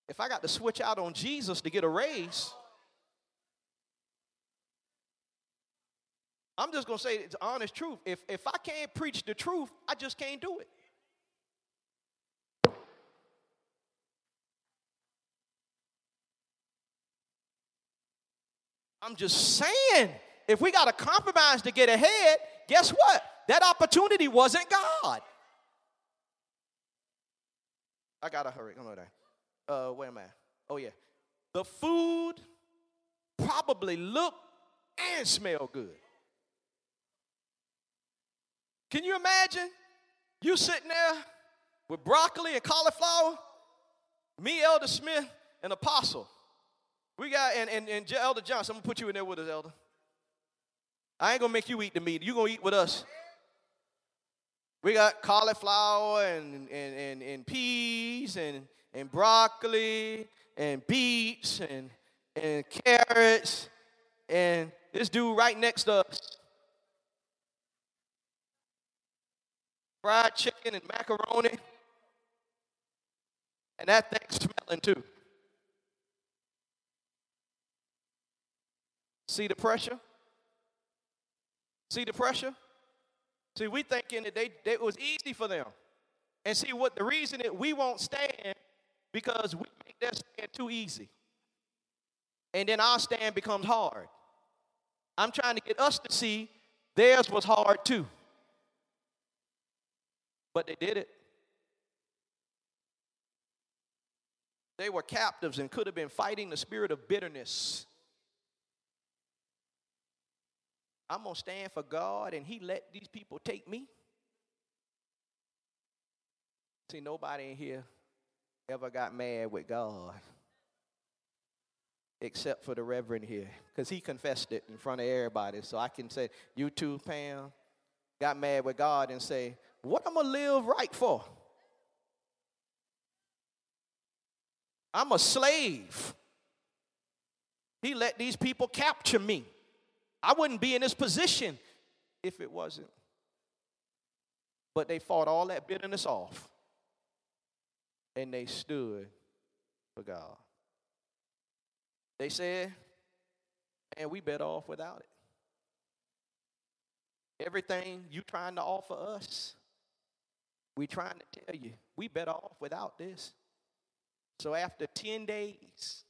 If 0.08 0.20
I 0.20 0.28
got 0.28 0.42
to 0.42 0.48
switch 0.48 0.80
out 0.80 0.98
on 0.98 1.12
Jesus 1.12 1.60
to 1.62 1.70
get 1.70 1.84
a 1.84 1.88
raise, 1.88 2.52
I'm 6.58 6.72
just 6.72 6.86
gonna 6.86 6.98
say 6.98 7.16
it's 7.16 7.36
honest 7.40 7.74
truth. 7.74 7.98
If 8.06 8.20
if 8.28 8.46
I 8.46 8.56
can't 8.62 8.92
preach 8.94 9.24
the 9.24 9.34
truth, 9.34 9.70
I 9.88 9.94
just 9.94 10.16
can't 10.16 10.40
do 10.40 10.58
it. 10.60 10.68
I'm 19.02 19.14
just 19.14 19.56
saying, 19.56 20.10
if 20.48 20.60
we 20.60 20.72
got 20.72 20.86
to 20.86 20.92
compromise 20.92 21.62
to 21.62 21.70
get 21.70 21.88
ahead, 21.88 22.38
guess 22.66 22.90
what? 22.90 23.22
That 23.46 23.62
opportunity 23.62 24.26
wasn't 24.26 24.68
God. 24.68 25.20
I 28.20 28.28
gotta 28.28 28.50
hurry. 28.50 28.74
Come 28.74 28.88
on 28.88 28.96
there. 28.96 29.12
Uh, 29.68 29.90
where 29.90 30.08
am 30.08 30.18
I? 30.18 30.22
Oh 30.70 30.76
yeah. 30.76 30.90
The 31.52 31.64
food 31.64 32.34
probably 33.36 33.96
looked 33.96 34.38
and 35.16 35.26
smelled 35.26 35.72
good. 35.72 35.90
Can 38.90 39.04
you 39.04 39.16
imagine 39.16 39.68
you 40.42 40.56
sitting 40.56 40.88
there 40.88 41.24
with 41.88 42.04
broccoli 42.04 42.54
and 42.54 42.62
cauliflower, 42.62 43.38
me, 44.40 44.62
Elder 44.62 44.86
Smith, 44.86 45.26
and 45.62 45.72
Apostle. 45.72 46.28
We 47.18 47.30
got, 47.30 47.56
and, 47.56 47.70
and, 47.70 47.88
and 47.88 48.12
Elder 48.12 48.40
Johnson, 48.40 48.74
I'm 48.74 48.80
gonna 48.80 48.86
put 48.86 49.00
you 49.00 49.08
in 49.08 49.14
there 49.14 49.24
with 49.24 49.38
us, 49.38 49.48
Elder. 49.48 49.72
I 51.18 51.32
ain't 51.32 51.40
gonna 51.40 51.52
make 51.52 51.68
you 51.68 51.80
eat 51.82 51.94
the 51.94 52.00
meat. 52.00 52.22
you 52.22 52.34
gonna 52.34 52.50
eat 52.50 52.62
with 52.62 52.74
us. 52.74 53.04
We 54.82 54.92
got 54.92 55.22
cauliflower 55.22 56.24
and, 56.24 56.68
and, 56.70 56.94
and, 56.94 57.22
and 57.22 57.46
peas 57.46 58.36
and, 58.36 58.66
and 58.96 59.12
broccoli 59.12 60.26
and 60.56 60.84
beets 60.86 61.60
and, 61.60 61.90
and 62.34 62.64
carrots 62.84 63.68
and 64.28 64.72
this 64.92 65.10
dude 65.10 65.36
right 65.36 65.56
next 65.58 65.84
to 65.84 65.92
us. 65.92 66.38
Fried 70.00 70.34
chicken 70.34 70.74
and 70.74 70.82
macaroni. 70.88 71.58
And 73.78 73.88
that 73.88 74.10
thing's 74.10 74.50
smelling 74.50 74.80
too. 74.80 75.02
See 79.28 79.46
the 79.46 79.54
pressure? 79.54 79.98
See 81.90 82.04
the 82.04 82.14
pressure? 82.14 82.54
See, 83.56 83.66
we 83.66 83.82
thinking 83.82 84.22
that 84.22 84.34
they, 84.34 84.48
that 84.64 84.72
it 84.72 84.82
was 84.82 84.96
easy 84.98 85.34
for 85.34 85.48
them. 85.48 85.66
And 86.46 86.56
see 86.56 86.72
what 86.72 86.96
the 86.96 87.04
reason 87.04 87.40
that 87.42 87.54
we 87.54 87.74
won't 87.74 88.00
stand 88.00 88.54
because 89.16 89.56
we 89.56 89.64
make 89.86 89.98
their 89.98 90.12
stand 90.12 90.52
too 90.52 90.68
easy. 90.68 91.08
And 92.52 92.68
then 92.68 92.80
our 92.80 92.98
stand 92.98 93.34
becomes 93.34 93.64
hard. 93.64 94.08
I'm 95.16 95.32
trying 95.32 95.54
to 95.54 95.62
get 95.62 95.80
us 95.80 95.98
to 96.00 96.12
see 96.12 96.50
theirs 96.94 97.30
was 97.30 97.42
hard 97.42 97.82
too. 97.82 98.04
But 100.52 100.66
they 100.66 100.76
did 100.78 100.98
it. 100.98 101.08
They 104.76 104.90
were 104.90 105.00
captives 105.00 105.58
and 105.58 105.70
could 105.70 105.86
have 105.86 105.94
been 105.94 106.10
fighting 106.10 106.50
the 106.50 106.56
spirit 106.58 106.90
of 106.90 107.08
bitterness 107.08 107.86
I'm 111.08 111.22
going 111.22 111.34
to 111.34 111.38
stand 111.38 111.72
for 111.72 111.84
God 111.84 112.34
and 112.34 112.44
He 112.44 112.58
let 112.58 112.92
these 112.92 113.08
people 113.08 113.40
take 113.42 113.66
me. 113.66 113.86
See, 116.90 117.00
nobody 117.00 117.52
in 117.52 117.56
here 117.56 117.84
ever 118.68 118.90
got 118.90 119.14
mad 119.14 119.52
with 119.52 119.68
God 119.68 120.14
except 122.20 122.64
for 122.64 122.74
the 122.74 122.82
reverend 122.82 123.24
here 123.24 123.48
because 123.68 123.88
he 123.88 124.00
confessed 124.00 124.50
it 124.50 124.64
in 124.68 124.76
front 124.76 125.00
of 125.00 125.06
everybody. 125.06 125.60
So 125.62 125.78
I 125.78 125.88
can 125.88 126.10
say, 126.10 126.30
You 126.56 126.70
too, 126.70 127.00
Pam, 127.06 127.52
got 128.20 128.36
mad 128.38 128.64
with 128.64 128.76
God 128.76 129.10
and 129.10 129.22
say, 129.22 129.56
What 129.82 130.02
I'm 130.06 130.14
going 130.14 130.26
to 130.26 130.32
live 130.32 130.66
right 130.66 130.92
for? 130.92 131.24
I'm 134.92 135.12
a 135.12 135.18
slave. 135.18 136.14
He 137.82 137.94
let 137.94 138.18
these 138.18 138.34
people 138.34 138.66
capture 138.66 139.18
me. 139.18 139.44
I 140.22 140.32
wouldn't 140.32 140.60
be 140.60 140.74
in 140.74 140.80
this 140.80 140.94
position 140.94 141.58
if 142.22 142.40
it 142.40 142.50
wasn't. 142.50 142.88
But 144.74 144.88
they 144.88 144.98
fought 144.98 145.28
all 145.28 145.46
that 145.46 145.68
bitterness 145.68 146.04
off 146.04 146.48
and 148.16 148.32
they 148.32 148.46
stood 148.46 149.06
for 149.94 150.02
God. 150.02 150.36
They 152.18 152.30
said, 152.30 152.72
and 153.96 154.10
we 154.10 154.20
better 154.20 154.44
off 154.44 154.68
without 154.68 155.00
it. 155.00 155.06
Everything 157.46 158.04
you 158.10 158.22
trying 158.22 158.56
to 158.56 158.62
offer 158.62 158.94
us, 158.94 159.54
we 160.76 160.86
trying 160.86 161.18
to 161.18 161.40
tell 161.40 161.54
you, 161.54 161.74
we 161.96 162.08
better 162.08 162.30
off 162.30 162.56
without 162.60 162.98
this. 162.98 163.34
So 164.38 164.54
after 164.54 164.86
10 164.86 165.26
days, 165.26 166.04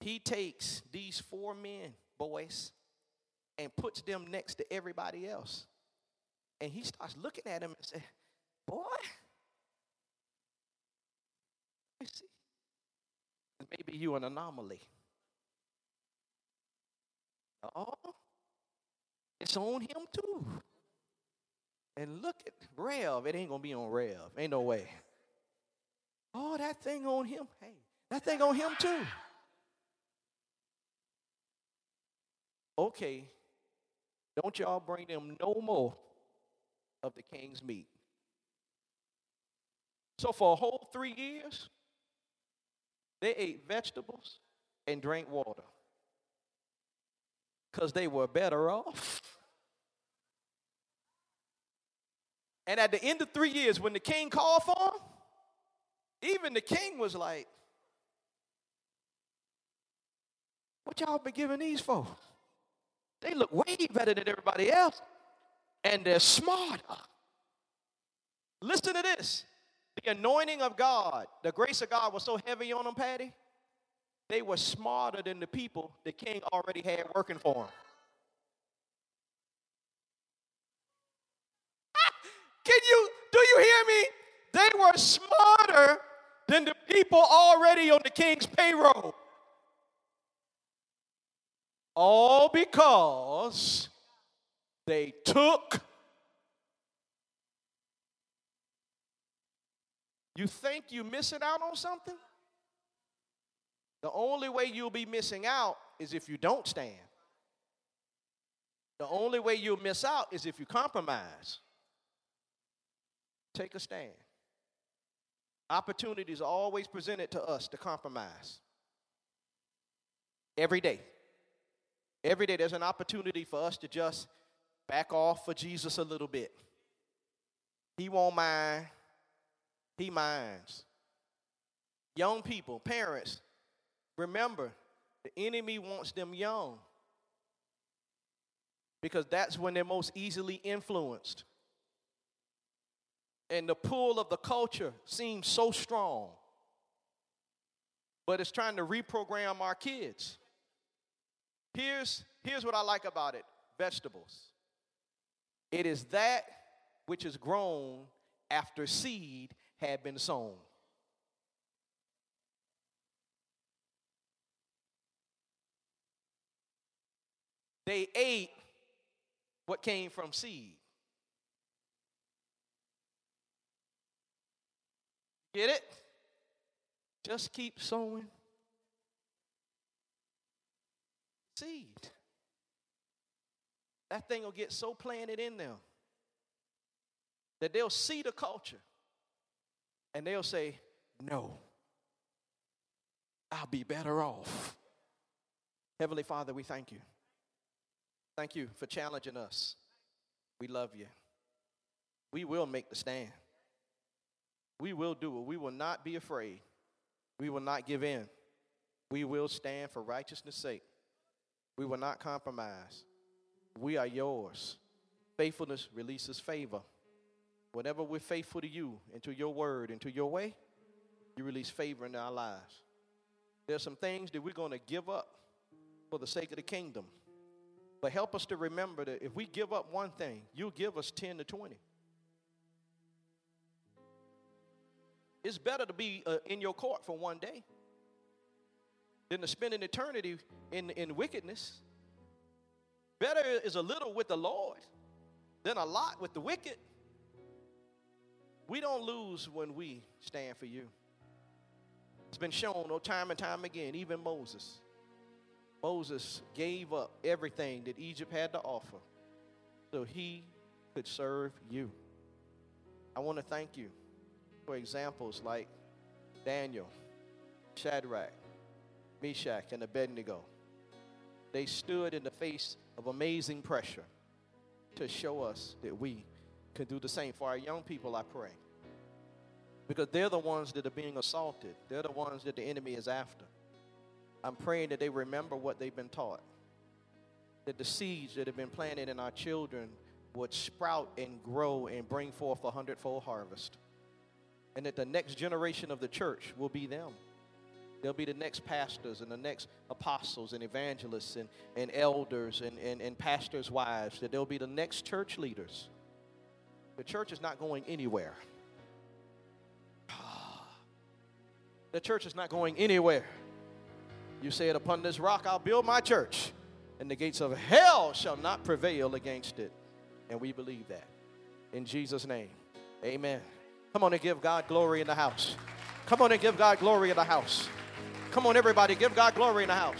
he 0.00 0.18
takes 0.20 0.82
these 0.92 1.20
four 1.20 1.54
men, 1.54 1.94
boys, 2.18 2.72
and 3.58 3.74
puts 3.76 4.00
them 4.02 4.26
next 4.30 4.56
to 4.56 4.72
everybody 4.72 5.28
else. 5.28 5.66
And 6.60 6.70
he 6.70 6.84
starts 6.84 7.16
looking 7.20 7.46
at 7.46 7.60
them 7.60 7.74
and 7.76 7.86
say, 7.86 8.04
Boy, 8.66 8.84
see, 12.04 12.26
maybe 13.70 13.98
you 13.98 14.14
an 14.14 14.24
anomaly. 14.24 14.80
Oh, 17.74 17.94
it's 19.40 19.56
on 19.56 19.82
him 19.82 20.06
too. 20.12 20.44
And 21.96 22.22
look 22.22 22.36
at 22.46 22.54
Rev. 22.76 23.26
It 23.26 23.34
ain't 23.34 23.48
gonna 23.50 23.62
be 23.62 23.74
on 23.74 23.90
Rev. 23.90 24.16
Ain't 24.36 24.50
no 24.50 24.60
way. 24.62 24.88
Oh, 26.34 26.56
that 26.56 26.82
thing 26.82 27.06
on 27.06 27.26
him. 27.26 27.46
Hey, 27.60 27.74
that 28.10 28.24
thing 28.24 28.40
on 28.40 28.54
him 28.54 28.70
too. 28.78 29.00
Okay, 32.78 33.24
don't 34.40 34.58
y'all 34.58 34.80
bring 34.80 35.06
them 35.06 35.36
no 35.40 35.60
more 35.62 35.94
of 37.02 37.12
the 37.14 37.22
king's 37.22 37.62
meat. 37.62 37.86
So 40.18 40.32
for 40.32 40.52
a 40.52 40.56
whole 40.56 40.88
three 40.92 41.12
years, 41.14 41.68
they 43.22 43.34
ate 43.36 43.62
vegetables 43.68 44.40
and 44.86 45.00
drank 45.00 45.30
water 45.30 45.62
because 47.72 47.92
they 47.92 48.08
were 48.08 48.26
better 48.26 48.68
off. 48.68 49.22
And 52.66 52.78
at 52.78 52.90
the 52.90 53.02
end 53.02 53.22
of 53.22 53.30
three 53.32 53.50
years, 53.50 53.80
when 53.80 53.92
the 53.92 54.00
king 54.00 54.28
called 54.28 54.64
for 54.64 54.74
them, 54.74 55.00
even 56.22 56.52
the 56.52 56.60
king 56.60 56.98
was 56.98 57.14
like, 57.14 57.46
What 60.84 61.00
y'all 61.00 61.18
been 61.18 61.32
giving 61.32 61.60
these 61.60 61.80
for? 61.80 62.06
They 63.20 63.34
look 63.34 63.52
way 63.52 63.76
better 63.92 64.14
than 64.14 64.28
everybody 64.28 64.70
else, 64.70 65.00
and 65.84 66.04
they're 66.04 66.18
smarter. 66.20 66.82
Listen 68.60 68.94
to 68.94 69.02
this. 69.02 69.44
The 69.96 70.10
anointing 70.12 70.62
of 70.62 70.76
God, 70.76 71.26
the 71.42 71.52
grace 71.52 71.82
of 71.82 71.90
God 71.90 72.12
was 72.12 72.24
so 72.24 72.38
heavy 72.46 72.72
on 72.72 72.84
them, 72.84 72.94
Patty, 72.94 73.32
they 74.28 74.40
were 74.40 74.56
smarter 74.56 75.20
than 75.22 75.40
the 75.40 75.46
people 75.46 75.92
the 76.04 76.12
king 76.12 76.40
already 76.52 76.80
had 76.80 77.04
working 77.14 77.38
for 77.38 77.54
them. 77.54 77.66
Can 82.64 82.80
you, 82.88 83.08
do 83.30 83.38
you 83.38 83.58
hear 83.58 83.84
me? 83.86 84.06
They 84.52 84.68
were 84.78 84.96
smarter 84.96 85.98
than 86.48 86.64
the 86.64 86.74
people 86.88 87.18
already 87.18 87.90
on 87.90 88.00
the 88.04 88.10
king's 88.10 88.46
payroll. 88.46 89.14
All 91.94 92.48
because 92.48 93.88
they 94.86 95.12
took. 95.24 95.80
You 100.36 100.46
think 100.46 100.86
you're 100.90 101.04
missing 101.04 101.40
out 101.42 101.60
on 101.62 101.76
something? 101.76 102.16
The 104.02 104.10
only 104.10 104.48
way 104.48 104.64
you'll 104.72 104.90
be 104.90 105.06
missing 105.06 105.46
out 105.46 105.76
is 105.98 106.14
if 106.14 106.28
you 106.28 106.36
don't 106.36 106.66
stand. 106.66 106.96
The 108.98 109.06
only 109.06 109.40
way 109.40 109.54
you'll 109.54 109.82
miss 109.82 110.04
out 110.04 110.32
is 110.32 110.46
if 110.46 110.58
you 110.58 110.66
compromise. 110.66 111.58
Take 113.54 113.74
a 113.74 113.80
stand. 113.80 114.12
Opportunities 115.68 116.40
are 116.40 116.48
always 116.48 116.86
presented 116.86 117.30
to 117.32 117.42
us 117.42 117.68
to 117.68 117.76
compromise. 117.76 118.58
Every 120.56 120.80
day. 120.80 121.00
Every 122.24 122.46
day 122.46 122.56
there's 122.56 122.72
an 122.72 122.82
opportunity 122.82 123.44
for 123.44 123.60
us 123.62 123.76
to 123.78 123.88
just 123.88 124.28
back 124.88 125.12
off 125.12 125.44
for 125.44 125.54
Jesus 125.54 125.98
a 125.98 126.04
little 126.04 126.28
bit. 126.28 126.52
He 127.96 128.08
won't 128.08 128.34
mind, 128.34 128.86
He 130.02 130.10
minds. 130.10 130.82
Young 132.16 132.42
people, 132.42 132.80
parents, 132.80 133.40
remember 134.18 134.72
the 135.22 135.30
enemy 135.36 135.78
wants 135.78 136.10
them 136.10 136.34
young 136.34 136.78
because 139.00 139.26
that's 139.26 139.56
when 139.56 139.74
they're 139.74 139.84
most 139.84 140.10
easily 140.16 140.56
influenced. 140.64 141.44
And 143.48 143.68
the 143.68 143.76
pull 143.76 144.18
of 144.18 144.28
the 144.28 144.38
culture 144.38 144.92
seems 145.04 145.46
so 145.46 145.70
strong, 145.70 146.30
but 148.26 148.40
it's 148.40 148.50
trying 148.50 148.74
to 148.78 148.84
reprogram 148.84 149.60
our 149.60 149.76
kids. 149.76 150.38
Here's, 151.74 152.24
here's 152.42 152.64
what 152.64 152.74
I 152.74 152.82
like 152.82 153.04
about 153.04 153.36
it 153.36 153.44
vegetables. 153.78 154.48
It 155.70 155.86
is 155.86 156.06
that 156.06 156.42
which 157.06 157.24
is 157.24 157.36
grown 157.36 158.00
after 158.50 158.84
seed 158.88 159.54
had 159.82 160.02
been 160.02 160.18
sown. 160.18 160.52
They 167.84 168.08
ate 168.14 168.50
what 169.66 169.82
came 169.82 170.08
from 170.08 170.32
seed. 170.32 170.74
Get 175.52 175.68
it? 175.68 175.82
Just 177.24 177.52
keep 177.52 177.80
sowing 177.80 178.24
seed. 181.56 181.88
That 184.10 184.28
thing 184.28 184.44
will 184.44 184.52
get 184.52 184.72
so 184.72 184.94
planted 184.94 185.40
in 185.40 185.56
them 185.56 185.74
that 187.60 187.72
they'll 187.72 187.90
see 187.90 188.22
the 188.22 188.32
culture 188.32 188.80
and 190.14 190.26
they'll 190.26 190.42
say, 190.42 190.78
No, 191.20 191.58
I'll 193.50 193.66
be 193.66 193.82
better 193.82 194.22
off. 194.22 194.76
Heavenly 195.98 196.22
Father, 196.22 196.52
we 196.52 196.62
thank 196.62 196.90
you. 196.90 196.98
Thank 198.36 198.56
you 198.56 198.68
for 198.76 198.86
challenging 198.86 199.36
us. 199.36 199.76
We 200.60 200.66
love 200.66 200.90
you. 200.94 201.06
We 202.32 202.44
will 202.44 202.66
make 202.66 202.88
the 202.88 202.96
stand. 202.96 203.28
We 204.80 204.94
will 204.94 205.14
do 205.14 205.38
it. 205.38 205.44
We 205.44 205.56
will 205.56 205.70
not 205.70 206.04
be 206.04 206.16
afraid. 206.16 206.60
We 207.38 207.50
will 207.50 207.60
not 207.60 207.86
give 207.86 208.02
in. 208.02 208.26
We 209.10 209.24
will 209.24 209.48
stand 209.48 209.90
for 209.90 210.02
righteousness' 210.02 210.56
sake. 210.56 210.82
We 211.76 211.84
will 211.84 211.98
not 211.98 212.18
compromise. 212.18 213.04
We 213.78 213.96
are 213.96 214.06
yours. 214.06 214.76
Faithfulness 215.36 215.88
releases 215.94 216.40
favor. 216.40 216.80
Whenever 217.72 218.02
we're 218.02 218.20
faithful 218.20 218.60
to 218.60 218.68
you 218.68 218.98
and 219.14 219.22
to 219.22 219.32
your 219.32 219.52
word 219.52 219.90
and 219.90 220.00
to 220.02 220.10
your 220.10 220.30
way, 220.30 220.54
you 221.36 221.44
release 221.44 221.70
favor 221.70 222.04
in 222.04 222.14
our 222.14 222.30
lives. 222.30 222.82
There's 223.66 223.82
some 223.82 223.96
things 223.96 224.30
that 224.32 224.42
we're 224.42 224.52
going 224.52 224.72
to 224.72 224.80
give 224.86 225.08
up 225.08 225.38
for 226.10 226.18
the 226.18 226.26
sake 226.26 226.50
of 226.50 226.56
the 226.56 226.62
kingdom. 226.62 227.06
But 228.02 228.12
help 228.12 228.34
us 228.34 228.44
to 228.46 228.56
remember 228.56 229.04
that 229.04 229.24
if 229.24 229.34
we 229.34 229.46
give 229.46 229.72
up 229.72 229.92
one 229.92 230.10
thing, 230.10 230.42
you'll 230.54 230.70
give 230.70 230.98
us 230.98 231.10
10 231.10 231.38
to 231.38 231.44
20. 231.44 231.76
It's 235.44 235.58
better 235.58 235.86
to 235.86 235.92
be 235.92 236.22
uh, 236.26 236.36
in 236.46 236.60
your 236.60 236.74
court 236.74 237.04
for 237.06 237.16
one 237.16 237.38
day 237.38 237.64
than 239.28 239.40
to 239.40 239.46
spend 239.46 239.72
an 239.72 239.82
eternity 239.82 240.36
in, 240.70 240.90
in 240.90 241.16
wickedness. 241.16 241.78
Better 243.18 243.40
is 243.64 243.76
a 243.76 243.82
little 243.82 244.12
with 244.12 244.28
the 244.28 244.36
Lord 244.36 244.78
than 245.62 245.76
a 245.76 245.84
lot 245.84 246.20
with 246.20 246.34
the 246.34 246.40
wicked. 246.40 246.76
We 248.72 248.80
don't 248.80 249.02
lose 249.02 249.50
when 249.52 249.74
we 249.74 250.00
stand 250.20 250.56
for 250.56 250.64
you. 250.64 250.84
It's 252.30 252.38
been 252.38 252.50
shown 252.50 252.86
no 252.88 252.98
time 252.98 253.28
and 253.28 253.38
time 253.38 253.66
again, 253.66 253.94
even 253.94 254.24
Moses. 254.24 254.80
Moses 255.82 256.40
gave 256.54 256.90
up 256.90 257.10
everything 257.22 257.82
that 257.84 257.98
Egypt 257.98 258.32
had 258.32 258.50
to 258.54 258.60
offer 258.60 258.96
so 259.92 260.04
he 260.04 260.44
could 260.94 261.06
serve 261.06 261.52
you. 261.68 261.90
I 263.14 263.20
want 263.20 263.36
to 263.36 263.44
thank 263.44 263.76
you 263.76 263.90
for 264.64 264.74
examples 264.74 265.42
like 265.44 265.68
Daniel, 266.42 266.88
Shadrach, 267.74 268.32
Meshach, 269.22 269.74
and 269.74 269.82
Abednego. 269.82 270.46
They 271.52 271.66
stood 271.66 272.14
in 272.14 272.24
the 272.24 272.30
face 272.30 272.78
of 272.96 273.06
amazing 273.06 273.60
pressure 273.60 274.06
to 274.94 275.08
show 275.08 275.42
us 275.42 275.76
that 275.82 276.00
we 276.00 276.24
can 276.74 276.86
do 276.86 276.98
the 276.98 277.10
same. 277.10 277.34
For 277.34 277.50
our 277.50 277.58
young 277.58 277.82
people, 277.82 278.16
I 278.16 278.22
pray. 278.22 278.48
Because 279.88 280.08
they're 280.12 280.28
the 280.28 280.38
ones 280.38 280.72
that 280.72 280.86
are 280.86 280.90
being 280.90 281.16
assaulted, 281.16 281.74
they're 281.88 282.02
the 282.02 282.10
ones 282.10 282.44
that 282.44 282.56
the 282.56 282.62
enemy 282.62 282.94
is 282.94 283.08
after. 283.08 283.44
I'm 284.44 284.56
praying 284.56 284.90
that 284.90 285.00
they 285.00 285.08
remember 285.08 285.56
what 285.56 285.78
they've 285.78 285.94
been 285.94 286.08
taught, 286.08 286.40
that 287.64 287.78
the 287.78 287.84
seeds 287.84 288.34
that 288.36 288.46
have 288.46 288.56
been 288.56 288.70
planted 288.70 289.08
in 289.08 289.20
our 289.20 289.30
children 289.30 289.88
would 290.34 290.52
sprout 290.52 291.10
and 291.18 291.42
grow 291.44 291.86
and 291.86 292.08
bring 292.08 292.32
forth 292.32 292.64
a 292.64 292.70
hundredfold 292.70 293.22
harvest. 293.24 293.76
And 294.74 294.86
that 294.86 294.96
the 294.96 295.04
next 295.04 295.34
generation 295.34 295.90
of 295.90 296.00
the 296.00 296.08
church 296.08 296.54
will 296.56 296.70
be 296.70 296.86
them. 296.86 297.12
They'll 298.02 298.12
be 298.12 298.24
the 298.24 298.34
next 298.34 298.64
pastors 298.64 299.20
and 299.20 299.30
the 299.30 299.36
next 299.36 299.68
apostles 299.90 300.54
and 300.54 300.62
evangelists 300.62 301.36
and, 301.36 301.48
and 301.76 301.90
elders 301.94 302.62
and, 302.62 302.76
and, 302.78 303.00
and 303.00 303.16
pastors' 303.16 303.70
wives. 303.70 304.18
That 304.20 304.32
they'll 304.32 304.46
be 304.46 304.58
the 304.58 304.66
next 304.66 305.04
church 305.04 305.38
leaders. 305.38 305.88
The 306.96 307.04
church 307.04 307.32
is 307.32 307.40
not 307.40 307.58
going 307.58 307.84
anywhere. 307.86 308.34
The 311.92 312.00
church 312.00 312.26
is 312.26 312.34
not 312.34 312.48
going 312.48 312.76
anywhere. 312.78 313.24
You 314.42 314.50
said, 314.50 314.76
Upon 314.76 315.02
this 315.02 315.20
rock 315.20 315.46
I'll 315.46 315.58
build 315.58 315.84
my 315.84 316.00
church, 316.00 316.52
and 316.98 317.10
the 317.10 317.14
gates 317.14 317.40
of 317.40 317.56
hell 317.56 318.12
shall 318.12 318.36
not 318.36 318.64
prevail 318.64 319.14
against 319.14 319.58
it. 319.58 319.72
And 320.30 320.40
we 320.40 320.52
believe 320.52 320.88
that. 320.88 321.06
In 321.72 321.84
Jesus' 321.84 322.26
name, 322.26 322.48
amen. 323.04 323.40
Come 323.92 324.04
on 324.04 324.12
and 324.12 324.22
give 324.22 324.40
God 324.40 324.66
glory 324.68 325.02
in 325.02 325.06
the 325.06 325.14
house. 325.14 325.56
Come 326.06 326.22
on 326.22 326.32
and 326.32 326.40
give 326.40 326.56
God 326.56 326.78
glory 326.78 327.10
in 327.10 327.16
the 327.16 327.24
house. 327.24 327.68
Come 328.30 328.46
on, 328.46 328.56
everybody, 328.56 328.94
give 328.94 329.14
God 329.14 329.34
glory 329.34 329.64
in 329.64 329.68
the 329.68 329.74
house. 329.74 329.98